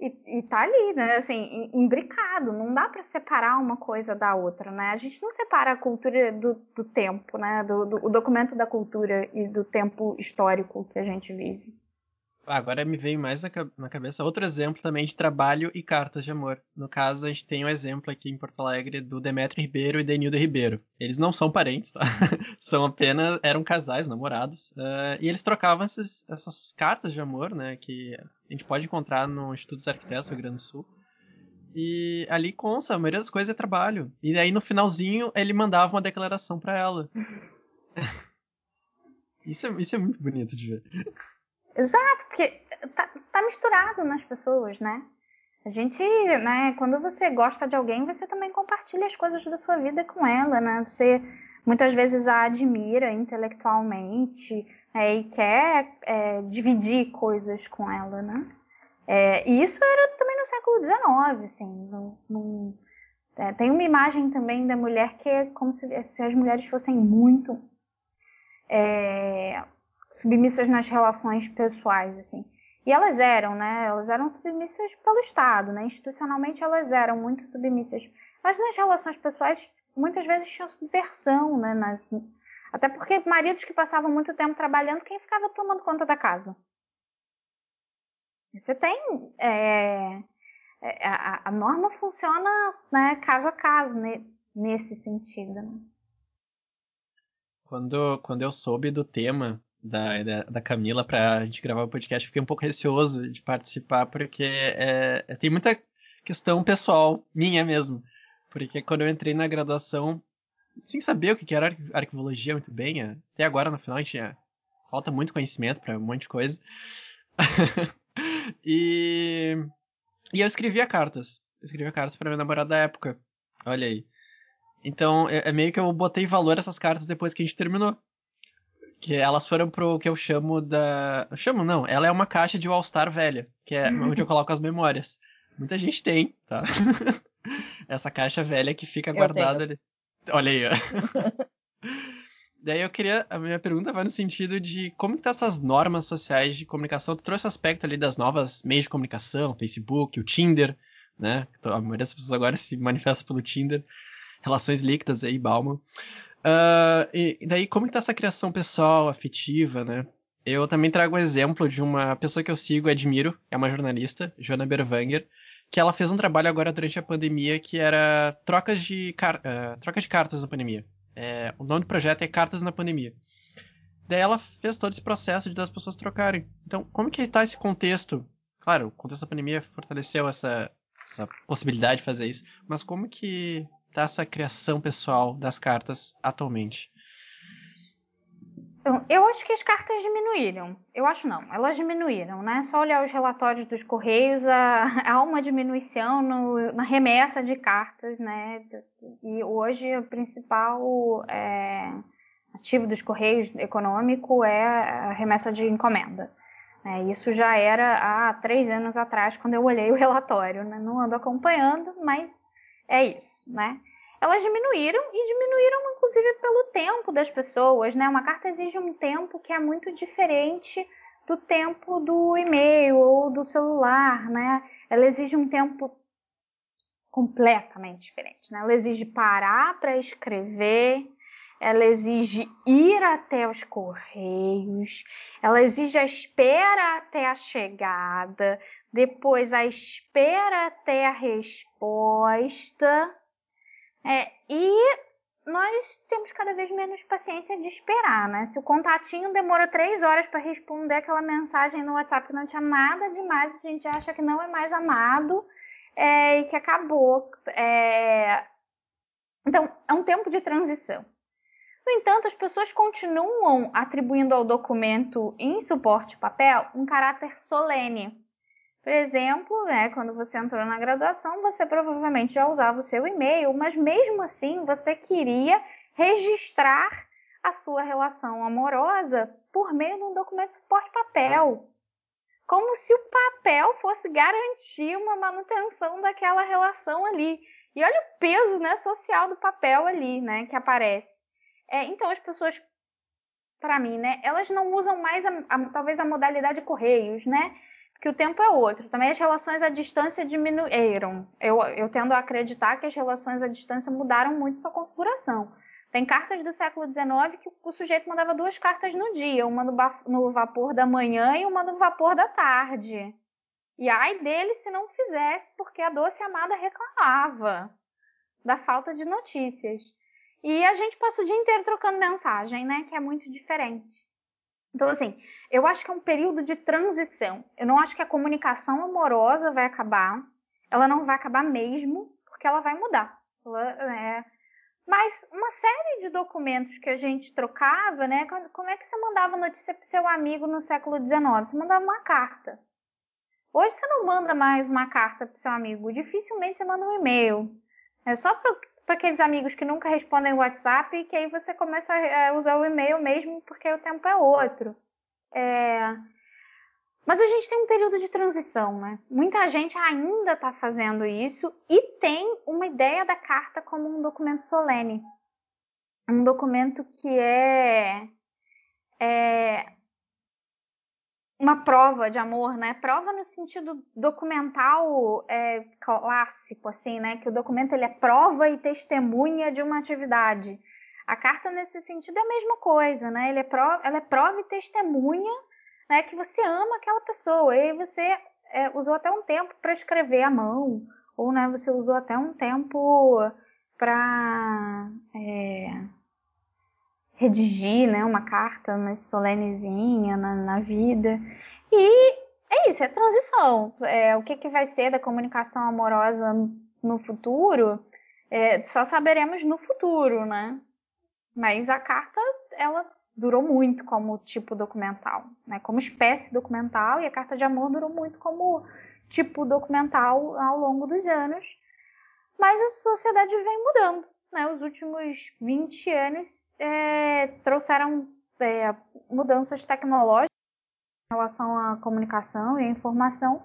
E, 0.01 0.39
e 0.39 0.41
tá 0.41 0.61
ali, 0.61 0.93
né? 0.93 1.17
Assim, 1.17 1.69
imbricado. 1.71 2.51
Não 2.51 2.73
dá 2.73 2.89
para 2.89 3.03
separar 3.03 3.59
uma 3.59 3.77
coisa 3.77 4.15
da 4.15 4.33
outra, 4.33 4.71
né? 4.71 4.89
A 4.89 4.97
gente 4.97 5.21
não 5.21 5.29
separa 5.29 5.73
a 5.73 5.77
cultura 5.77 6.31
do, 6.31 6.59
do 6.75 6.83
tempo, 6.83 7.37
né? 7.37 7.63
Do, 7.63 7.85
do, 7.85 8.05
o 8.07 8.09
documento 8.09 8.55
da 8.55 8.65
cultura 8.65 9.29
e 9.31 9.47
do 9.47 9.63
tempo 9.63 10.15
histórico 10.17 10.87
que 10.91 10.97
a 10.97 11.03
gente 11.03 11.31
vive. 11.31 11.71
Agora 12.47 12.83
me 12.83 12.97
veio 12.97 13.19
mais 13.19 13.43
na 13.77 13.87
cabeça 13.87 14.23
outro 14.23 14.43
exemplo 14.43 14.81
também 14.81 15.05
de 15.05 15.15
trabalho 15.15 15.71
e 15.75 15.83
cartas 15.83 16.25
de 16.25 16.31
amor. 16.31 16.59
No 16.75 16.89
caso, 16.89 17.25
a 17.25 17.29
gente 17.29 17.45
tem 17.45 17.63
um 17.63 17.69
exemplo 17.69 18.11
aqui 18.11 18.31
em 18.31 18.37
Porto 18.37 18.59
Alegre 18.61 18.99
do 18.99 19.21
Demetrio 19.21 19.61
Ribeiro 19.61 19.99
e 19.99 20.03
Denilda 20.03 20.39
Ribeiro. 20.39 20.81
Eles 20.99 21.19
não 21.19 21.31
são 21.31 21.51
parentes, 21.51 21.91
tá? 21.91 21.99
são 22.57 22.85
apenas, 22.85 23.39
eram 23.43 23.63
casais, 23.63 24.07
namorados. 24.07 24.71
Uh, 24.71 25.21
e 25.21 25.29
eles 25.29 25.43
trocavam 25.43 25.85
esses, 25.85 26.25
essas 26.27 26.73
cartas 26.73 27.13
de 27.13 27.21
amor, 27.21 27.53
né? 27.53 27.75
Que 27.75 28.17
a 28.51 28.53
gente 28.53 28.65
pode 28.65 28.85
encontrar 28.85 29.29
no 29.29 29.53
Instituto 29.53 29.77
dos 29.77 29.87
Arquitetos 29.87 30.27
do 30.27 30.33
Rio 30.33 30.41
Grande 30.41 30.57
do 30.57 30.61
Sul. 30.61 30.85
E 31.73 32.27
ali 32.29 32.51
consta, 32.51 32.93
a 32.93 32.99
maioria 32.99 33.21
das 33.21 33.29
coisas 33.29 33.49
é 33.49 33.55
trabalho. 33.55 34.11
E 34.21 34.37
aí 34.37 34.51
no 34.51 34.59
finalzinho 34.59 35.31
ele 35.33 35.53
mandava 35.53 35.95
uma 35.95 36.01
declaração 36.01 36.59
para 36.59 36.77
ela. 36.77 37.09
isso, 39.47 39.67
é, 39.67 39.69
isso 39.81 39.95
é 39.95 39.99
muito 39.99 40.21
bonito 40.21 40.53
de 40.57 40.69
ver. 40.69 40.83
Exato, 41.77 42.25
porque 42.27 42.61
tá, 42.93 43.09
tá, 43.31 43.41
misturado 43.43 44.03
nas 44.03 44.21
pessoas, 44.25 44.77
né? 44.81 45.01
A 45.65 45.69
gente, 45.69 46.03
né, 46.03 46.75
quando 46.77 46.99
você 46.99 47.29
gosta 47.29 47.65
de 47.65 47.77
alguém, 47.77 48.05
você 48.05 48.27
também 48.27 48.51
compartilha 48.51 49.05
as 49.05 49.15
coisas 49.15 49.41
da 49.45 49.55
sua 49.55 49.77
vida 49.77 50.03
com 50.03 50.27
ela, 50.27 50.59
né? 50.59 50.83
Você 50.85 51.21
muitas 51.65 51.93
vezes 51.93 52.27
a 52.27 52.43
admira 52.43 53.13
intelectualmente 53.13 54.67
é, 54.93 55.15
e 55.15 55.23
quer 55.25 55.97
é, 56.01 56.41
dividir 56.43 57.11
coisas 57.11 57.67
com 57.67 57.89
ela, 57.89 58.21
né? 58.21 58.45
É, 59.07 59.49
e 59.49 59.63
isso 59.63 59.79
era 59.83 60.07
também 60.17 60.37
no 60.37 60.45
século 60.45 60.83
XIX, 60.83 61.45
assim. 61.45 62.77
É, 63.37 63.53
tem 63.53 63.71
uma 63.71 63.83
imagem 63.83 64.29
também 64.29 64.67
da 64.67 64.75
mulher 64.75 65.17
que 65.17 65.29
é 65.29 65.45
como 65.47 65.73
se, 65.73 65.87
se 66.03 66.21
as 66.21 66.33
mulheres 66.33 66.65
fossem 66.65 66.95
muito 66.95 67.59
é, 68.69 69.63
submissas 70.13 70.67
nas 70.67 70.87
relações 70.87 71.47
pessoais, 71.49 72.17
assim. 72.19 72.45
E 72.85 72.91
elas 72.91 73.19
eram, 73.19 73.55
né? 73.55 73.85
Elas 73.87 74.09
eram 74.09 74.29
submissas 74.31 74.95
pelo 74.95 75.19
Estado, 75.19 75.71
né? 75.71 75.85
Institucionalmente 75.85 76.63
elas 76.63 76.91
eram 76.91 77.17
muito 77.17 77.45
submissas. 77.47 78.09
Mas 78.43 78.57
nas 78.57 78.75
relações 78.75 79.17
pessoais, 79.17 79.71
muitas 79.95 80.25
vezes 80.25 80.49
tinha 80.49 80.67
subversão, 80.67 81.57
né? 81.57 81.73
Nas... 81.73 82.01
Até 82.71 82.87
porque 82.87 83.19
maridos 83.27 83.63
que 83.63 83.73
passavam 83.73 84.09
muito 84.09 84.33
tempo 84.33 84.55
trabalhando, 84.55 85.03
quem 85.03 85.19
ficava 85.19 85.49
tomando 85.49 85.83
conta 85.83 86.05
da 86.05 86.15
casa? 86.15 86.55
Você 88.53 88.73
tem. 88.75 89.33
É... 89.37 90.23
é 90.81 91.07
a, 91.07 91.49
a, 91.49 91.51
norma 91.51 91.91
funciona 91.91 92.49
né, 92.91 93.15
caso 93.25 93.47
a 93.47 93.51
caso, 93.51 93.99
né, 93.99 94.23
nesse 94.55 94.95
sentido. 94.95 95.53
Né? 95.53 95.79
Quando, 97.65 98.17
quando 98.19 98.41
eu 98.41 98.51
soube 98.51 98.91
do 98.91 99.03
tema 99.03 99.61
da, 99.83 100.23
da, 100.23 100.43
da 100.43 100.61
Camila 100.61 101.03
pra 101.03 101.43
gente 101.45 101.61
gravar 101.61 101.83
o 101.83 101.89
podcast, 101.89 102.27
fiquei 102.27 102.41
um 102.41 102.45
pouco 102.45 102.63
receoso 102.63 103.29
de 103.29 103.41
participar, 103.41 104.05
porque 104.05 104.43
é, 104.43 105.25
é, 105.27 105.35
tem 105.35 105.49
muita 105.49 105.77
questão 106.23 106.63
pessoal, 106.63 107.25
minha 107.33 107.65
mesmo. 107.65 108.03
Porque 108.49 108.81
quando 108.81 109.01
eu 109.01 109.09
entrei 109.09 109.33
na 109.33 109.47
graduação, 109.47 110.21
sem 110.85 110.99
saber 111.01 111.31
o 111.31 111.35
que 111.35 111.53
era 111.53 111.75
arquivologia 111.93 112.53
muito 112.53 112.71
bem, 112.71 113.01
até 113.33 113.43
agora 113.43 113.69
no 113.69 113.79
final 113.79 113.97
a 113.97 114.01
gente 114.01 114.19
falta 114.89 115.11
muito 115.11 115.33
conhecimento 115.33 115.81
para 115.81 115.97
um 115.97 116.01
monte 116.01 116.21
de 116.21 116.29
coisa. 116.29 116.59
e, 118.65 119.57
e 120.33 120.41
eu 120.41 120.47
escrevia 120.47 120.85
cartas. 120.85 121.41
Eu 121.61 121.65
escrevia 121.65 121.91
cartas 121.91 122.15
pra 122.15 122.29
minha 122.29 122.37
namorada 122.37 122.69
da 122.69 122.77
época. 122.77 123.17
Olha 123.65 123.87
aí. 123.87 124.05
Então, 124.83 125.29
é, 125.29 125.49
é 125.49 125.51
meio 125.51 125.71
que 125.71 125.79
eu 125.79 125.91
botei 125.93 126.25
valor 126.25 126.57
essas 126.57 126.79
cartas 126.79 127.05
depois 127.05 127.33
que 127.33 127.43
a 127.43 127.45
gente 127.45 127.55
terminou. 127.55 127.95
Que 128.99 129.15
elas 129.15 129.47
foram 129.47 129.69
pro 129.69 129.97
que 129.97 130.09
eu 130.09 130.15
chamo 130.15 130.61
da. 130.61 131.27
Eu 131.31 131.37
chamo, 131.37 131.63
não. 131.63 131.87
Ela 131.87 132.07
é 132.07 132.11
uma 132.11 132.25
caixa 132.25 132.59
de 132.59 132.67
All-Star 132.67 133.11
velha, 133.11 133.47
que 133.65 133.75
é 133.75 133.87
onde 133.93 134.21
eu 134.21 134.27
coloco 134.27 134.51
as 134.51 134.59
memórias. 134.59 135.19
Muita 135.57 135.77
gente 135.77 136.03
tem, 136.03 136.35
tá? 136.45 136.63
Essa 137.87 138.11
caixa 138.11 138.43
velha 138.43 138.73
que 138.73 138.85
fica 138.85 139.11
guardada 139.11 139.63
ali. 139.63 139.79
Olha 140.29 140.51
aí, 140.51 140.65
ó. 140.65 140.69
Daí 142.63 142.81
eu 142.81 142.89
queria. 142.89 143.25
A 143.29 143.39
minha 143.39 143.57
pergunta 143.57 143.91
vai 143.91 144.03
no 144.03 144.09
sentido 144.11 144.59
de 144.59 144.91
como 144.91 145.17
que 145.17 145.23
tá 145.23 145.31
essas 145.31 145.59
normas 145.59 146.05
sociais 146.05 146.55
de 146.55 146.65
comunicação. 146.65 147.15
Tu 147.15 147.23
trouxe 147.23 147.45
o 147.45 147.47
aspecto 147.47 147.85
ali 147.85 147.97
das 147.97 148.17
novas 148.17 148.61
meios 148.63 148.83
de 148.83 148.89
comunicação, 148.89 149.55
Facebook, 149.55 150.19
o 150.19 150.23
Tinder, 150.23 150.77
né? 151.17 151.47
A 151.63 151.81
maioria 151.81 151.99
das 151.99 152.13
pessoas 152.13 152.33
agora 152.33 152.55
se 152.55 152.77
manifesta 152.77 153.25
pelo 153.25 153.41
Tinder. 153.41 153.83
Relações 154.41 154.81
líquidas 154.81 155.23
aí, 155.23 155.39
Bauman. 155.39 155.79
Uh, 156.43 157.05
e, 157.13 157.37
daí, 157.45 157.67
como 157.67 157.85
que 157.85 157.91
tá 157.91 157.99
essa 157.99 158.13
criação 158.13 158.51
pessoal, 158.51 159.07
afetiva, 159.07 159.83
né? 159.83 160.05
Eu 160.43 160.67
também 160.67 160.89
trago 160.89 161.15
um 161.15 161.19
exemplo 161.19 161.69
de 161.69 161.81
uma 161.81 162.15
pessoa 162.15 162.43
que 162.43 162.49
eu 162.49 162.55
sigo 162.55 162.89
e 162.89 162.91
admiro, 162.91 163.37
é 163.51 163.57
uma 163.57 163.69
jornalista, 163.69 164.33
Joana 164.39 164.65
Berwanger, 164.65 165.27
que 165.71 165.79
ela 165.79 165.93
fez 165.93 166.11
um 166.11 166.17
trabalho 166.17 166.49
agora 166.49 166.73
durante 166.73 166.99
a 166.99 167.01
pandemia 167.01 167.57
que 167.59 167.79
era 167.79 168.37
trocas 168.45 168.81
de, 168.81 169.13
car 169.13 169.37
uh, 169.37 169.79
troca 169.79 170.01
de 170.01 170.09
cartas 170.09 170.41
na 170.41 170.47
pandemia. 170.47 170.85
É, 171.15 171.53
o 171.57 171.63
nome 171.63 171.81
do 171.81 171.87
projeto 171.87 172.21
é 172.21 172.27
Cartas 172.27 172.61
na 172.61 172.71
Pandemia. 172.71 173.13
Daí 174.07 174.19
ela 174.19 174.37
fez 174.37 174.77
todo 174.77 174.91
esse 174.91 175.01
processo 175.01 175.49
de 175.49 175.55
das 175.55 175.69
pessoas 175.69 175.95
trocarem. 175.95 176.47
Então, 176.65 176.83
como 176.91 177.11
que 177.11 177.21
está 177.21 177.43
esse 177.43 177.57
contexto? 177.57 178.25
Claro, 178.59 178.87
o 178.87 178.91
contexto 178.91 179.21
da 179.21 179.27
pandemia 179.27 179.61
fortaleceu 179.61 180.27
essa, 180.27 180.71
essa 181.03 181.27
possibilidade 181.47 181.97
de 181.97 182.03
fazer 182.03 182.27
isso, 182.27 182.43
mas 182.67 182.83
como 182.83 183.09
que 183.09 183.67
dessa 183.93 184.25
criação 184.25 184.79
pessoal 184.79 185.33
das 185.33 185.57
cartas 185.57 186.13
atualmente? 186.21 186.91
Então, 188.81 189.05
eu 189.07 189.27
acho 189.27 189.45
que 189.45 189.53
as 189.53 189.61
cartas 189.61 190.01
diminuíram. 190.01 190.75
Eu 190.93 191.05
acho 191.05 191.27
não, 191.27 191.43
elas 191.53 191.75
diminuíram, 191.75 192.41
né? 192.41 192.63
Só 192.63 192.79
olhar 192.79 193.05
os 193.05 193.11
relatórios 193.11 193.67
dos 193.67 193.83
Correios, 193.83 194.43
há 195.05 195.21
uma 195.21 195.39
diminuição 195.39 196.23
no, 196.23 196.73
na 196.73 196.81
remessa 196.81 197.43
de 197.43 197.55
cartas, 197.55 198.17
né? 198.17 198.63
E 199.21 199.43
hoje 199.43 199.95
o 199.95 200.03
principal 200.03 201.23
é, 201.27 201.91
ativo 202.55 202.87
dos 202.87 203.03
Correios 203.03 203.53
econômico 203.55 204.43
é 204.43 204.63
a 204.63 205.11
remessa 205.11 205.51
de 205.51 205.63
encomenda. 205.67 206.31
É, 206.83 207.03
isso 207.03 207.31
já 207.31 207.55
era 207.55 208.29
há 208.29 208.33
três 208.33 208.67
anos 208.67 208.97
atrás, 208.97 209.37
quando 209.37 209.53
eu 209.53 209.63
olhei 209.63 209.91
o 209.91 209.95
relatório. 209.95 210.63
Né? 210.63 210.79
Não 210.79 210.99
ando 210.99 211.13
acompanhando, 211.13 211.93
mas 212.03 212.31
é 212.87 213.03
isso, 213.03 213.47
né? 213.53 213.79
Elas 214.21 214.43
diminuíram 214.43 215.03
e 215.11 215.27
diminuíram 215.27 215.95
inclusive 215.95 216.33
pelo 216.35 216.63
tempo 216.65 217.11
das 217.11 217.29
pessoas, 217.29 217.95
né? 217.95 218.07
Uma 218.07 218.23
carta 218.23 218.49
exige 218.49 218.77
um 218.77 218.93
tempo 218.93 219.39
que 219.39 219.51
é 219.51 219.57
muito 219.57 219.91
diferente 219.93 220.87
do 221.27 221.37
tempo 221.37 221.99
do 221.99 222.37
e-mail 222.37 222.97
ou 222.97 223.31
do 223.31 223.43
celular, 223.43 224.29
né? 224.29 224.63
Ela 224.89 225.07
exige 225.07 225.35
um 225.35 225.49
tempo 225.49 225.97
completamente 227.09 228.01
diferente, 228.01 228.51
né? 228.51 228.59
Ela 228.59 228.73
exige 228.73 229.05
parar 229.05 229.79
para 229.79 229.97
escrever, 229.97 231.05
ela 231.59 231.85
exige 231.85 232.47
ir 232.65 233.03
até 233.03 233.47
os 233.47 233.63
correios, 233.63 235.03
ela 235.41 235.61
exige 235.61 235.97
a 235.97 236.03
espera 236.03 236.97
até 236.97 237.27
a 237.27 237.35
chegada, 237.35 238.59
depois 238.91 239.53
a 239.53 239.65
espera 239.65 240.67
até 240.67 241.05
a 241.05 241.11
resposta. 241.11 243.15
É, 244.03 244.31
e 244.49 244.99
nós 245.45 245.97
temos 246.07 246.31
cada 246.33 246.53
vez 246.53 246.69
menos 246.71 247.01
paciência 247.03 247.57
de 247.57 247.67
esperar, 247.67 248.29
né? 248.29 248.45
Se 248.47 248.59
o 248.59 248.63
contatinho 248.63 249.33
demora 249.33 249.67
três 249.67 250.03
horas 250.03 250.27
para 250.27 250.39
responder 250.39 250.95
aquela 250.95 251.21
mensagem 251.21 251.83
no 251.83 251.93
WhatsApp 251.93 252.27
que 252.27 252.33
não 252.33 252.47
tinha 252.47 252.61
nada 252.61 253.09
demais, 253.09 253.55
a 253.55 253.67
gente 253.67 253.87
acha 253.87 254.13
que 254.13 254.21
não 254.21 254.41
é 254.41 254.47
mais 254.47 254.71
amado 254.71 255.45
é, 255.95 256.39
e 256.39 256.43
que 256.45 256.55
acabou. 256.55 257.31
É... 257.47 258.45
Então, 259.45 259.67
é 259.87 259.93
um 259.93 260.03
tempo 260.03 260.29
de 260.29 260.41
transição. 260.41 261.03
No 261.85 261.93
entanto, 261.93 262.27
as 262.27 262.35
pessoas 262.35 262.71
continuam 262.71 263.71
atribuindo 263.73 264.35
ao 264.35 264.45
documento 264.45 265.33
em 265.39 265.59
suporte 265.59 266.15
papel 266.17 266.67
um 266.75 266.85
caráter 266.85 267.35
solene. 267.39 268.20
Por 268.83 268.91
exemplo, 268.91 269.65
né, 269.65 269.89
quando 269.89 270.13
você 270.13 270.39
entrou 270.39 270.65
na 270.65 270.79
graduação, 270.79 271.41
você 271.41 271.65
provavelmente 271.65 272.33
já 272.33 272.47
usava 272.47 272.79
o 272.79 272.83
seu 272.83 273.05
e-mail, 273.05 273.53
mas 273.53 273.75
mesmo 273.75 274.23
assim 274.23 274.65
você 274.65 274.95
queria 274.95 275.63
registrar 275.93 276.89
a 277.43 277.51
sua 277.51 277.83
relação 277.83 278.43
amorosa 278.43 279.29
por 279.51 279.71
meio 279.73 279.97
de 279.97 280.03
um 280.03 280.13
documento 280.13 280.49
de 280.49 280.55
suporte 280.55 280.91
papel. 280.91 281.69
Como 282.47 282.75
se 282.75 282.93
o 282.93 282.99
papel 283.09 283.73
fosse 283.75 284.09
garantir 284.09 284.97
uma 284.97 285.15
manutenção 285.15 286.01
daquela 286.01 286.41
relação 286.41 287.05
ali. 287.05 287.39
E 287.75 287.83
olha 287.83 288.01
o 288.01 288.19
peso 288.19 288.59
né, 288.59 288.75
social 288.77 289.29
do 289.29 289.35
papel 289.35 289.85
ali, 289.85 290.19
né, 290.21 290.47
que 290.47 290.55
aparece. 290.55 291.07
É, 291.69 291.85
então 291.85 292.09
as 292.09 292.19
pessoas, 292.19 292.61
para 293.59 293.79
mim, 293.79 293.97
né, 293.97 294.19
elas 294.23 294.49
não 294.49 294.73
usam 294.73 294.97
mais 294.97 295.23
a, 295.25 295.29
a, 295.49 295.69
talvez 295.69 295.99
a 295.99 296.05
modalidade 296.05 296.61
correios, 296.61 297.25
né? 297.25 297.55
Que 298.01 298.09
o 298.09 298.13
tempo 298.13 298.41
é 298.41 298.49
outro. 298.49 298.89
Também 298.89 299.11
as 299.11 299.19
relações 299.19 299.61
à 299.61 299.69
distância 299.69 300.25
diminuíram. 300.25 301.27
Eu, 301.39 301.61
eu 301.61 301.87
tendo 301.87 302.11
a 302.13 302.17
acreditar 302.17 302.77
que 302.77 302.87
as 302.87 302.95
relações 302.95 303.41
à 303.43 303.47
distância 303.47 303.91
mudaram 303.91 304.33
muito 304.39 304.59
sua 304.59 304.71
configuração. 304.71 305.51
Tem 305.91 306.05
cartas 306.05 306.43
do 306.43 306.51
século 306.51 306.87
XIX 306.87 307.39
que 307.39 307.49
o 307.63 307.71
sujeito 307.71 308.09
mandava 308.09 308.33
duas 308.33 308.57
cartas 308.57 308.95
no 308.95 309.13
dia, 309.13 309.45
uma 309.45 309.63
no, 309.63 309.77
no 310.07 310.31
vapor 310.31 310.73
da 310.73 310.85
manhã 310.85 311.37
e 311.37 311.45
uma 311.45 311.63
no 311.63 311.77
vapor 311.77 312.15
da 312.15 312.27
tarde. 312.27 313.13
E 313.77 313.89
ai 313.89 314.17
dele 314.19 314.55
se 314.55 314.71
não 314.71 314.87
fizesse, 314.87 315.51
porque 315.55 315.81
a 315.81 315.89
doce 315.89 316.23
amada 316.23 316.55
reclamava 316.55 317.69
da 318.43 318.57
falta 318.57 318.95
de 318.95 319.05
notícias. 319.05 319.81
E 320.43 320.65
a 320.65 320.73
gente 320.73 320.97
passa 320.97 321.21
o 321.21 321.25
dia 321.25 321.35
inteiro 321.35 321.63
trocando 321.63 321.99
mensagem, 321.99 322.65
né? 322.65 322.85
Que 322.89 322.95
é 322.95 322.99
muito 322.99 323.29
diferente. 323.31 324.03
Então, 324.73 324.87
assim, 324.87 325.21
eu 325.49 325.67
acho 325.67 325.83
que 325.83 325.91
é 325.91 325.93
um 325.93 325.99
período 325.99 326.43
de 326.43 326.55
transição. 326.55 327.43
Eu 327.57 327.67
não 327.67 327.77
acho 327.79 327.95
que 327.95 328.01
a 328.01 328.05
comunicação 328.05 328.83
amorosa 328.83 329.51
vai 329.51 329.65
acabar. 329.65 330.23
Ela 330.69 330.87
não 330.87 331.05
vai 331.05 331.15
acabar 331.15 331.43
mesmo, 331.43 332.15
porque 332.25 332.47
ela 332.47 332.61
vai 332.61 332.73
mudar. 332.75 333.19
Ela, 333.45 333.93
é... 333.93 334.25
Mas 334.87 335.27
uma 335.31 335.49
série 335.51 335.99
de 335.99 336.09
documentos 336.09 336.77
que 336.77 336.89
a 336.89 336.95
gente 336.95 337.33
trocava, 337.33 338.07
né? 338.07 338.25
Como 338.51 338.69
é 338.69 338.77
que 338.77 338.87
você 338.87 338.97
mandava 338.97 339.37
notícia 339.37 339.73
para 339.73 339.85
seu 339.85 340.07
amigo 340.07 340.47
no 340.47 340.61
século 340.61 340.97
XIX? 340.97 341.21
Você 341.43 341.57
mandava 341.57 341.83
uma 341.83 341.99
carta. 341.99 342.59
Hoje 343.53 343.75
você 343.75 343.85
não 343.87 344.05
manda 344.05 344.33
mais 344.33 344.69
uma 344.69 344.89
carta 344.89 345.25
para 345.25 345.37
seu 345.37 345.51
amigo. 345.51 345.91
Dificilmente 345.91 346.57
você 346.57 346.65
manda 346.65 346.85
um 346.85 346.95
e-mail. 346.95 347.55
É 348.05 348.15
só 348.15 348.33
para 348.33 348.55
para 348.91 348.97
aqueles 348.97 349.21
amigos 349.21 349.55
que 349.55 349.63
nunca 349.63 349.87
respondem 349.87 350.33
o 350.33 350.37
WhatsApp 350.37 351.05
que 351.05 351.15
aí 351.15 351.29
você 351.29 351.53
começa 351.53 351.93
a 351.93 352.33
usar 352.33 352.57
o 352.57 352.65
e-mail 352.65 353.01
mesmo 353.01 353.41
porque 353.43 353.71
o 353.71 353.79
tempo 353.79 354.05
é 354.05 354.15
outro. 354.17 354.75
É... 355.33 355.95
Mas 357.05 357.21
a 357.21 357.25
gente 357.25 357.49
tem 357.49 357.63
um 357.63 357.67
período 357.67 357.97
de 357.99 358.09
transição, 358.09 358.79
né? 358.79 358.99
Muita 359.09 359.47
gente 359.47 359.77
ainda 359.77 360.33
está 360.33 360.51
fazendo 360.51 361.05
isso 361.05 361.53
e 361.69 361.81
tem 361.99 362.37
uma 362.45 362.67
ideia 362.67 363.05
da 363.05 363.15
carta 363.15 363.61
como 363.61 363.87
um 363.87 364.01
documento 364.01 364.41
solene. 364.41 365.01
Um 366.09 366.23
documento 366.25 366.83
que 366.83 367.07
é, 367.07 368.07
é 368.99 369.71
uma 371.41 371.63
prova 371.63 372.07
de 372.07 372.19
amor, 372.19 372.55
né? 372.55 372.75
Prova 372.75 373.11
no 373.11 373.25
sentido 373.25 373.83
documental 373.95 375.25
é, 375.27 375.65
clássico, 375.79 376.69
assim, 376.69 376.99
né? 376.99 377.17
Que 377.17 377.29
o 377.29 377.33
documento 377.33 377.73
ele 377.73 377.83
é 377.83 377.89
prova 377.89 378.47
e 378.47 378.59
testemunha 378.59 379.51
de 379.51 379.59
uma 379.59 379.79
atividade. 379.79 380.59
A 381.07 381.15
carta 381.15 381.49
nesse 381.49 381.81
sentido 381.81 382.15
é 382.15 382.21
a 382.21 382.27
mesma 382.27 382.57
coisa, 382.57 383.09
né? 383.09 383.31
Ele 383.31 383.39
é 383.39 383.43
prova, 383.43 383.81
ela 383.83 383.97
é 383.97 384.01
prova 384.01 384.39
e 384.39 384.43
testemunha, 384.43 385.33
né? 385.89 386.03
Que 386.03 386.15
você 386.15 386.39
ama 386.43 386.75
aquela 386.75 387.01
pessoa. 387.01 387.55
E 387.55 387.73
você 387.73 388.19
é, 388.51 388.69
usou 388.75 388.93
até 388.93 389.09
um 389.09 389.23
tempo 389.23 389.55
para 389.59 389.73
escrever 389.73 390.21
à 390.21 390.29
mão, 390.29 390.83
ou 391.17 391.31
né? 391.31 391.49
Você 391.49 391.71
usou 391.71 391.95
até 391.95 392.15
um 392.15 392.33
tempo 392.33 393.17
para 393.79 394.91
é, 395.15 395.71
redigir 397.21 397.87
né, 397.87 398.03
uma 398.03 398.21
carta 398.21 398.75
mais 398.75 398.99
solenezinha 399.03 400.17
na, 400.17 400.33
na 400.33 400.59
vida. 400.59 401.19
E 401.71 402.13
é 402.49 402.69
isso, 402.69 402.83
é 402.83 402.87
transição. 402.87 403.73
É, 403.81 404.17
o 404.17 404.23
que, 404.23 404.35
que 404.35 404.49
vai 404.49 404.65
ser 404.65 404.89
da 404.89 404.99
comunicação 404.99 405.61
amorosa 405.61 406.33
no 406.81 406.97
futuro, 406.97 407.79
é, 408.29 408.63
só 408.63 408.83
saberemos 408.85 409.43
no 409.43 409.59
futuro, 409.59 410.25
né? 410.25 410.59
Mas 411.35 411.69
a 411.69 411.79
carta, 411.79 412.19
ela 412.53 412.85
durou 413.15 413.43
muito 413.43 413.85
como 413.85 414.17
tipo 414.17 414.55
documental, 414.55 415.25
né? 415.45 415.59
Como 415.59 415.77
espécie 415.77 416.33
documental, 416.33 417.01
e 417.01 417.05
a 417.05 417.11
Carta 417.11 417.37
de 417.37 417.43
Amor 417.43 417.69
durou 417.69 417.89
muito 417.89 418.17
como 418.17 418.65
tipo 419.07 419.45
documental 419.45 420.39
ao 420.39 420.57
longo 420.57 420.87
dos 420.87 421.05
anos. 421.05 421.59
Mas 422.39 422.59
a 422.59 422.69
sociedade 422.69 423.31
vem 423.31 423.63
mudando, 423.63 424.05
né? 424.31 424.47
Os 424.47 424.61
últimos 424.61 425.33
20 425.39 425.89
anos 425.89 426.49
é, 426.57 427.27
trouxeram 427.43 428.07
é, 428.39 428.75
mudanças 429.09 429.63
tecnológicas 429.65 430.29
em 431.11 431.15
relação 431.15 431.57
à 431.57 431.77
comunicação 431.77 432.59
e 432.59 432.63
à 432.63 432.69
informação 432.69 433.43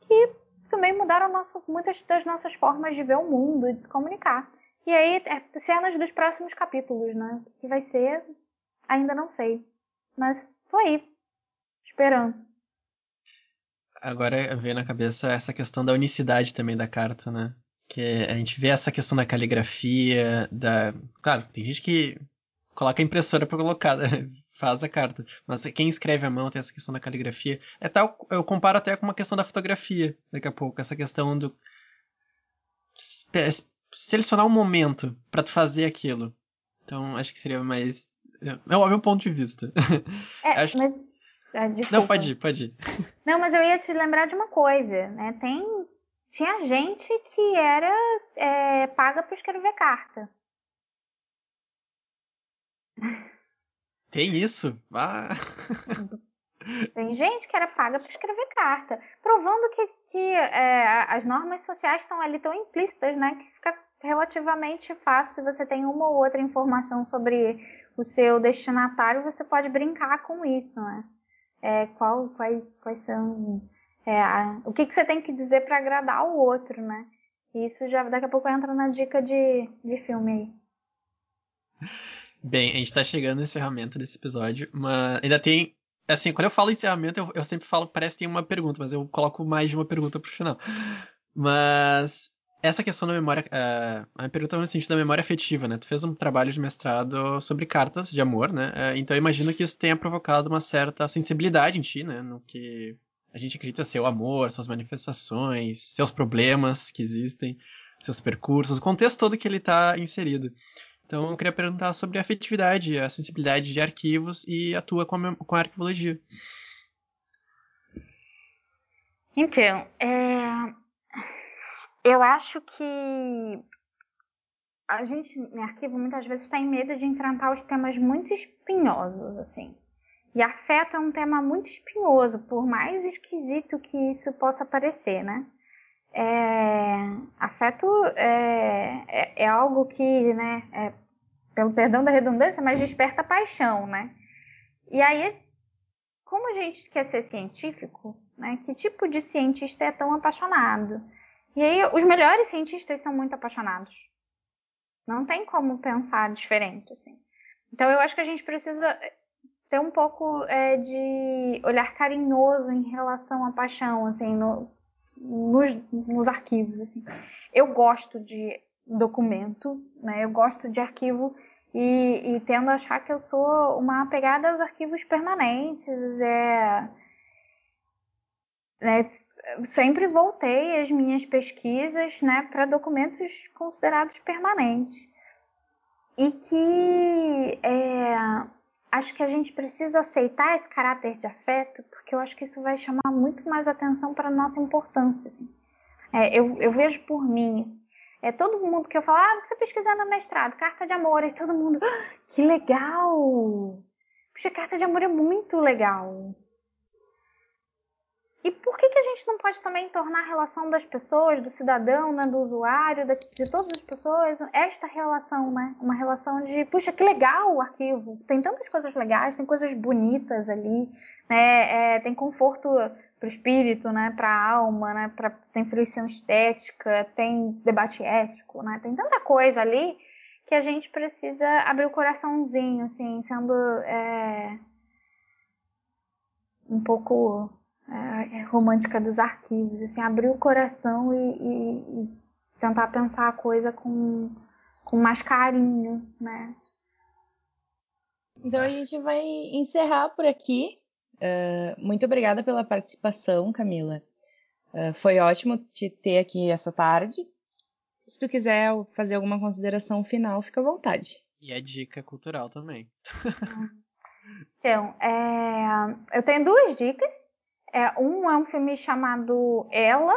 que 0.00 0.44
também 0.68 0.96
mudaram 0.96 1.32
nossa, 1.32 1.62
muitas 1.68 2.02
das 2.02 2.24
nossas 2.24 2.54
formas 2.54 2.96
de 2.96 3.02
ver 3.02 3.16
o 3.16 3.30
mundo 3.30 3.68
e 3.68 3.74
de 3.74 3.82
se 3.82 3.88
comunicar. 3.88 4.50
E 4.86 4.92
aí, 4.92 5.22
é 5.24 5.58
cenas 5.60 5.98
dos 5.98 6.10
próximos 6.10 6.52
capítulos, 6.52 7.14
né? 7.14 7.40
Que 7.58 7.68
vai 7.68 7.80
ser, 7.80 8.22
ainda 8.88 9.14
não 9.14 9.30
sei. 9.30 9.64
Mas 10.16 10.50
tô 10.68 10.76
aí, 10.76 11.02
esperando. 11.86 12.34
Agora 14.00 14.54
vem 14.56 14.74
na 14.74 14.84
cabeça 14.84 15.32
essa 15.32 15.52
questão 15.54 15.84
da 15.84 15.94
unicidade 15.94 16.52
também 16.52 16.76
da 16.76 16.86
carta, 16.86 17.30
né? 17.30 17.54
Que 17.88 18.26
a 18.28 18.34
gente 18.34 18.58
vê 18.60 18.68
essa 18.68 18.90
questão 18.90 19.16
da 19.16 19.26
caligrafia, 19.26 20.48
da. 20.50 20.94
Claro, 21.20 21.46
tem 21.52 21.64
gente 21.64 21.82
que 21.82 22.18
coloca 22.74 23.00
a 23.00 23.04
impressora 23.04 23.46
para 23.46 23.58
colocar, 23.58 23.96
faz 24.52 24.82
a 24.82 24.88
carta. 24.88 25.24
Mas 25.46 25.64
quem 25.66 25.88
escreve 25.88 26.26
à 26.26 26.30
mão 26.30 26.50
tem 26.50 26.58
essa 26.58 26.72
questão 26.72 26.92
da 26.92 27.00
caligrafia. 27.00 27.60
É 27.80 27.88
tal, 27.88 28.26
eu 28.30 28.42
comparo 28.42 28.78
até 28.78 28.96
com 28.96 29.06
uma 29.06 29.14
questão 29.14 29.36
da 29.36 29.44
fotografia, 29.44 30.16
daqui 30.32 30.48
a 30.48 30.52
pouco. 30.52 30.80
Essa 30.80 30.96
questão 30.96 31.38
do. 31.38 31.56
Selecionar 33.92 34.44
um 34.44 34.50
momento 34.50 35.16
para 35.30 35.42
tu 35.42 35.50
fazer 35.50 35.84
aquilo. 35.84 36.34
Então, 36.84 37.16
acho 37.16 37.32
que 37.32 37.38
seria 37.38 37.62
mais. 37.62 38.08
É 38.42 38.76
o 38.76 38.88
meu 38.88 39.00
ponto 39.00 39.22
de 39.22 39.30
vista. 39.30 39.72
É, 40.42 40.50
acho 40.62 40.76
mas. 40.76 40.94
Que... 40.94 41.14
Ah, 41.56 41.68
Não, 41.92 42.04
pode 42.04 42.32
ir, 42.32 42.34
pode 42.34 42.64
ir. 42.64 42.74
Não, 43.24 43.38
mas 43.38 43.54
eu 43.54 43.62
ia 43.62 43.78
te 43.78 43.92
lembrar 43.92 44.26
de 44.26 44.34
uma 44.34 44.48
coisa, 44.48 45.08
né? 45.10 45.32
Tem. 45.40 45.64
Tinha 46.34 46.66
gente 46.66 47.16
que 47.32 47.54
era 47.54 47.94
é, 48.34 48.88
paga 48.88 49.22
para 49.22 49.36
escrever 49.36 49.72
carta. 49.74 50.28
Tem 54.10 54.34
isso? 54.34 54.76
Ah. 54.92 55.28
Tem 56.92 57.14
gente 57.14 57.46
que 57.46 57.54
era 57.54 57.68
paga 57.68 58.00
para 58.00 58.10
escrever 58.10 58.46
carta, 58.48 59.00
provando 59.22 59.70
que, 59.70 59.86
que 60.10 60.18
é, 60.18 61.04
as 61.08 61.24
normas 61.24 61.60
sociais 61.60 62.02
estão 62.02 62.20
ali 62.20 62.40
tão 62.40 62.52
implícitas, 62.52 63.16
né? 63.16 63.36
Que 63.36 63.50
fica 63.52 63.78
relativamente 64.02 64.92
fácil 64.96 65.34
se 65.34 65.42
você 65.42 65.64
tem 65.64 65.86
uma 65.86 66.08
ou 66.08 66.16
outra 66.16 66.40
informação 66.40 67.04
sobre 67.04 67.64
o 67.96 68.02
seu 68.02 68.40
destinatário, 68.40 69.22
você 69.22 69.44
pode 69.44 69.68
brincar 69.68 70.24
com 70.24 70.44
isso, 70.44 70.80
né? 70.80 71.04
É, 71.62 71.86
qual, 71.86 72.30
quais, 72.30 72.64
quais 72.80 72.98
são 73.00 73.62
é, 74.06 74.22
o 74.64 74.72
que, 74.72 74.86
que 74.86 74.94
você 74.94 75.04
tem 75.04 75.22
que 75.22 75.32
dizer 75.32 75.62
para 75.62 75.78
agradar 75.78 76.24
o 76.24 76.36
outro, 76.36 76.80
né? 76.82 77.06
E 77.54 77.64
isso 77.64 77.88
já 77.88 78.02
daqui 78.04 78.26
a 78.26 78.28
pouco 78.28 78.48
entra 78.48 78.74
na 78.74 78.88
dica 78.88 79.22
de, 79.22 79.68
de 79.84 79.96
filme 79.98 80.32
aí. 80.32 81.88
Bem, 82.42 82.70
a 82.70 82.74
gente 82.74 82.92
tá 82.92 83.02
chegando 83.02 83.38
no 83.38 83.44
encerramento 83.44 83.98
desse 83.98 84.18
episódio, 84.18 84.68
mas 84.72 85.20
ainda 85.22 85.38
tem. 85.38 85.74
Assim, 86.06 86.32
quando 86.32 86.44
eu 86.44 86.50
falo 86.50 86.70
encerramento, 86.70 87.18
eu, 87.18 87.30
eu 87.34 87.44
sempre 87.44 87.66
falo, 87.66 87.86
parece 87.86 88.16
que 88.16 88.20
tem 88.20 88.28
uma 88.28 88.42
pergunta, 88.42 88.82
mas 88.82 88.92
eu 88.92 89.08
coloco 89.08 89.42
mais 89.44 89.70
de 89.70 89.76
uma 89.76 89.84
pergunta 89.86 90.20
pro 90.20 90.30
final. 90.30 90.58
Mas 91.34 92.30
essa 92.62 92.82
questão 92.82 93.06
da 93.06 93.14
memória. 93.14 93.44
Uh, 93.44 94.08
a 94.16 94.28
pergunta 94.28 94.58
no 94.58 94.66
sentido 94.66 94.90
da 94.90 94.96
memória 94.96 95.20
afetiva, 95.20 95.68
né? 95.68 95.76
Tu 95.76 95.86
fez 95.86 96.02
um 96.02 96.14
trabalho 96.14 96.52
de 96.52 96.60
mestrado 96.60 97.40
sobre 97.40 97.66
cartas 97.66 98.10
de 98.10 98.20
amor, 98.20 98.52
né? 98.52 98.68
Uh, 98.68 98.96
então 98.96 99.14
eu 99.14 99.18
imagino 99.18 99.52
que 99.52 99.62
isso 99.62 99.78
tenha 99.78 99.96
provocado 99.96 100.48
uma 100.48 100.60
certa 100.60 101.06
sensibilidade 101.06 101.78
em 101.78 101.82
ti, 101.82 102.02
né? 102.02 102.22
No 102.22 102.40
que 102.40 102.96
a 103.34 103.38
gente 103.38 103.56
acredita 103.56 103.84
ser 103.84 103.98
o 103.98 104.06
amor, 104.06 104.52
suas 104.52 104.68
manifestações, 104.68 105.82
seus 105.82 106.12
problemas 106.12 106.92
que 106.92 107.02
existem, 107.02 107.58
seus 108.00 108.20
percursos, 108.20 108.78
o 108.78 108.80
contexto 108.80 109.18
todo 109.18 109.36
que 109.36 109.48
ele 109.48 109.56
está 109.56 109.96
inserido. 109.98 110.52
Então 111.04 111.28
eu 111.28 111.36
queria 111.36 111.52
perguntar 111.52 111.92
sobre 111.92 112.16
a 112.16 112.20
afetividade, 112.20 112.96
a 112.96 113.10
sensibilidade 113.10 113.72
de 113.72 113.80
arquivos 113.80 114.44
e 114.46 114.74
atua 114.76 115.04
com 115.04 115.16
a, 115.16 115.34
com 115.34 115.56
a 115.56 115.58
arquivologia. 115.58 116.18
Então, 119.36 119.84
é... 119.98 120.72
eu 122.04 122.22
acho 122.22 122.60
que 122.60 123.64
a 124.86 125.04
gente 125.04 125.40
em 125.40 125.60
arquivo 125.60 125.98
muitas 125.98 126.24
vezes 126.24 126.46
tem 126.46 126.64
medo 126.64 126.96
de 126.96 127.04
enfrentar 127.04 127.52
os 127.52 127.64
temas 127.64 127.98
muito 127.98 128.32
espinhosos, 128.32 129.36
assim. 129.38 129.76
E 130.34 130.42
afeta 130.42 130.96
é 130.96 131.00
um 131.00 131.12
tema 131.12 131.40
muito 131.40 131.68
espinhoso, 131.68 132.40
por 132.40 132.66
mais 132.66 133.04
esquisito 133.04 133.78
que 133.78 133.96
isso 134.10 134.32
possa 134.32 134.64
parecer, 134.64 135.22
né? 135.22 135.46
É, 136.12 136.96
afeto 137.38 137.86
é, 138.16 139.04
é, 139.08 139.44
é, 139.44 139.46
algo 139.46 139.86
que, 139.86 140.34
né, 140.34 140.68
é, 140.72 140.92
pelo 141.54 141.72
perdão 141.72 142.02
da 142.04 142.10
redundância, 142.10 142.62
mas 142.62 142.80
desperta 142.80 143.22
paixão, 143.22 143.86
né? 143.86 144.14
E 144.90 145.00
aí, 145.00 145.36
como 146.24 146.50
a 146.50 146.54
gente 146.54 146.90
quer 146.90 147.06
ser 147.06 147.22
científico, 147.22 148.16
né, 148.36 148.58
que 148.64 148.74
tipo 148.74 149.08
de 149.08 149.20
cientista 149.20 149.84
é 149.84 149.92
tão 149.92 150.12
apaixonado? 150.12 151.00
E 151.54 151.62
aí, 151.62 151.84
os 151.92 152.02
melhores 152.02 152.48
cientistas 152.48 153.00
são 153.00 153.14
muito 153.14 153.34
apaixonados. 153.34 153.94
Não 155.06 155.24
tem 155.24 155.44
como 155.46 155.78
pensar 155.78 156.32
diferente, 156.32 156.92
assim. 156.92 157.16
Então, 157.72 157.88
eu 157.90 158.00
acho 158.00 158.14
que 158.14 158.20
a 158.20 158.24
gente 158.24 158.42
precisa 158.42 158.98
um 159.80 159.90
pouco 159.90 160.44
é, 160.44 160.76
de 160.76 161.60
olhar 161.64 161.94
carinhoso 161.94 162.72
em 162.72 162.82
relação 162.90 163.44
à 163.44 163.52
paixão, 163.52 164.06
assim, 164.06 164.34
no, 164.34 164.70
nos, 165.16 165.74
nos 165.92 166.28
arquivos. 166.28 166.80
Assim. 166.80 167.04
Eu 167.52 167.68
gosto 167.72 168.20
de 168.20 168.60
documento, 168.86 169.82
né? 170.02 170.24
Eu 170.24 170.30
gosto 170.30 170.68
de 170.68 170.80
arquivo 170.80 171.34
e, 171.72 172.36
e 172.36 172.40
tendo 172.40 172.70
a 172.70 172.74
achar 172.74 173.00
que 173.00 173.12
eu 173.12 173.18
sou 173.18 173.78
uma 173.78 174.02
apegada 174.02 174.50
aos 174.50 174.60
arquivos 174.60 175.02
permanentes. 175.04 176.20
É, 176.20 176.88
né? 178.80 179.10
Sempre 179.68 180.06
voltei 180.06 180.80
as 180.80 180.90
minhas 180.90 181.24
pesquisas 181.26 182.22
né, 182.22 182.48
para 182.50 182.64
documentos 182.64 183.48
considerados 183.48 184.18
permanentes. 184.18 185.08
E 186.16 186.30
que 186.30 187.58
é, 187.62 188.16
acho 188.94 189.12
que 189.14 189.22
a 189.22 189.26
gente 189.26 189.52
precisa 189.52 190.00
aceitar 190.00 190.54
esse 190.54 190.68
caráter 190.68 191.16
de 191.16 191.26
afeto, 191.26 191.82
porque 191.90 192.14
eu 192.14 192.20
acho 192.20 192.36
que 192.36 192.44
isso 192.44 192.62
vai 192.62 192.76
chamar 192.76 193.10
muito 193.10 193.48
mais 193.48 193.66
atenção 193.66 194.14
para 194.14 194.28
a 194.28 194.30
nossa 194.30 194.60
importância. 194.60 195.28
Assim. 195.28 195.48
É, 196.12 196.38
eu, 196.38 196.56
eu, 196.62 196.70
vejo 196.70 197.00
por 197.00 197.22
mim, 197.24 197.80
é 198.22 198.30
todo 198.30 198.60
mundo 198.60 198.88
que 198.88 198.96
eu 198.96 199.02
falo, 199.02 199.18
ah, 199.18 199.40
você 199.42 199.56
pesquisando 199.56 200.04
no 200.04 200.10
mestrado, 200.10 200.56
carta 200.56 200.86
de 200.86 200.92
amor, 200.92 201.24
e 201.24 201.32
todo 201.32 201.52
mundo, 201.52 201.80
ah, 201.82 202.10
que 202.28 202.42
legal! 202.42 203.82
Puxa, 204.32 204.50
carta 204.50 204.78
de 204.78 204.84
amor 204.84 205.02
é 205.02 205.08
muito 205.08 205.58
legal. 205.58 206.32
E 208.44 208.50
por 208.50 208.76
que, 208.76 208.90
que 208.90 208.98
a 208.98 209.02
gente 209.02 209.26
não 209.26 209.38
pode 209.38 209.58
também 209.62 209.88
tornar 209.88 210.20
a 210.20 210.26
relação 210.26 210.68
das 210.68 210.84
pessoas, 210.84 211.40
do 211.40 211.50
cidadão, 211.50 212.12
né, 212.12 212.26
do 212.26 212.36
usuário, 212.40 213.06
de 213.06 213.50
todas 213.50 213.70
as 213.70 213.80
pessoas, 213.80 214.38
esta 214.52 214.86
relação, 214.86 215.50
né? 215.50 215.74
Uma 215.80 215.94
relação 215.94 216.42
de, 216.42 216.66
puxa, 216.66 216.92
que 216.92 217.02
legal 217.02 217.54
o 217.54 217.62
arquivo. 217.62 218.18
Tem 218.26 218.42
tantas 218.42 218.68
coisas 218.68 218.94
legais, 218.94 219.34
tem 219.34 219.46
coisas 219.46 219.72
bonitas 219.72 220.50
ali, 220.50 220.86
né? 221.26 221.94
É, 221.96 222.00
tem 222.00 222.14
conforto 222.14 222.68
para 223.18 223.26
o 223.26 223.30
espírito, 223.30 223.90
né? 223.90 224.12
Para 224.14 224.28
a 224.28 224.50
alma, 224.50 224.92
né? 224.92 225.12
Pra, 225.16 225.30
tem 225.30 225.64
fruição 225.64 226.04
estética, 226.04 227.06
tem 227.16 227.52
debate 227.64 228.02
ético, 228.02 228.62
né? 228.62 228.78
Tem 228.82 228.94
tanta 228.94 229.20
coisa 229.20 229.62
ali 229.62 229.96
que 230.46 230.54
a 230.54 230.60
gente 230.60 230.90
precisa 230.90 231.48
abrir 231.60 231.86
o 231.86 231.90
coraçãozinho, 231.90 232.84
assim, 232.84 233.22
sendo 233.22 233.54
é, 233.84 234.58
um 236.68 236.84
pouco 236.84 237.50
é, 237.88 238.38
é, 238.38 238.42
romântica 238.44 239.00
dos 239.00 239.18
arquivos, 239.18 239.82
assim, 239.82 240.00
abrir 240.00 240.28
o 240.28 240.38
coração 240.38 241.12
e, 241.12 241.38
e, 241.38 242.02
e, 242.02 242.24
tentar 242.58 242.88
pensar 242.88 243.28
a 243.28 243.32
coisa 243.32 243.72
com, 243.72 244.30
com 244.84 244.96
mais 244.96 245.20
carinho, 245.20 246.06
né? 246.18 246.54
Então 248.42 248.60
a 248.60 248.68
gente 248.68 248.98
vai 249.00 249.20
encerrar 249.22 250.08
por 250.10 250.24
aqui. 250.24 250.78
Uh, 251.16 251.78
muito 251.78 252.06
obrigada 252.06 252.42
pela 252.42 252.64
participação, 252.64 253.52
Camila. 253.52 254.02
Uh, 254.72 254.94
foi 254.94 255.18
ótimo 255.18 255.58
te 255.58 255.90
ter 255.90 256.18
aqui 256.18 256.50
essa 256.50 256.72
tarde. 256.72 257.22
Se 258.06 258.18
tu 258.18 258.28
quiser 258.28 258.70
fazer 258.94 259.14
alguma 259.14 259.38
consideração 259.38 260.02
final, 260.02 260.42
fica 260.42 260.60
à 260.60 260.64
vontade. 260.64 261.22
E 261.40 261.52
a 261.52 261.60
dica 261.60 262.02
cultural 262.02 262.48
também. 262.48 262.90
então, 264.58 264.94
é... 265.00 266.18
eu 266.18 266.22
tenho 266.22 266.44
duas 266.44 266.76
dicas. 266.76 267.14
É, 267.74 267.92
um 267.98 268.30
é 268.30 268.36
um 268.36 268.44
filme 268.44 268.76
chamado 268.76 269.66
Ela, 269.72 270.14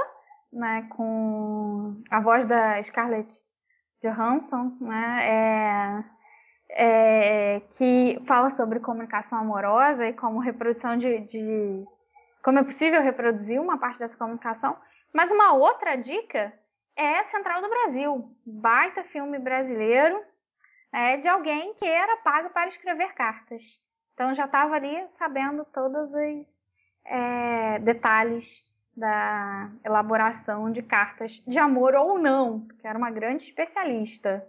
né, 0.53 0.87
com 0.95 2.03
a 2.07 2.19
voz 2.19 2.45
da 2.45 2.79
Scarlett 2.83 3.33
Johansson, 3.99 4.77
né, 4.79 6.03
é, 6.69 7.55
é, 7.55 7.61
que 7.75 8.21
fala 8.27 8.51
sobre 8.51 8.79
comunicação 8.79 9.39
amorosa 9.39 10.05
e 10.05 10.13
como 10.13 10.37
reprodução 10.37 10.99
de, 10.99 11.17
de, 11.21 11.83
como 12.43 12.59
é 12.59 12.63
possível 12.63 13.01
reproduzir 13.01 13.59
uma 13.59 13.79
parte 13.79 13.97
dessa 13.97 14.15
comunicação. 14.15 14.77
Mas 15.11 15.31
uma 15.31 15.53
outra 15.53 15.95
dica 15.95 16.53
é 16.95 17.23
Central 17.23 17.63
do 17.63 17.69
Brasil, 17.69 18.37
baita 18.45 19.03
filme 19.05 19.39
brasileiro 19.39 20.23
é, 20.93 21.17
de 21.17 21.27
alguém 21.27 21.73
que 21.73 21.85
era 21.87 22.17
pago 22.17 22.51
para 22.51 22.69
escrever 22.69 23.15
cartas. 23.15 23.63
Então 24.13 24.35
já 24.35 24.45
estava 24.45 24.75
ali 24.75 25.07
sabendo 25.17 25.65
todos 25.65 26.13
os 26.13 26.56
é, 27.07 27.79
detalhes 27.79 28.63
da 28.95 29.69
elaboração 29.85 30.71
de 30.71 30.81
cartas 30.81 31.41
de 31.47 31.59
amor 31.59 31.93
ou 31.95 32.17
não, 32.17 32.61
porque 32.61 32.87
era 32.87 32.97
uma 32.97 33.11
grande 33.11 33.43
especialista. 33.43 34.45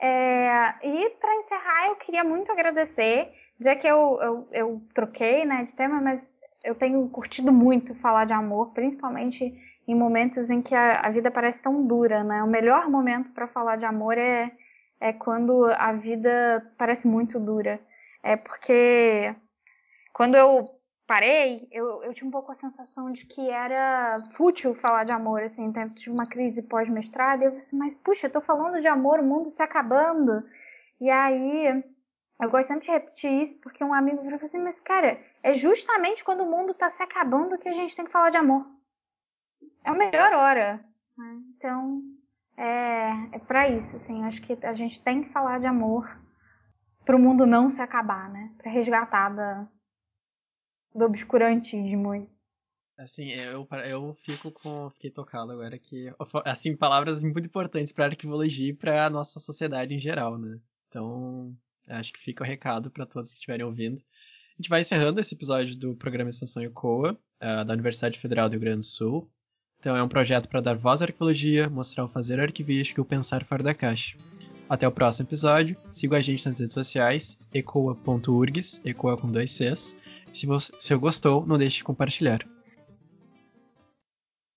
É, 0.00 0.74
e 0.82 1.10
para 1.20 1.34
encerrar, 1.36 1.86
eu 1.88 1.96
queria 1.96 2.24
muito 2.24 2.50
agradecer, 2.50 3.32
dizer 3.58 3.76
que 3.76 3.86
eu, 3.86 4.18
eu, 4.22 4.48
eu 4.52 4.82
troquei 4.94 5.44
né, 5.44 5.64
de 5.64 5.74
tema, 5.74 6.00
mas 6.00 6.40
eu 6.64 6.74
tenho 6.74 7.06
curtido 7.08 7.52
muito 7.52 7.94
falar 7.96 8.24
de 8.24 8.32
amor, 8.32 8.72
principalmente 8.72 9.52
em 9.86 9.94
momentos 9.94 10.48
em 10.50 10.62
que 10.62 10.74
a, 10.74 11.00
a 11.00 11.10
vida 11.10 11.30
parece 11.30 11.60
tão 11.60 11.86
dura. 11.86 12.22
Né? 12.22 12.42
O 12.42 12.46
melhor 12.46 12.88
momento 12.88 13.30
para 13.32 13.48
falar 13.48 13.76
de 13.76 13.84
amor 13.84 14.16
é, 14.16 14.52
é 15.00 15.12
quando 15.12 15.64
a 15.66 15.92
vida 15.92 16.64
parece 16.78 17.08
muito 17.08 17.40
dura. 17.40 17.80
É 18.22 18.36
porque 18.36 19.34
quando 20.12 20.36
eu 20.36 20.79
parei, 21.10 21.66
eu, 21.72 22.04
eu 22.04 22.14
tinha 22.14 22.28
um 22.28 22.30
pouco 22.30 22.52
a 22.52 22.54
sensação 22.54 23.10
de 23.10 23.26
que 23.26 23.50
era 23.50 24.20
fútil 24.30 24.72
falar 24.72 25.02
de 25.02 25.10
amor, 25.10 25.42
assim, 25.42 25.64
então 25.64 25.82
eu 25.82 25.90
tive 25.90 26.10
uma 26.12 26.24
crise 26.24 26.62
pós-mestrado, 26.62 27.42
e 27.42 27.46
eu 27.46 27.50
falei 27.50 27.66
assim, 27.66 27.76
mas 27.76 27.94
puxa, 27.96 28.28
eu 28.28 28.32
tô 28.32 28.40
falando 28.40 28.80
de 28.80 28.86
amor, 28.86 29.18
o 29.18 29.24
mundo 29.24 29.50
se 29.50 29.60
acabando. 29.60 30.44
E 31.00 31.10
aí, 31.10 31.82
eu 32.40 32.48
gosto 32.48 32.68
sempre 32.68 32.86
de 32.86 32.92
repetir 32.92 33.42
isso, 33.42 33.58
porque 33.58 33.82
um 33.82 33.92
amigo 33.92 34.22
falou 34.22 34.38
assim, 34.40 34.62
mas 34.62 34.78
cara, 34.78 35.20
é 35.42 35.52
justamente 35.52 36.22
quando 36.22 36.44
o 36.44 36.48
mundo 36.48 36.72
tá 36.74 36.88
se 36.88 37.02
acabando 37.02 37.58
que 37.58 37.68
a 37.68 37.72
gente 37.72 37.96
tem 37.96 38.04
que 38.04 38.12
falar 38.12 38.30
de 38.30 38.38
amor. 38.38 38.64
É 39.84 39.90
a 39.90 39.94
melhor 39.94 40.32
hora. 40.32 40.80
Né? 41.18 41.42
Então, 41.56 42.02
é, 42.56 43.10
é 43.32 43.38
para 43.48 43.68
isso, 43.68 43.96
assim, 43.96 44.24
acho 44.26 44.40
que 44.42 44.56
a 44.64 44.74
gente 44.74 45.02
tem 45.02 45.24
que 45.24 45.30
falar 45.30 45.58
de 45.58 45.66
amor 45.66 46.08
para 47.04 47.16
o 47.16 47.18
mundo 47.18 47.48
não 47.48 47.68
se 47.68 47.82
acabar, 47.82 48.30
né? 48.30 48.52
Para 48.58 48.70
resgatar 48.70 49.30
da, 49.30 49.66
do 50.94 51.04
obscurantismo. 51.04 52.28
Assim, 52.98 53.30
eu, 53.30 53.66
eu 53.88 54.14
fico 54.14 54.50
com. 54.50 54.90
Fiquei 54.90 55.10
tocado 55.10 55.52
agora 55.52 55.78
que. 55.78 56.12
Assim, 56.44 56.76
palavras 56.76 57.24
muito 57.24 57.46
importantes 57.46 57.92
para 57.92 58.06
arquivologia 58.06 58.68
e 58.68 58.74
para 58.74 59.06
a 59.06 59.10
nossa 59.10 59.40
sociedade 59.40 59.94
em 59.94 59.98
geral, 59.98 60.38
né? 60.38 60.58
Então, 60.88 61.56
acho 61.88 62.12
que 62.12 62.20
fica 62.20 62.44
o 62.44 62.46
recado 62.46 62.90
para 62.90 63.06
todos 63.06 63.30
que 63.30 63.36
estiverem 63.36 63.64
ouvindo. 63.64 63.98
A 63.98 64.62
gente 64.62 64.68
vai 64.68 64.82
encerrando 64.82 65.18
esse 65.18 65.34
episódio 65.34 65.74
do 65.76 65.96
programa 65.96 66.28
Extensão 66.28 66.62
ECOA, 66.62 67.12
uh, 67.12 67.64
da 67.64 67.72
Universidade 67.72 68.18
Federal 68.18 68.48
do 68.48 68.52
Rio 68.52 68.60
Grande 68.60 68.80
do 68.80 68.86
Sul. 68.86 69.30
Então, 69.78 69.96
é 69.96 70.02
um 70.02 70.08
projeto 70.08 70.46
para 70.46 70.60
dar 70.60 70.76
voz 70.76 71.00
à 71.00 71.06
arquivologia, 71.06 71.70
mostrar 71.70 72.04
o 72.04 72.08
fazer 72.08 72.38
arquivístico 72.38 73.00
e 73.00 73.02
o 73.02 73.06
pensar 73.06 73.46
fora 73.46 73.62
da 73.62 73.72
caixa. 73.72 74.18
Até 74.68 74.86
o 74.86 74.92
próximo 74.92 75.26
episódio. 75.26 75.74
Siga 75.90 76.18
a 76.18 76.20
gente 76.20 76.46
nas 76.46 76.60
redes 76.60 76.74
sociais, 76.74 77.38
ecoa.urgs, 77.54 78.82
ecoa 78.84 79.16
com 79.16 79.32
dois 79.32 79.52
Cs 79.52 79.96
se 80.32 80.46
você 80.46 80.72
se 80.78 80.94
gostou, 80.96 81.46
não 81.46 81.58
deixe 81.58 81.78
de 81.78 81.84
compartilhar. 81.84 82.46